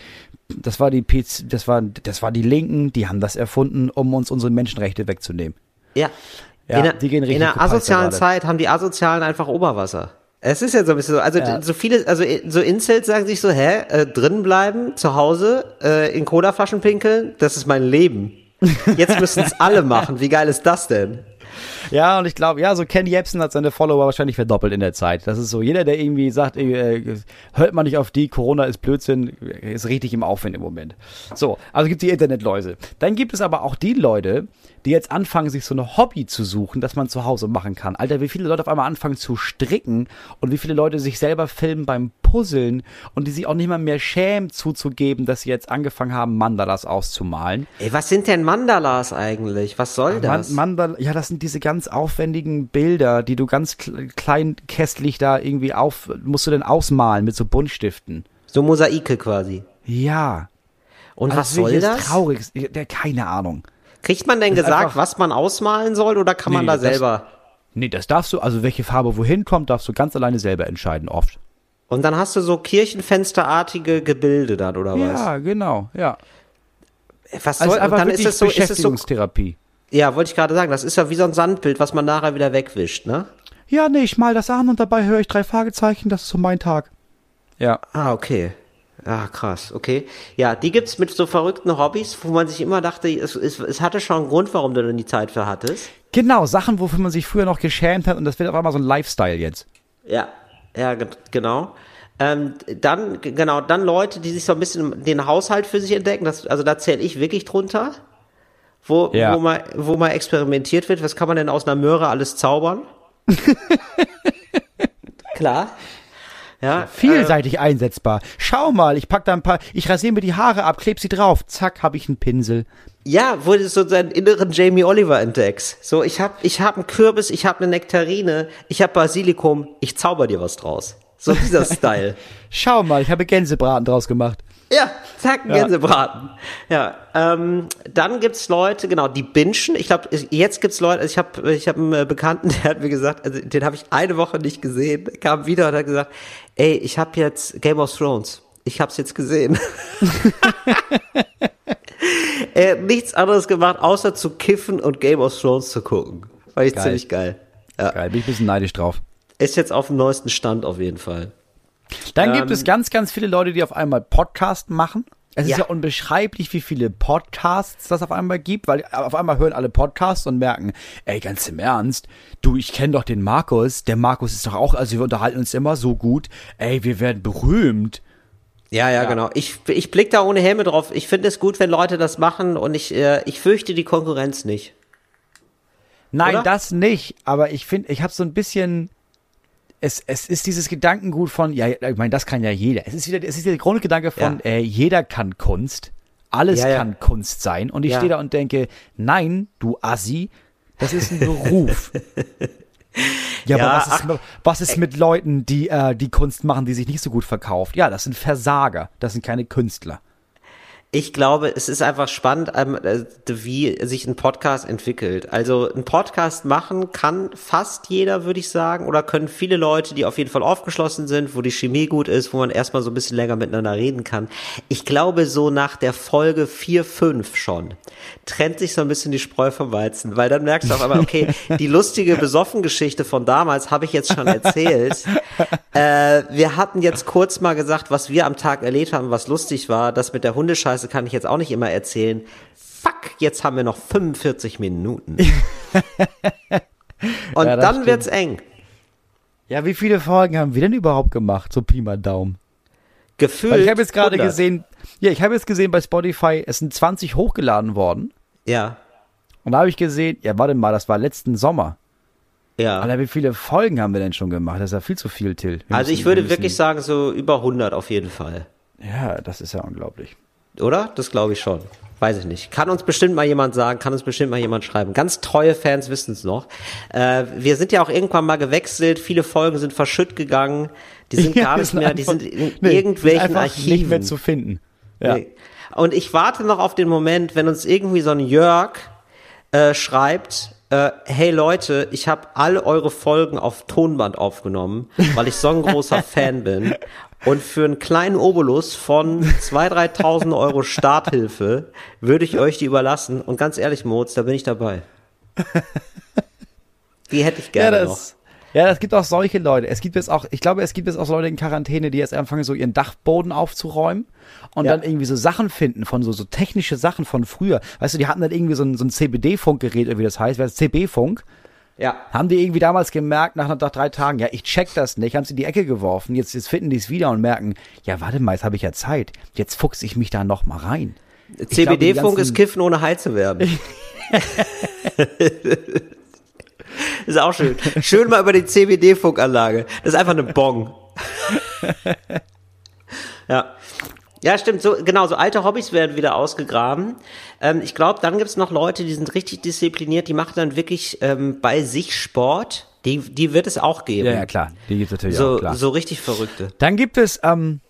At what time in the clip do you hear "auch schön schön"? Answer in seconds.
337.19-338.11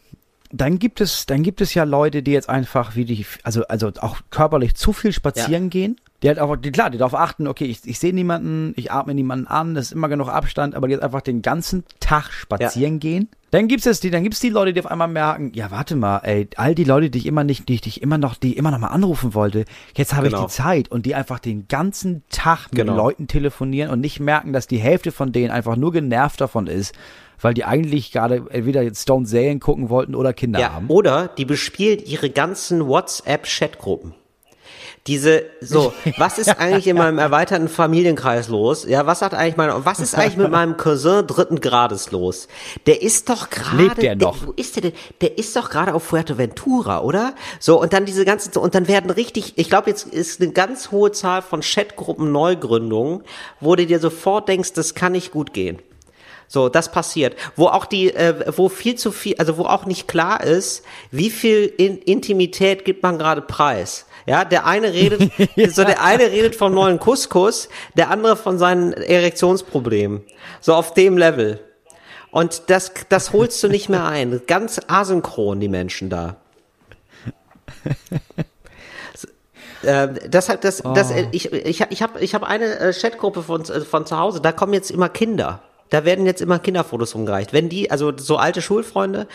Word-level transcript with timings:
dann 0.53 0.79
gibt 0.79 1.01
es, 1.01 1.27
dann 1.27 1.43
gibt 1.43 1.61
es 1.61 1.75
ja 1.75 1.85
Leute, 1.85 2.23
die 2.23 2.33
jetzt 2.33 2.49
einfach 2.49 2.95
wie 2.97 3.05
die, 3.05 3.25
also, 3.43 3.65
also 3.67 3.91
auch 4.01 4.19
körperlich 4.31 4.75
zu 4.75 4.93
viel 4.93 5.13
spazieren 5.13 5.69
gehen. 5.71 5.97
Die 6.23 6.29
halt 6.29 6.39
auch, 6.39 6.55
die, 6.57 6.71
klar, 6.71 6.91
die 6.91 6.99
darauf 6.99 7.15
achten, 7.15 7.47
okay, 7.47 7.65
ich, 7.65 7.81
ich 7.85 7.99
sehe 7.99 8.13
niemanden, 8.13 8.73
ich 8.77 8.93
atme 8.93 9.15
niemanden 9.15 9.47
an, 9.47 9.75
es 9.77 9.87
ist 9.87 9.93
immer 9.93 10.09
genug 10.09 10.29
Abstand, 10.29 10.75
aber 10.75 10.87
die 10.87 10.93
jetzt 10.93 11.03
einfach 11.03 11.23
den 11.23 11.43
ganzen 11.43 11.85
Tag 11.99 12.31
spazieren 12.33 13.01
gehen. 13.01 13.29
Dann 13.53 13.67
gibt's 13.67 13.87
es 13.87 13.99
die, 13.99 14.11
dann 14.11 14.23
gibt's 14.23 14.39
die 14.39 14.49
Leute, 14.49 14.73
die 14.73 14.79
auf 14.81 14.87
einmal 14.91 15.09
merken, 15.09 15.51
ja, 15.55 15.71
warte 15.73 15.97
mal, 15.97 16.19
ey, 16.19 16.49
all 16.57 16.75
die 16.77 16.85
Leute, 16.85 17.11
die 17.11 17.19
ich 17.19 17.27
immer 17.27 17.43
nicht, 17.43 17.69
die 17.69 17.75
ich 17.85 18.01
immer 18.01 18.17
noch, 18.17 18.37
die 18.37 18.57
immer 18.57 18.71
noch 18.71 18.79
mal 18.79 18.89
anrufen 18.89 19.35
wollte, 19.35 19.65
jetzt 19.97 20.15
habe 20.15 20.29
Genau. 20.29 20.43
ich 20.43 20.47
die 20.47 20.53
Zeit 20.53 20.89
und 20.91 21.05
die 21.05 21.17
einfach 21.17 21.41
den 21.41 21.67
ganzen 21.67 22.23
Tag 22.31 22.69
mit 22.71 22.77
Genau. 22.77 22.95
Leuten 22.97 23.27
telefonieren 23.27 23.91
und 23.91 24.01
nicht 24.01 24.21
merken, 24.21 24.53
dass 24.53 24.69
die 24.69 24.79
Hälfte 24.79 25.11
von 25.11 25.33
denen 25.33 25.51
einfach 25.51 25.75
nur 25.75 25.91
genervt 25.91 26.41
davon 26.41 26.69
ist, 26.69 26.95
weil 27.41 27.55
die 27.55 27.65
eigentlich 27.65 28.13
gerade 28.13 28.45
entweder 28.51 28.83
jetzt 28.83 29.03
Stone 29.03 29.27
Serien 29.27 29.59
gucken 29.59 29.89
wollten 29.89 30.15
oder 30.15 30.33
Kinder 30.33 30.61
Ja, 30.61 30.73
haben. 30.75 30.87
oder 30.89 31.27
die 31.27 31.45
bespielt 31.45 32.07
ihre 32.07 32.31
ganzen 32.31 32.87
WhatsApp-Chatgruppen. 32.87 34.15
Diese, 35.11 35.43
so, 35.61 35.93
was 36.19 36.39
ist 36.39 36.61
eigentlich 36.61 36.87
in 36.87 36.97
meinem 36.97 37.19
erweiterten 37.19 37.69
Familienkreis 37.69 38.47
los? 38.47 38.87
Ja, 38.87 39.07
was 39.07 39.23
hat 39.23 39.35
eigentlich 39.35 39.57
mein, 39.57 39.73
was 39.85 39.99
ist 39.99 40.15
eigentlich 40.15 40.37
mit 40.37 40.53
meinem 40.53 40.77
Cousin 40.77 41.27
dritten 41.27 41.61
Grades 41.61 42.13
los? 42.13 42.47
Der 42.87 43.03
ist 43.03 43.29
doch 43.29 43.51
gerade, 43.51 43.83
Lebt 43.83 44.03
der 44.03 44.15
noch? 44.15 44.47
wo 44.47 44.53
ist 44.53 44.77
der 44.77 44.83
denn? 44.83 44.93
Der 45.21 45.37
ist 45.37 45.57
doch 45.57 45.69
gerade 45.69 45.95
auf 45.95 46.05
Fuerteventura, 46.05 47.03
oder? 47.03 47.35
So, 47.59 47.81
und 47.81 47.93
dann 47.93 48.05
diese 48.05 48.25
ganzen, 48.25 48.57
und 48.57 48.77
dann 48.77 48.87
werden 48.87 49.11
richtig, 49.11 49.55
ich 49.57 49.69
glaube, 49.69 49.91
jetzt 49.91 50.07
ist 50.07 50.41
eine 50.41 50.53
ganz 50.53 50.93
hohe 50.93 51.11
Zahl 51.11 51.43
von 51.43 51.61
Chatgruppen 51.61 52.31
Neugründungen, 52.31 53.25
wo 53.59 53.75
du 53.75 53.87
dir 53.87 53.99
sofort 53.99 54.49
denkst, 54.49 54.75
das 54.75 54.95
kann 54.95 55.11
nicht 55.11 55.33
gut 55.33 55.53
gehen. 55.53 55.81
So, 56.53 56.69
das 56.69 56.91
passiert. 56.91 57.37
Wo 57.55 57.69
auch 57.69 57.85
die, 57.85 58.13
äh, 58.13 58.45
wo 58.57 58.69
viel 58.69 58.97
zu 58.97 59.13
viel, 59.13 59.37
also 59.39 59.57
wo 59.57 59.67
auch 59.67 59.87
nicht 59.87 60.09
klar 60.09 60.43
ist, 60.43 60.83
wie 61.13 61.31
viel 61.31 61.73
in 61.79 61.99
Intimität 61.99 62.85
gibt 62.85 63.05
man 63.05 63.19
gerade 63.19 63.41
preis. 63.41 64.07
Ja, 64.27 64.45
der 64.45 64.67
eine 64.67 64.93
redet, 64.93 65.31
so 65.73 65.85
der 65.85 66.03
eine 66.03 66.25
redet 66.25 66.57
vom 66.57 66.75
neuen 66.75 66.99
Couscous, 66.99 67.69
der 67.97 68.11
andere 68.11 68.37
von 68.37 68.59
seinen 68.59 68.93
Erektionsproblemen. 68.95 70.23
So 70.61 70.75
auf 70.75 70.93
dem 70.93 71.17
Level. 71.17 71.61
Und 72.33 72.65
das, 72.67 72.95
das 73.09 73.33
holst 73.33 73.63
du 73.63 73.69
nicht 73.69 73.89
mehr 73.89 74.05
ein. 74.05 74.43
Ganz 74.49 74.81
asynchron, 74.89 75.61
die 75.61 75.69
Menschen 75.69 76.11
da. 76.11 76.35
Ähm, 79.83 80.19
deshalb, 80.27 80.61
das, 80.61 80.83
das, 80.95 81.11
äh, 81.11 81.29
ich, 81.33 81.51
ich, 81.55 81.81
ich 81.81 82.03
habe 82.03 82.21
ich 82.21 82.35
hab 82.35 82.43
eine 82.43 82.79
äh, 82.81 82.93
Chatgruppe 82.93 83.43
von, 83.43 83.63
äh, 83.63 83.81
von 83.81 84.05
zu 84.05 84.19
Hause, 84.19 84.43
da 84.43 84.53
kommen 84.53 84.75
jetzt 84.75 84.91
immer 84.91 85.09
Kinder. 85.09 85.63
Da 85.91 86.05
werden 86.05 86.25
jetzt 86.25 86.41
immer 86.41 86.59
Kinderfotos 86.59 87.15
rumgereicht. 87.15 87.53
Wenn 87.53 87.69
die, 87.69 87.91
also 87.91 88.13
so 88.17 88.37
alte 88.37 88.63
Schulfreunde, 88.63 89.27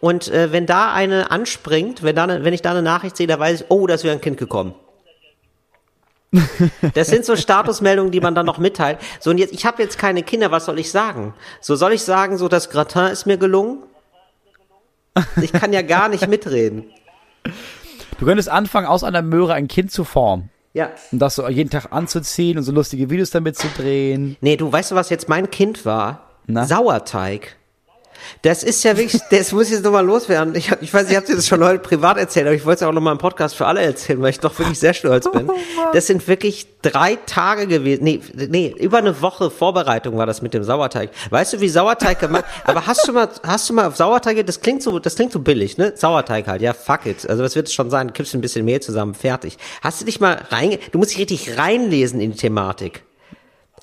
und 0.00 0.28
äh, 0.28 0.52
wenn 0.52 0.64
da 0.64 0.92
eine 0.92 1.30
anspringt, 1.30 2.02
wenn, 2.02 2.16
da 2.16 2.24
eine, 2.24 2.44
wenn 2.44 2.54
ich 2.54 2.62
da 2.62 2.70
eine 2.70 2.82
Nachricht 2.82 3.16
sehe, 3.16 3.26
da 3.26 3.38
weiß 3.38 3.62
ich, 3.62 3.66
oh, 3.68 3.86
da 3.86 3.94
ist 3.94 4.04
wieder 4.04 4.12
ein 4.12 4.20
Kind 4.20 4.38
gekommen. 4.38 4.74
Das 6.94 7.08
sind 7.08 7.24
so 7.24 7.36
Statusmeldungen, 7.36 8.10
die 8.10 8.20
man 8.20 8.34
dann 8.34 8.46
noch 8.46 8.58
mitteilt. 8.58 8.98
So, 9.20 9.30
und 9.30 9.38
jetzt, 9.38 9.52
ich 9.52 9.66
habe 9.66 9.82
jetzt 9.82 9.98
keine 9.98 10.22
Kinder, 10.22 10.50
was 10.50 10.64
soll 10.64 10.78
ich 10.78 10.90
sagen? 10.90 11.34
So, 11.60 11.76
soll 11.76 11.92
ich 11.92 12.02
sagen, 12.02 12.38
so 12.38 12.48
das 12.48 12.70
Gratin 12.70 13.06
ist 13.06 13.26
mir 13.26 13.36
gelungen? 13.36 13.82
Ich 15.40 15.52
kann 15.52 15.72
ja 15.72 15.82
gar 15.82 16.08
nicht 16.08 16.26
mitreden. 16.26 16.90
Du 18.18 18.26
könntest 18.26 18.48
anfangen, 18.48 18.86
aus 18.86 19.04
einer 19.04 19.22
Möhre 19.22 19.54
ein 19.54 19.68
Kind 19.68 19.92
zu 19.92 20.02
formen. 20.02 20.50
Ja. 20.74 20.90
Und 21.12 21.20
das 21.20 21.36
so 21.36 21.48
jeden 21.48 21.70
Tag 21.70 21.92
anzuziehen 21.92 22.58
und 22.58 22.64
so 22.64 22.72
lustige 22.72 23.08
Videos 23.08 23.30
damit 23.30 23.56
zu 23.56 23.68
drehen. 23.68 24.36
Nee, 24.40 24.56
du 24.56 24.70
weißt 24.70 24.90
du, 24.90 24.94
was 24.96 25.08
jetzt 25.08 25.28
mein 25.28 25.50
Kind 25.50 25.86
war? 25.86 26.28
Na? 26.46 26.66
Sauerteig. 26.66 27.56
Das 28.42 28.62
ist 28.62 28.84
ja 28.84 28.96
wirklich, 28.96 29.20
das 29.30 29.52
muss 29.52 29.66
ich 29.66 29.72
jetzt 29.72 29.84
nochmal 29.84 30.04
loswerden. 30.04 30.54
Ich, 30.54 30.70
ich 30.80 30.92
weiß, 30.92 31.10
ich 31.10 31.16
habe 31.16 31.26
dir 31.26 31.36
das 31.36 31.46
schon 31.46 31.62
heute 31.64 31.78
privat 31.78 32.16
erzählt, 32.16 32.46
aber 32.46 32.54
ich 32.54 32.64
wollte 32.64 32.84
es 32.84 32.88
auch 32.88 32.92
nochmal 32.92 33.12
im 33.12 33.18
Podcast 33.18 33.54
für 33.54 33.66
alle 33.66 33.82
erzählen, 33.82 34.20
weil 34.22 34.30
ich 34.30 34.40
doch 34.40 34.58
wirklich 34.58 34.78
sehr 34.78 34.94
stolz 34.94 35.30
bin. 35.30 35.50
Das 35.92 36.06
sind 36.06 36.26
wirklich 36.28 36.66
drei 36.82 37.16
Tage 37.26 37.66
gewesen. 37.66 38.04
Nee, 38.04 38.20
nee, 38.34 38.74
über 38.78 38.98
eine 38.98 39.20
Woche 39.22 39.50
Vorbereitung 39.50 40.16
war 40.16 40.26
das 40.26 40.42
mit 40.42 40.54
dem 40.54 40.64
Sauerteig. 40.64 41.10
Weißt 41.30 41.54
du, 41.54 41.60
wie 41.60 41.68
Sauerteig 41.68 42.18
gemacht? 42.18 42.44
Aber 42.64 42.86
hast 42.86 43.06
du 43.08 43.12
mal, 43.12 43.28
hast 43.42 43.68
du 43.68 43.74
mal 43.74 43.88
auf 43.88 43.96
Sauerteig, 43.96 44.44
das 44.46 44.60
klingt 44.60 44.82
so, 44.82 44.98
das 44.98 45.16
klingt 45.16 45.32
so 45.32 45.40
billig, 45.40 45.78
ne? 45.78 45.92
Sauerteig 45.96 46.46
halt, 46.46 46.62
ja, 46.62 46.72
fuck 46.72 47.06
it. 47.06 47.28
Also 47.28 47.42
das 47.42 47.56
wird 47.56 47.68
es 47.68 47.74
schon 47.74 47.90
sein, 47.90 48.08
du 48.08 48.12
kippst 48.12 48.34
ein 48.34 48.40
bisschen 48.40 48.64
Mehl 48.64 48.80
zusammen, 48.80 49.14
fertig. 49.14 49.58
Hast 49.82 50.00
du 50.00 50.04
dich 50.04 50.20
mal 50.20 50.42
rein, 50.50 50.78
du 50.92 50.98
musst 50.98 51.12
dich 51.12 51.18
richtig 51.18 51.58
reinlesen 51.58 52.20
in 52.20 52.32
die 52.32 52.38
Thematik. 52.38 53.02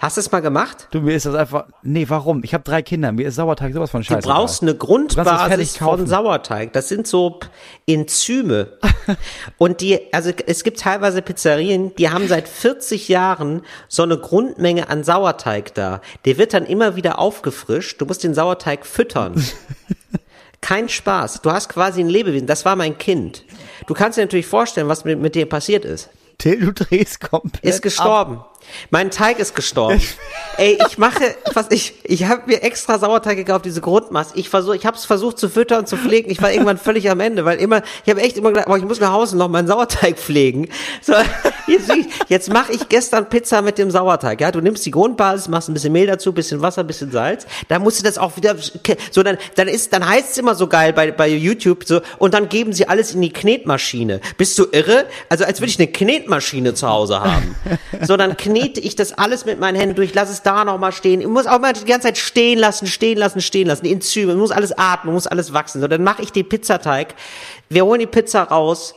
Hast 0.02 0.18
du 0.18 0.22
es 0.22 0.32
mal 0.32 0.40
gemacht? 0.40 0.88
Du, 0.90 1.00
mir 1.00 1.14
ist 1.16 1.28
das 1.28 1.36
einfach. 1.36 1.66
Nee, 1.84 2.06
warum? 2.10 2.44
Ich 2.44 2.56
habe 2.56 2.64
drei 2.64 2.82
Kinder, 2.82 3.12
mir 3.12 3.28
ist 3.28 3.36
Sauerteig 3.36 3.72
sowas 3.72 3.92
von 3.92 4.02
Du 4.02 4.08
scheiße. 4.08 4.28
brauchst 4.28 4.64
eine 4.64 4.74
Grundbasis 4.74 5.78
von 5.78 6.08
Sauerteig. 6.08 6.74
Das 6.74 6.90
sind 6.90 7.06
so 7.06 7.40
Enzyme. 7.86 8.80
Und 9.60 9.80
die, 9.82 10.12
also 10.12 10.32
es 10.48 10.64
gibt 10.64 10.80
teilweise 10.80 11.22
Pizzerien, 11.22 11.94
die 11.98 12.10
haben 12.10 12.28
seit 12.28 12.48
40 12.48 13.10
Jahren 13.10 13.62
so 13.88 14.02
eine 14.02 14.18
Grundmenge 14.18 14.90
an 14.90 15.04
Sauerteig 15.04 15.76
da. 15.76 16.02
Der 16.26 16.40
wird 16.40 16.56
dann 16.56 16.66
immer 16.66 16.96
wieder 16.96 17.20
aufgefrischt. 17.20 18.02
Du 18.02 18.08
musst 18.08 18.24
den 18.24 18.34
Sauerteig 18.34 18.88
füttern. 18.88 19.36
Kein 20.62 20.90
Spaß. 20.90 21.44
Du 21.44 21.52
hast 21.52 21.70
quasi 21.70 22.02
ein 22.02 22.10
Lebewesen. 22.10 22.48
Das 22.48 22.66
war 22.66 22.76
mein 22.76 22.98
Kind. 22.98 23.46
Du 23.86 23.94
kannst 23.94 24.18
dir 24.18 24.24
natürlich 24.24 24.48
vorstellen, 24.48 24.88
was 24.88 25.06
mit, 25.06 25.20
mit 25.20 25.36
dir 25.36 25.48
passiert 25.48 25.86
ist. 25.86 26.10
Till, 26.40 26.60
du 26.60 26.74
drehst 26.74 27.22
komplett. 27.22 27.86
Ist 27.86 28.00
ab. 28.00 28.51
Mein 28.90 29.12
Teig 29.12 29.40
ist 29.40 29.56
gestorben. 29.56 30.02
Ey, 30.58 30.78
ich 30.88 30.98
mache, 30.98 31.36
was 31.54 31.68
ich, 31.72 31.94
ich 32.04 32.26
habe 32.26 32.44
mir 32.48 32.64
extra 32.64 33.00
Sauerteig 33.00 33.38
gekauft, 33.38 33.66
diese 33.66 33.82
Grundmasse. 33.82 34.32
Ich 34.36 34.50
versuche, 34.50 34.76
ich 34.76 34.86
habe 34.86 34.98
es 34.98 35.06
versucht 35.06 35.40
zu 35.40 35.50
füttern, 35.50 35.86
zu 35.86 35.98
pflegen. 35.98 36.30
Ich 36.30 36.42
war 36.42 36.52
irgendwann 36.52 36.78
völlig 36.78 37.10
am 37.10 37.20
Ende, 37.20 37.46
weil 37.46 37.60
immer, 37.60 37.82
ich 38.04 38.10
habe 38.10 38.22
echt 38.22 38.38
immer 38.38 38.50
gedacht, 38.50 38.68
oh, 38.70 38.76
ich 38.76 38.84
muss 38.84 39.00
nach 39.00 39.12
Hause 39.12 39.38
noch 39.38 39.50
meinen 39.50 39.68
Sauerteig 39.68 40.18
pflegen. 40.18 40.70
So, 41.02 41.14
jetzt, 41.68 41.92
jetzt 42.28 42.52
mache 42.54 42.74
ich 42.74 42.90
gestern 42.90 43.30
Pizza 43.30 43.62
mit 43.62 43.78
dem 43.78 43.92
Sauerteig. 43.92 44.42
Ja, 44.42 44.52
du 44.52 44.62
nimmst 44.62 44.86
die 44.86 44.92
Grundbasis, 44.92 45.48
machst 45.48 45.70
ein 45.70 45.74
bisschen 45.74 45.94
Mehl 45.94 46.08
dazu, 46.08 46.34
bisschen 46.34 46.62
Wasser, 46.62 46.84
bisschen 46.84 47.12
Salz. 47.12 47.46
Da 47.70 47.80
musst 47.80 48.00
du 48.00 48.04
das 48.04 48.18
auch 48.18 48.36
wieder, 48.38 48.56
so 49.12 49.24
dann, 49.24 49.38
dann 49.56 49.68
ist, 49.68 49.94
dann 49.94 50.08
heißt 50.08 50.32
es 50.32 50.38
immer 50.38 50.56
so 50.56 50.68
geil 50.68 50.94
bei 50.94 51.12
bei 51.12 51.28
YouTube 51.28 51.84
so 51.86 52.02
und 52.18 52.34
dann 52.34 52.50
geben 52.50 52.74
sie 52.74 52.88
alles 52.88 53.14
in 53.14 53.22
die 53.22 53.32
Knetmaschine. 53.32 54.22
Bist 54.38 54.58
du 54.58 54.66
irre? 54.72 55.06
Also 55.30 55.46
als 55.46 55.60
würde 55.62 55.70
ich 55.70 55.80
eine 55.80 55.88
Knetmaschine 55.88 56.74
zu 56.74 56.88
Hause 56.88 57.22
haben. 57.22 57.56
So, 58.02 58.18
dann 58.18 58.38
knete 58.52 58.80
ich 58.80 58.96
das 58.96 59.14
alles 59.14 59.46
mit 59.46 59.60
meinen 59.60 59.76
Händen 59.76 59.96
durch, 59.96 60.14
lass 60.14 60.30
es 60.30 60.42
da 60.42 60.66
nochmal 60.66 60.92
stehen. 60.92 61.22
Ich 61.22 61.28
muss 61.28 61.48
auch 61.48 61.60
mal 61.60 61.74
die 61.74 61.86
ganze 61.86 62.08
Zeit 62.08 62.18
stehen 62.18 62.60
lassen, 62.60 62.88
stehen 62.88 63.18
lassen, 63.18 63.42
stehen 63.42 63.68
lassen. 63.68 63.86
Die 63.86 63.92
Enzyme, 63.92 64.36
muss 64.36 64.52
alles 64.52 64.78
atmen, 64.78 65.14
muss 65.14 65.28
alles 65.28 65.54
wachsen. 65.54 65.82
So, 65.82 65.88
dann 65.88 66.04
mache 66.04 66.22
ich 66.22 66.32
den 66.32 66.48
Pizzateig. 66.48 67.16
Wir 67.70 67.86
holen 67.86 68.00
die 68.00 68.08
Pizza 68.08 68.44
raus. 68.44 68.96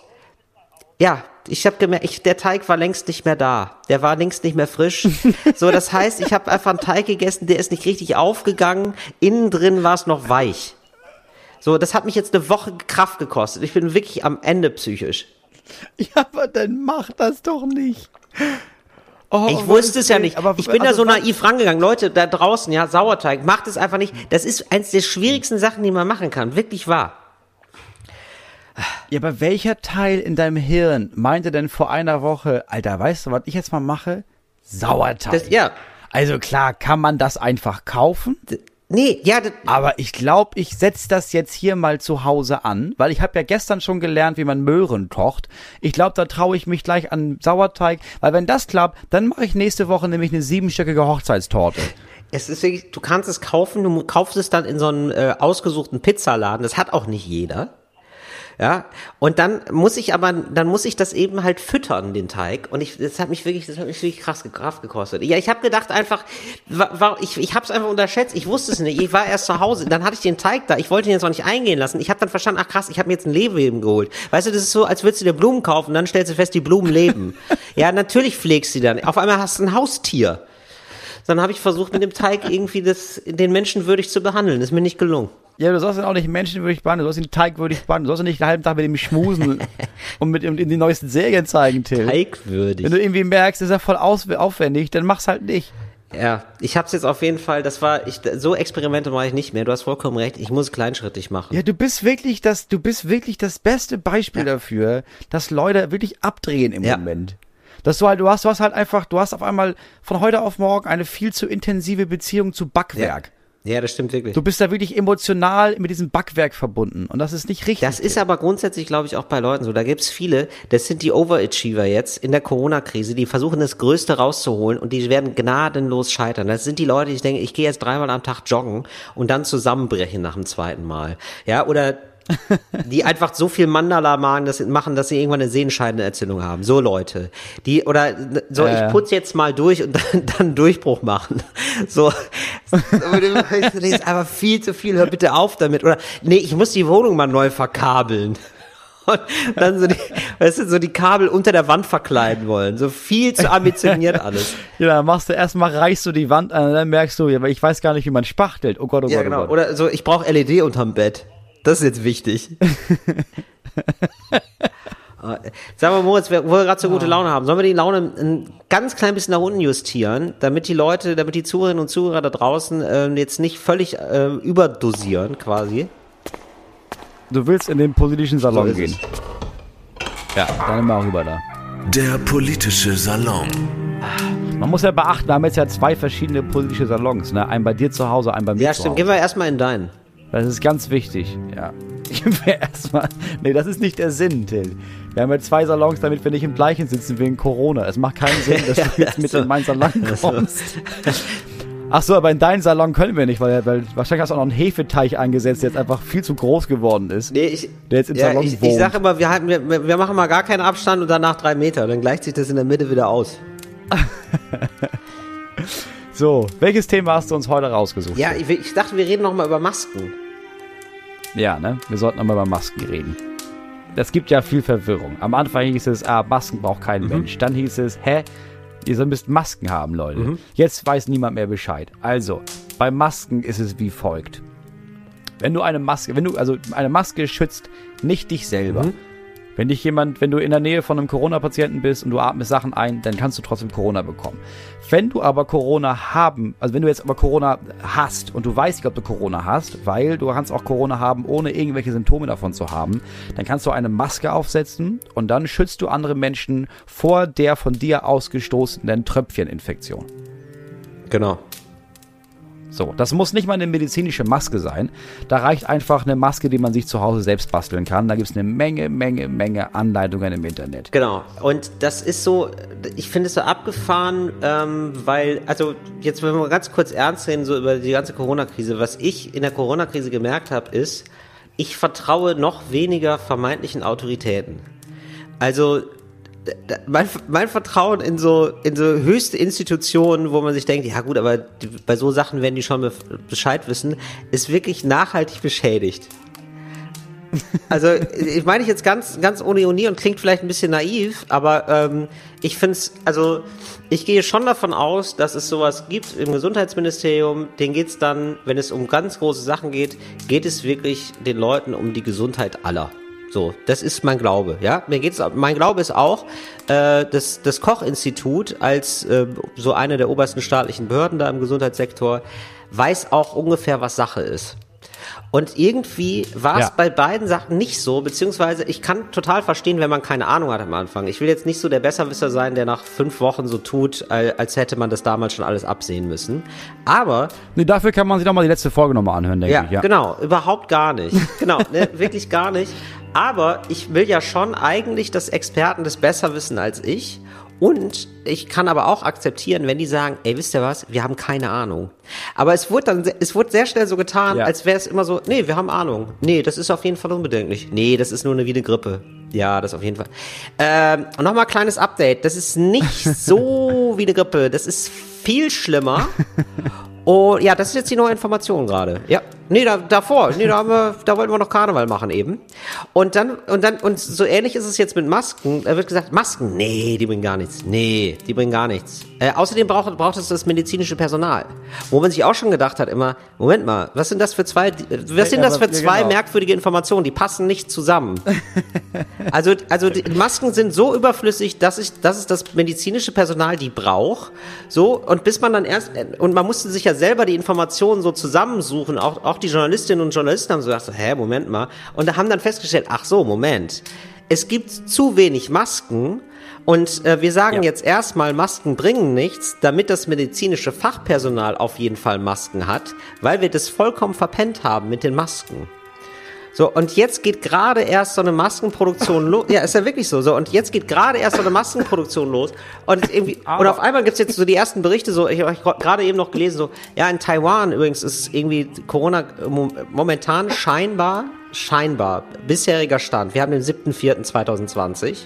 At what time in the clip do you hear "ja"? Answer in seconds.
0.99-1.25, 15.97-16.27, 20.09-20.19, 22.73-22.87, 29.11-29.19, 35.51-35.71, 39.25-39.41, 43.39-43.43, 58.59-58.85, 65.25-65.37, 77.75-77.91, 85.57-85.71, 96.13-96.45, 101.57-101.63, 106.85-106.97, 113.27-113.33, 131.47-131.67, 138.67-138.73, 138.73-138.87, 154.79-154.87, 159.09-159.17, 180.37-180.47, 184.83-184.91, 185.57-185.67, 188.63-188.73, 191.55-191.73, 195.31-195.39, 208.17-208.27, 218.17-218.31, 221.35-221.59, 224.31-224.43, 290.87-291.01, 314.61-314.85, 326.67-326.73, 339.55-339.65, 339.71-339.81, 344.09-344.21, 354.39-354.45, 359.33-359.61, 367.39-367.55, 369.09-369.21, 396.85-396.95, 407.57-407.63, 419.49-419.63, 419.75-419.85, 426.95-427.11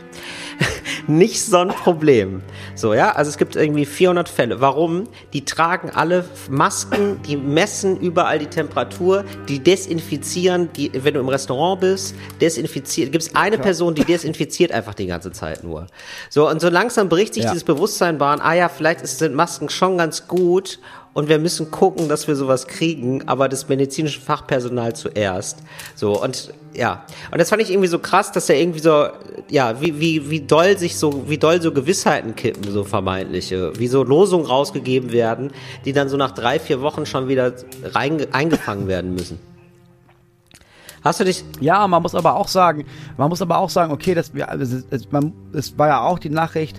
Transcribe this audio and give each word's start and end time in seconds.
Nicht 1.08 1.42
so 1.42 1.56
ein 1.56 1.68
Problem. 1.68 2.42
So, 2.74 2.92
ja, 2.92 3.12
also 3.12 3.30
es 3.30 3.38
gibt 3.38 3.56
irgendwie 3.56 3.86
400 3.86 4.28
Fälle. 4.28 4.60
Warum? 4.60 5.04
Die 5.32 5.42
tragen 5.42 5.88
alle 5.88 6.26
Masken, 6.50 7.22
die 7.22 7.38
messen 7.38 7.98
überall 7.98 8.38
die 8.38 8.46
Temperatur, 8.46 9.24
die 9.48 9.58
desinfizieren, 9.58 10.70
die, 10.74 10.90
wenn 11.02 11.14
du 11.14 11.20
im 11.20 11.28
Restaurant 11.30 11.80
bist, 11.80 12.14
desinfiziert, 12.42 13.10
gibt 13.10 13.24
es 13.24 13.34
eine 13.34 13.56
Person, 13.56 13.94
die 13.94 14.04
desinfiziert 14.04 14.70
einfach 14.70 14.92
die 14.92 15.06
ganze 15.06 15.32
Zeit 15.32 15.64
nur. 15.64 15.86
So, 16.28 16.46
und 16.48 16.60
so 16.60 16.68
langsam 16.68 17.08
bricht 17.08 17.32
sich 17.32 17.44
Ja. 17.44 17.50
dieses 17.52 17.64
Bewusstsein 17.64 18.18
bahn, 18.18 18.40
ah 18.42 18.52
ja, 18.52 18.68
vielleicht 18.68 19.00
ist, 19.00 19.18
sind 19.18 19.34
Masken 19.34 19.70
schon 19.70 19.96
ganz 19.96 20.28
gut 20.28 20.78
und 21.14 21.28
wir 21.28 21.38
müssen 21.38 21.70
gucken, 21.70 22.08
dass 22.08 22.28
wir 22.28 22.36
sowas 22.36 22.66
kriegen, 22.66 23.26
aber 23.26 23.48
das 23.48 23.68
medizinische 23.68 24.20
Fachpersonal 24.20 24.94
zuerst. 24.94 25.58
So, 25.94 26.22
und 26.22 26.52
ja. 26.74 27.04
Und 27.32 27.40
das 27.40 27.48
fand 27.50 27.60
ich 27.62 27.70
irgendwie 27.70 27.88
so 27.88 27.98
krass, 27.98 28.30
dass 28.30 28.48
er 28.48 28.56
irgendwie 28.60 28.78
so, 28.78 29.08
ja, 29.48 29.80
wie, 29.80 29.98
wie, 29.98 30.30
wie 30.30 30.40
doll 30.40 30.78
sich 30.78 30.96
so, 30.96 31.28
wie 31.28 31.38
doll 31.38 31.60
so 31.60 31.72
Gewissheiten 31.72 32.36
kippen, 32.36 32.70
so 32.70 32.84
vermeintliche, 32.84 33.72
wie 33.78 33.88
so 33.88 34.04
Losungen 34.04 34.46
rausgegeben 34.46 35.10
werden, 35.10 35.50
die 35.84 35.92
dann 35.92 36.08
so 36.08 36.16
nach 36.16 36.30
drei, 36.32 36.60
vier 36.60 36.80
Wochen 36.82 37.04
schon 37.04 37.26
wieder 37.26 37.52
rein, 37.82 38.24
eingefangen 38.32 38.86
werden 38.86 39.14
müssen. 39.14 39.40
Hast 41.02 41.20
du 41.20 41.24
dich, 41.24 41.44
Ja, 41.60 41.86
man 41.88 42.02
muss 42.02 42.14
aber 42.14 42.36
auch 42.36 42.48
sagen, 42.48 42.84
man 43.16 43.28
muss 43.28 43.40
aber 43.40 43.58
auch 43.58 43.70
sagen, 43.70 43.92
okay, 43.92 44.14
das, 44.14 44.34
wir- 44.34 44.48
also 44.48 44.76
man, 45.10 45.32
es 45.52 45.76
war 45.78 45.88
ja 45.88 46.00
auch 46.02 46.18
die 46.18 46.30
Nachricht, 46.30 46.76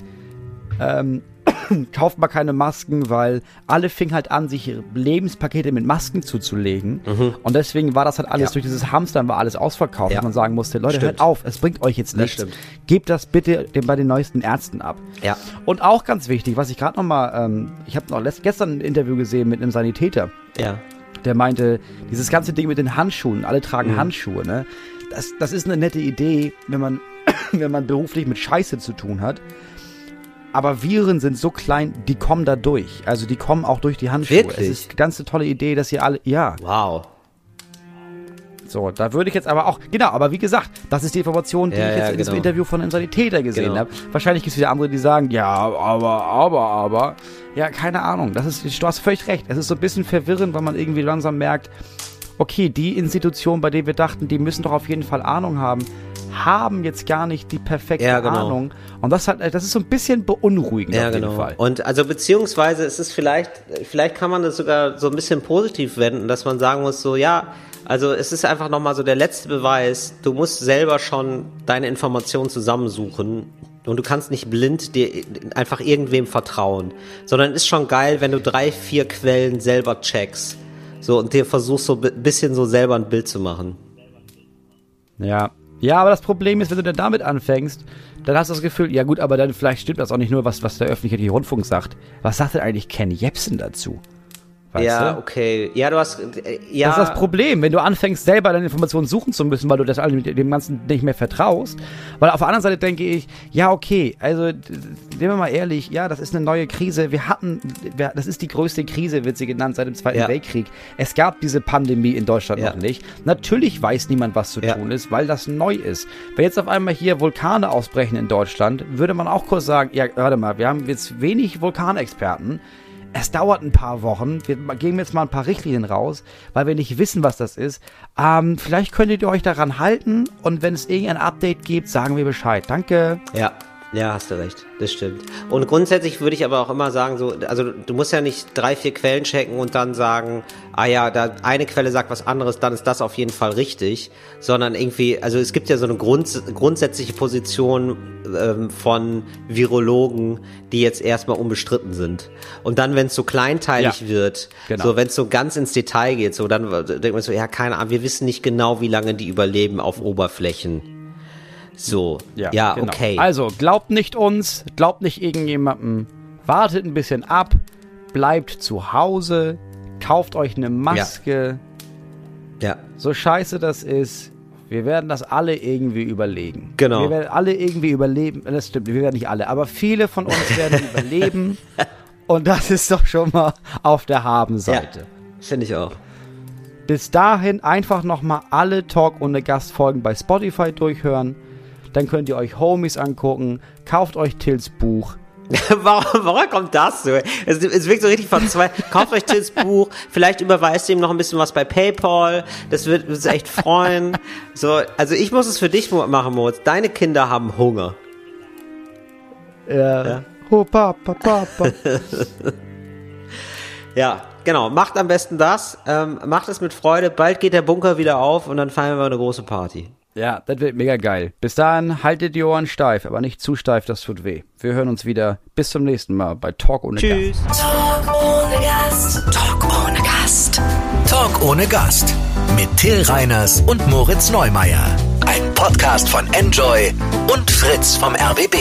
ähm, 0.80 1.22
kauft 1.94 2.18
mal 2.18 2.28
keine 2.28 2.54
Masken, 2.54 3.10
weil 3.10 3.42
alle 3.68 3.90
fingen 3.90 4.14
halt 4.14 4.32
an, 4.32 4.50
sich 4.50 4.74
Lebenspakete 4.94 5.72
mit 5.72 5.86
Masken 5.86 6.22
zuzulegen. 6.22 7.02
Und 7.44 7.56
deswegen 7.56 7.96
war 7.96 8.06
das 8.06 8.20
halt 8.20 8.28
alles 8.30 8.50
Ja. 8.50 8.54
durch 8.54 8.64
dieses 8.66 8.92
Hamstern 8.92 9.28
war 9.28 9.38
alles 9.38 9.56
ausverkauft, 9.56 10.12
Ja. 10.12 10.18
dass 10.18 10.24
man 10.24 10.34
sagen 10.34 10.56
musste, 10.56 10.78
Leute, 10.80 10.96
Stimmt. 10.98 11.12
hört 11.12 11.22
auf, 11.22 11.42
es 11.46 11.58
bringt 11.58 11.82
euch 11.82 11.98
jetzt 11.98 12.16
nichts. 12.18 12.46
Gebt 12.88 13.10
das 13.10 13.26
bitte 13.26 13.64
dem, 13.66 13.86
bei 13.86 13.96
den 13.96 14.08
neuesten 14.08 14.42
Ärzten 14.42 14.82
ab. 14.82 14.98
Ja. 15.22 15.38
Und 15.66 15.82
auch 15.82 16.04
ganz 16.04 16.28
wichtig, 16.30 16.58
was 16.58 16.70
ich 16.70 16.78
gerade 16.78 16.98
noch 16.98 17.04
mal, 17.06 17.32
ähm, 17.46 17.72
ich 17.86 17.96
habe 17.96 18.06
noch 18.10 18.24
gestern 18.42 18.78
ein 18.78 18.82
Interview 18.82 19.16
gesehen 19.16 19.50
mit 19.50 19.62
einem 19.62 19.72
Sanitäter, 19.72 20.30
Ja. 20.58 20.78
der 21.26 21.36
meinte, 21.36 21.80
dieses 22.12 22.30
ganze 22.30 22.54
Ding 22.54 22.68
mit 22.68 22.78
den 22.78 22.96
Handschuhen, 22.96 23.46
alle 23.46 23.62
tragen 23.62 23.92
Mhm. 23.94 23.98
Handschuhe, 23.98 24.46
ne? 24.46 24.66
Das, 25.12 25.32
das 25.40 25.54
ist 25.54 25.66
eine 25.66 25.76
nette 25.78 26.00
Idee, 26.00 26.54
wenn 26.68 26.80
man, 26.80 27.00
wenn 27.52 27.72
man 27.72 27.88
beruflich 27.88 28.28
mit 28.28 28.38
Scheiße 28.38 28.78
zu 28.78 28.94
tun 28.94 29.22
hat. 29.22 29.42
Aber 30.52 30.82
Viren 30.82 31.20
sind 31.20 31.38
so 31.38 31.52
klein, 31.52 31.94
die 32.08 32.16
kommen 32.16 32.44
da 32.46 32.56
durch. 32.56 33.04
Also 33.06 33.28
die 33.28 33.36
kommen 33.36 33.66
auch 33.66 33.80
durch 33.80 33.98
die 33.98 34.10
Handschuhe. 34.10 34.38
Wirklich? 34.38 34.70
Es 34.70 34.80
ist 34.80 34.90
eine 34.90 34.96
ganz 34.96 35.18
tolle 35.24 35.46
Idee, 35.46 35.76
dass 35.76 35.92
ihr 35.92 36.04
alle, 36.04 36.20
ja. 36.24 36.56
Wow. 36.62 37.08
So, 38.68 38.92
da 38.92 39.14
würde 39.14 39.30
ich 39.30 39.34
jetzt 39.36 39.48
aber 39.48 39.66
auch, 39.66 39.80
genau, 39.90 40.10
aber 40.10 40.32
wie 40.32 40.38
gesagt, 40.38 40.70
das 40.92 41.04
ist 41.04 41.16
die 41.16 41.20
Information, 41.20 41.72
die 41.72 41.78
Ja, 41.78 41.90
ich 41.90 41.96
jetzt 41.96 42.06
ja, 42.06 42.10
in 42.12 42.18
diesem 42.18 42.32
genau. 42.34 42.38
Interview 42.46 42.64
von 42.64 42.82
einem 42.82 42.92
Sanitäter 42.92 43.42
gesehen 43.42 43.66
Genau. 43.66 43.78
habe. 43.78 43.90
Wahrscheinlich 44.12 44.44
gibt 44.44 44.52
es 44.54 44.58
wieder 44.58 44.70
andere, 44.70 44.90
die 44.90 45.00
sagen, 45.00 45.32
ja, 45.32 45.48
aber, 45.48 46.24
aber, 46.24 46.62
aber. 46.62 47.16
Ja, 47.56 47.70
keine 47.70 48.02
Ahnung. 48.04 48.32
Das 48.34 48.46
ist, 48.46 48.82
du 48.82 48.88
hast 48.88 49.00
völlig 49.00 49.26
recht. 49.28 49.46
Es 49.48 49.58
ist 49.58 49.68
so 49.70 49.76
ein 49.76 49.80
bisschen 49.80 50.04
verwirrend, 50.04 50.54
weil 50.54 50.62
man 50.62 50.76
irgendwie 50.76 51.02
langsam 51.02 51.38
merkt, 51.40 51.70
okay, 52.38 52.70
die 52.70 52.96
Institutionen, 52.98 53.60
bei 53.60 53.72
denen 53.72 53.88
wir 53.88 53.96
dachten, 53.96 54.28
die 54.28 54.38
müssen 54.38 54.62
doch 54.62 54.72
auf 54.72 54.88
jeden 54.88 55.04
Fall 55.04 55.24
Ahnung 55.24 55.58
haben, 55.58 55.84
haben 56.34 56.84
jetzt 56.84 57.06
gar 57.06 57.28
nicht 57.28 57.52
die 57.52 57.60
perfekte 57.60 58.06
Ja, 58.06 58.20
genau. 58.20 58.48
Ahnung. 58.48 58.74
Und 59.02 59.10
das 59.12 59.28
hat, 59.28 59.40
das 59.42 59.64
ist 59.64 59.72
so 59.72 59.80
ein 59.80 59.86
bisschen 59.86 60.26
beunruhigend 60.26 60.96
Ja, 60.96 61.08
auf 61.08 61.14
jeden 61.14 61.28
genau. 61.30 61.36
Fall. 61.36 61.56
Und 61.58 61.86
also 61.86 62.06
beziehungsweise 62.06 62.86
es 62.86 63.00
ist 63.00 63.12
vielleicht, 63.12 63.52
vielleicht 63.84 64.16
kann 64.16 64.32
man 64.32 64.44
das 64.44 64.58
sogar 64.58 64.98
so 64.98 65.08
ein 65.10 65.16
bisschen 65.16 65.42
positiv 65.42 65.98
wenden, 65.98 66.28
dass 66.28 66.46
man 66.46 66.60
sagen 66.60 66.82
muss, 66.82 67.02
so 67.02 67.16
ja, 67.16 67.54
also 67.86 68.14
es 68.14 68.32
ist 68.32 68.46
einfach 68.46 68.70
nochmal 68.70 68.96
so 68.96 69.04
der 69.04 69.16
letzte 69.16 69.50
Beweis, 69.50 70.14
du 70.22 70.34
musst 70.34 70.60
selber 70.60 71.00
schon 71.00 71.46
deine 71.66 71.88
Informationen 71.88 72.50
zusammensuchen 72.50 73.52
und 73.86 73.98
du 73.98 74.04
kannst 74.04 74.30
nicht 74.30 74.50
blind 74.50 74.94
dir 74.94 75.10
einfach 75.56 75.80
irgendwem 75.80 76.28
vertrauen, 76.28 76.94
sondern 77.26 77.54
ist 77.54 77.68
schon 77.68 77.88
geil, 77.88 78.22
wenn 78.22 78.32
du 78.32 78.40
drei, 78.40 78.72
vier 78.72 79.08
Quellen 79.08 79.60
selber 79.60 80.02
checkst. 80.02 80.58
So, 81.02 81.18
und 81.18 81.34
dir 81.34 81.46
versuchst 81.46 81.86
so 81.86 82.00
ein 82.00 82.22
bisschen 82.22 82.54
so 82.54 82.66
selber 82.66 82.96
ein 82.96 83.10
Bild 83.10 83.28
zu 83.28 83.40
machen. 83.40 83.78
Ja. 85.18 85.52
Ja, 85.82 85.98
aber 85.98 86.10
das 86.10 86.22
Problem 86.22 86.62
ist, 86.62 86.72
wenn 86.72 86.78
du 86.78 86.84
dann 86.84 86.96
damit 86.96 87.22
anfängst, 87.22 87.86
dann 88.26 88.38
hast 88.38 88.50
du 88.50 88.54
das 88.54 88.62
Gefühl, 88.62 88.94
ja 88.94 89.04
gut, 89.04 89.20
aber 89.20 89.38
dann 89.38 89.54
vielleicht 89.54 89.82
stimmt 89.82 90.00
das 90.00 90.12
auch 90.12 90.18
nicht 90.18 90.32
nur, 90.32 90.44
was, 90.46 90.62
was 90.62 90.78
der 90.78 90.88
öffentliche 90.88 91.32
Rundfunk 91.32 91.66
sagt. 91.66 91.96
Was 92.22 92.38
sagt 92.38 92.56
denn 92.56 92.62
eigentlich 92.62 92.90
Ken 92.90 93.12
Jebsen 93.12 93.58
dazu? 93.58 94.00
Weißt 94.72 94.86
ja, 94.86 95.14
du? 95.14 95.20
okay. 95.20 95.72
Ja, 95.74 95.90
du 95.90 95.98
hast, 95.98 96.20
äh, 96.20 96.60
ja. 96.72 96.90
Das 96.90 97.00
ist 97.00 97.10
das 97.10 97.18
Problem, 97.18 97.64
wenn 97.64 97.72
du 97.72 97.82
anfängst, 97.82 98.24
selber 98.24 98.54
deine 98.54 98.66
Informationen 98.66 99.08
suchen 99.08 99.34
zu 99.34 99.44
müssen, 99.44 99.68
weil 99.68 99.78
du 99.78 99.84
das 99.84 99.98
dem 99.98 100.52
Ganzen 100.52 100.82
nicht 100.88 101.02
mehr 101.02 101.16
vertraust. 101.16 101.80
Weil 102.20 102.30
auf 102.30 102.38
der 102.38 102.48
anderen 102.48 102.62
Seite 102.62 102.78
denke 102.78 103.04
ich, 103.04 103.28
ja, 103.52 103.72
okay, 103.72 104.16
also, 104.20 104.46
sind 104.46 105.20
wir 105.20 105.36
mal 105.36 105.48
ehrlich, 105.48 105.90
ja, 105.90 106.08
das 106.08 106.20
ist 106.20 106.36
eine 106.36 106.46
neue 106.46 106.68
Krise. 106.68 107.12
Wir 107.12 107.28
hatten, 107.28 107.62
das 107.98 108.28
ist 108.28 108.44
die 108.44 108.48
größte 108.48 108.86
Krise, 108.86 109.26
wird 109.26 109.38
sie 109.38 109.48
genannt, 109.48 109.76
seit 109.76 109.88
dem 109.88 109.96
Zweiten 109.96 110.20
Ja. 110.20 110.28
Weltkrieg. 110.28 110.68
Es 110.98 111.16
gab 111.16 111.42
diese 111.42 111.62
Pandemie 111.62 112.12
in 112.12 112.28
Deutschland 112.28 112.62
Ja. 112.62 112.70
noch 112.70 112.82
nicht. 112.82 113.04
Natürlich 113.26 113.82
weiß 113.82 114.10
niemand, 114.10 114.36
was 114.36 114.52
zu 114.52 114.62
tun 114.62 114.92
ist, 114.92 115.10
weil 115.12 115.26
das 115.26 115.48
neu 115.48 115.74
ist. 115.74 116.08
Wenn 116.36 116.44
jetzt 116.46 116.60
auf 116.60 116.68
einmal 116.68 116.94
hier 116.94 117.20
Vulkane 117.20 117.72
ausbrechen 117.72 118.18
in 118.18 118.28
Deutschland, 118.28 118.86
würde 118.92 119.16
man 119.16 119.28
auch 119.28 119.48
kurz 119.48 119.66
sagen, 119.66 119.90
ja, 119.94 120.06
warte 120.16 120.38
mal, 120.38 120.60
wir 120.60 120.68
haben 120.68 120.86
jetzt 120.86 121.20
wenig 121.22 121.60
Vulkanexperten. 121.60 122.60
Es 123.14 123.32
dauert 123.32 123.64
ein 123.64 123.72
paar 123.72 124.02
Wochen. 124.02 124.40
Wir 124.48 124.56
geben 124.76 125.00
jetzt 125.00 125.14
mal 125.14 125.24
ein 125.24 125.30
paar 125.30 125.48
Richtlinien 125.48 125.86
raus, 125.86 126.24
weil 126.54 126.68
wir 126.68 126.76
nicht 126.76 126.98
wissen, 126.98 127.24
was 127.24 127.38
das 127.38 127.58
ist. 127.58 127.82
Ähm, 128.18 128.58
vielleicht 128.58 128.92
könntet 128.92 129.22
ihr 129.22 129.30
euch 129.30 129.42
daran 129.42 129.80
halten 129.80 130.26
und 130.44 130.62
wenn 130.62 130.76
es 130.76 130.86
irgendein 130.88 131.18
Update 131.18 131.66
gibt, 131.66 131.90
sagen 131.90 132.18
wir 132.18 132.26
Bescheid. 132.26 132.66
Danke. 132.68 133.20
Ja, 133.34 133.54
ja, 133.92 134.14
hast 134.14 134.30
du 134.30 134.36
recht. 134.36 134.66
Das 134.80 134.94
stimmt. 134.94 135.24
Und 135.50 135.68
grundsätzlich 135.68 136.22
würde 136.22 136.36
ich 136.36 136.46
aber 136.46 136.60
auch 136.60 136.70
immer 136.70 136.92
sagen, 136.92 137.18
so, 137.18 137.34
also 137.48 137.72
du 137.72 137.94
musst 137.96 138.14
ja 138.14 138.22
nicht 138.22 138.50
drei, 138.54 138.76
vier 138.76 138.94
Quellen 138.94 139.24
checken 139.24 139.58
und 139.58 139.74
dann 139.74 139.96
sagen, 139.96 140.44
ah 140.74 140.86
ja, 140.86 141.10
da 141.10 141.36
eine 141.42 141.66
Quelle 141.66 141.90
sagt 141.90 142.12
was 142.12 142.28
anderes, 142.28 142.60
dann 142.60 142.72
ist 142.74 142.84
das 142.84 143.02
auf 143.02 143.16
jeden 143.16 143.32
Fall 143.32 143.52
richtig, 143.52 144.12
sondern 144.40 144.76
irgendwie, 144.76 145.22
also 145.24 145.40
es 145.40 145.54
gibt 145.54 145.70
ja 145.70 145.78
so 145.78 145.86
eine 145.86 145.96
Grund, 145.96 146.30
grundsätzliche 146.54 147.14
Position 147.14 147.98
ähm, 148.26 148.70
von 148.70 149.24
Virologen, 149.48 150.42
die 150.72 150.82
jetzt 150.82 151.02
erstmal 151.02 151.38
unbestritten 151.38 151.94
sind. 151.94 152.30
Und 152.62 152.78
dann, 152.78 152.96
wenn 152.96 153.08
es 153.08 153.16
so 153.16 153.24
kleinteilig 153.24 154.02
Ja, 154.02 154.08
wird, 154.08 154.50
genau. 154.68 154.84
so 154.84 154.96
wenn 154.98 155.08
es 155.08 155.16
so 155.16 155.28
ganz 155.28 155.56
ins 155.56 155.74
Detail 155.74 156.16
geht, 156.16 156.36
so 156.36 156.48
dann 156.48 156.70
denkt 156.86 157.14
man 157.14 157.22
so, 157.24 157.32
ja, 157.32 157.48
keine 157.48 157.78
Ahnung, 157.78 157.90
wir 157.90 158.04
wissen 158.04 158.26
nicht 158.26 158.44
genau, 158.44 158.82
wie 158.82 158.88
lange 158.88 159.16
die 159.16 159.28
überleben 159.30 159.80
auf 159.80 160.00
Oberflächen. 160.00 160.99
So, 161.80 162.18
ja, 162.36 162.74
genau. 162.74 162.88
okay. 162.88 163.18
Also, 163.18 163.48
glaubt 163.58 163.90
nicht 163.90 164.16
uns, 164.16 164.66
glaubt 164.76 165.02
nicht 165.02 165.22
irgendjemandem. 165.22 166.08
Wartet 166.46 166.86
ein 166.86 166.94
bisschen 166.94 167.24
ab, 167.24 167.56
bleibt 168.12 168.50
zu 168.50 168.92
Hause, 168.92 169.58
kauft 170.02 170.36
euch 170.36 170.58
eine 170.58 170.70
Maske. 170.70 171.60
ja. 172.62 172.78
So 172.98 173.14
scheiße 173.14 173.60
das 173.60 173.84
ist, 173.84 174.34
wir 174.68 174.84
werden 174.86 175.10
das 175.10 175.24
alle 175.24 175.56
irgendwie 175.56 176.04
überlegen. 176.04 176.74
Genau. 176.76 177.04
Wir 177.04 177.10
werden 177.12 177.30
alle 177.30 177.54
irgendwie 177.56 177.92
überleben. 177.92 178.44
Das 178.44 178.68
stimmt, 178.68 178.88
wir 178.88 179.02
werden 179.02 179.14
nicht 179.14 179.30
alle, 179.30 179.48
aber 179.48 179.66
viele 179.66 180.08
von 180.08 180.26
uns 180.26 180.36
werden 180.58 180.80
überleben. 180.92 181.58
Und 182.28 182.46
das 182.46 182.70
ist 182.70 182.92
doch 182.92 183.06
schon 183.06 183.30
mal 183.32 183.54
auf 183.84 184.06
der 184.06 184.24
Habenseite. 184.24 185.00
Ja, 185.00 185.06
finde 185.40 185.66
ich 185.66 185.76
auch. 185.76 185.94
Bis 186.88 187.10
dahin 187.10 187.64
einfach 187.64 188.04
nochmal 188.04 188.42
alle 188.50 188.86
Talk 188.86 189.22
ohne 189.22 189.42
Gastfolgen 189.42 190.02
bei 190.02 190.14
Spotify 190.14 190.72
durchhören. 190.72 191.36
Dann 191.94 192.08
könnt 192.08 192.30
ihr 192.30 192.36
euch 192.36 192.60
Homies 192.60 192.98
angucken. 192.98 193.62
Kauft 193.86 194.16
euch 194.18 194.36
Tills 194.38 194.70
Buch. 194.70 195.18
warum, 195.70 196.26
warum 196.26 196.50
kommt 196.50 196.76
das 196.76 197.04
so? 197.04 197.12
Es, 197.46 197.58
es 197.58 197.88
wirkt 197.88 198.04
so 198.04 198.08
richtig 198.08 198.28
verzweifelt. 198.28 198.92
Kauft 198.92 199.14
euch 199.14 199.24
Tills 199.24 199.50
Buch, 199.50 199.90
vielleicht 200.12 200.42
überweist 200.42 200.88
ihr 200.90 200.96
ihm 200.96 201.02
noch 201.02 201.10
ein 201.10 201.18
bisschen 201.18 201.40
was 201.40 201.54
bei 201.54 201.66
PayPal. 201.66 202.44
Das 202.70 202.86
wird 202.86 203.10
uns 203.10 203.26
echt 203.26 203.48
freuen. 203.48 204.16
So, 204.54 204.82
also 204.98 205.16
ich 205.16 205.32
muss 205.32 205.48
es 205.48 205.58
für 205.58 205.70
dich 205.70 205.92
machen, 205.92 206.36
Moritz. 206.36 206.62
Deine 206.64 206.90
Kinder 206.90 207.30
haben 207.30 207.58
Hunger. 207.58 207.96
Äh, 209.68 210.20
Oh, 210.52 210.64
Papa, 210.64 211.14
Papa. 211.14 211.72
Ja, 213.96 214.22
genau. 214.44 214.70
Macht 214.70 214.98
am 214.98 215.08
besten 215.08 215.38
das. 215.38 215.78
Ähm, 215.86 216.20
macht 216.26 216.50
es 216.50 216.62
mit 216.62 216.74
Freude. 216.74 217.10
Bald 217.10 217.40
geht 217.40 217.54
der 217.54 217.62
Bunker 217.62 217.98
wieder 217.98 218.18
auf 218.18 218.48
und 218.48 218.58
dann 218.58 218.70
feiern 218.70 218.98
wir 218.98 219.06
eine 219.06 219.18
große 219.18 219.44
Party. 219.44 219.92
Ja, 220.20 220.44
das 220.46 220.60
wird 220.60 220.76
mega 220.76 220.98
geil. 220.98 221.34
Bis 221.42 221.56
dahin 221.56 222.04
haltet 222.04 222.36
die 222.36 222.44
Ohren 222.44 222.68
steif, 222.68 223.06
aber 223.06 223.22
nicht 223.22 223.42
zu 223.42 223.56
steif, 223.56 223.86
das 223.86 224.02
tut 224.02 224.24
weh. 224.24 224.44
Wir 224.60 224.74
hören 224.74 224.90
uns 224.90 225.06
wieder. 225.06 225.40
Bis 225.56 225.70
zum 225.70 225.84
nächsten 225.84 226.14
Mal 226.14 226.36
bei 226.36 226.52
Talk 226.52 226.84
ohne 226.84 227.00
Gast. 227.00 227.14
Tschüss. 227.14 227.42
Talk 227.48 228.22
ohne 228.22 228.56
Gast. 228.62 229.34
Talk 229.34 229.88
ohne 229.88 230.00
Gast. 230.00 230.62
Talk 231.08 231.42
ohne 231.42 231.68
Gast. 231.68 232.14
Mit 232.56 232.76
Till 232.78 233.02
Reiners 233.04 233.62
und 233.62 233.88
Moritz 233.88 234.30
Neumeier. 234.30 234.86
Ein 235.26 235.54
Podcast 235.56 236.10
von 236.10 236.32
Enjoy 236.34 236.94
und 237.32 237.50
Fritz 237.50 237.96
vom 237.96 238.14
RBB. 238.16 238.56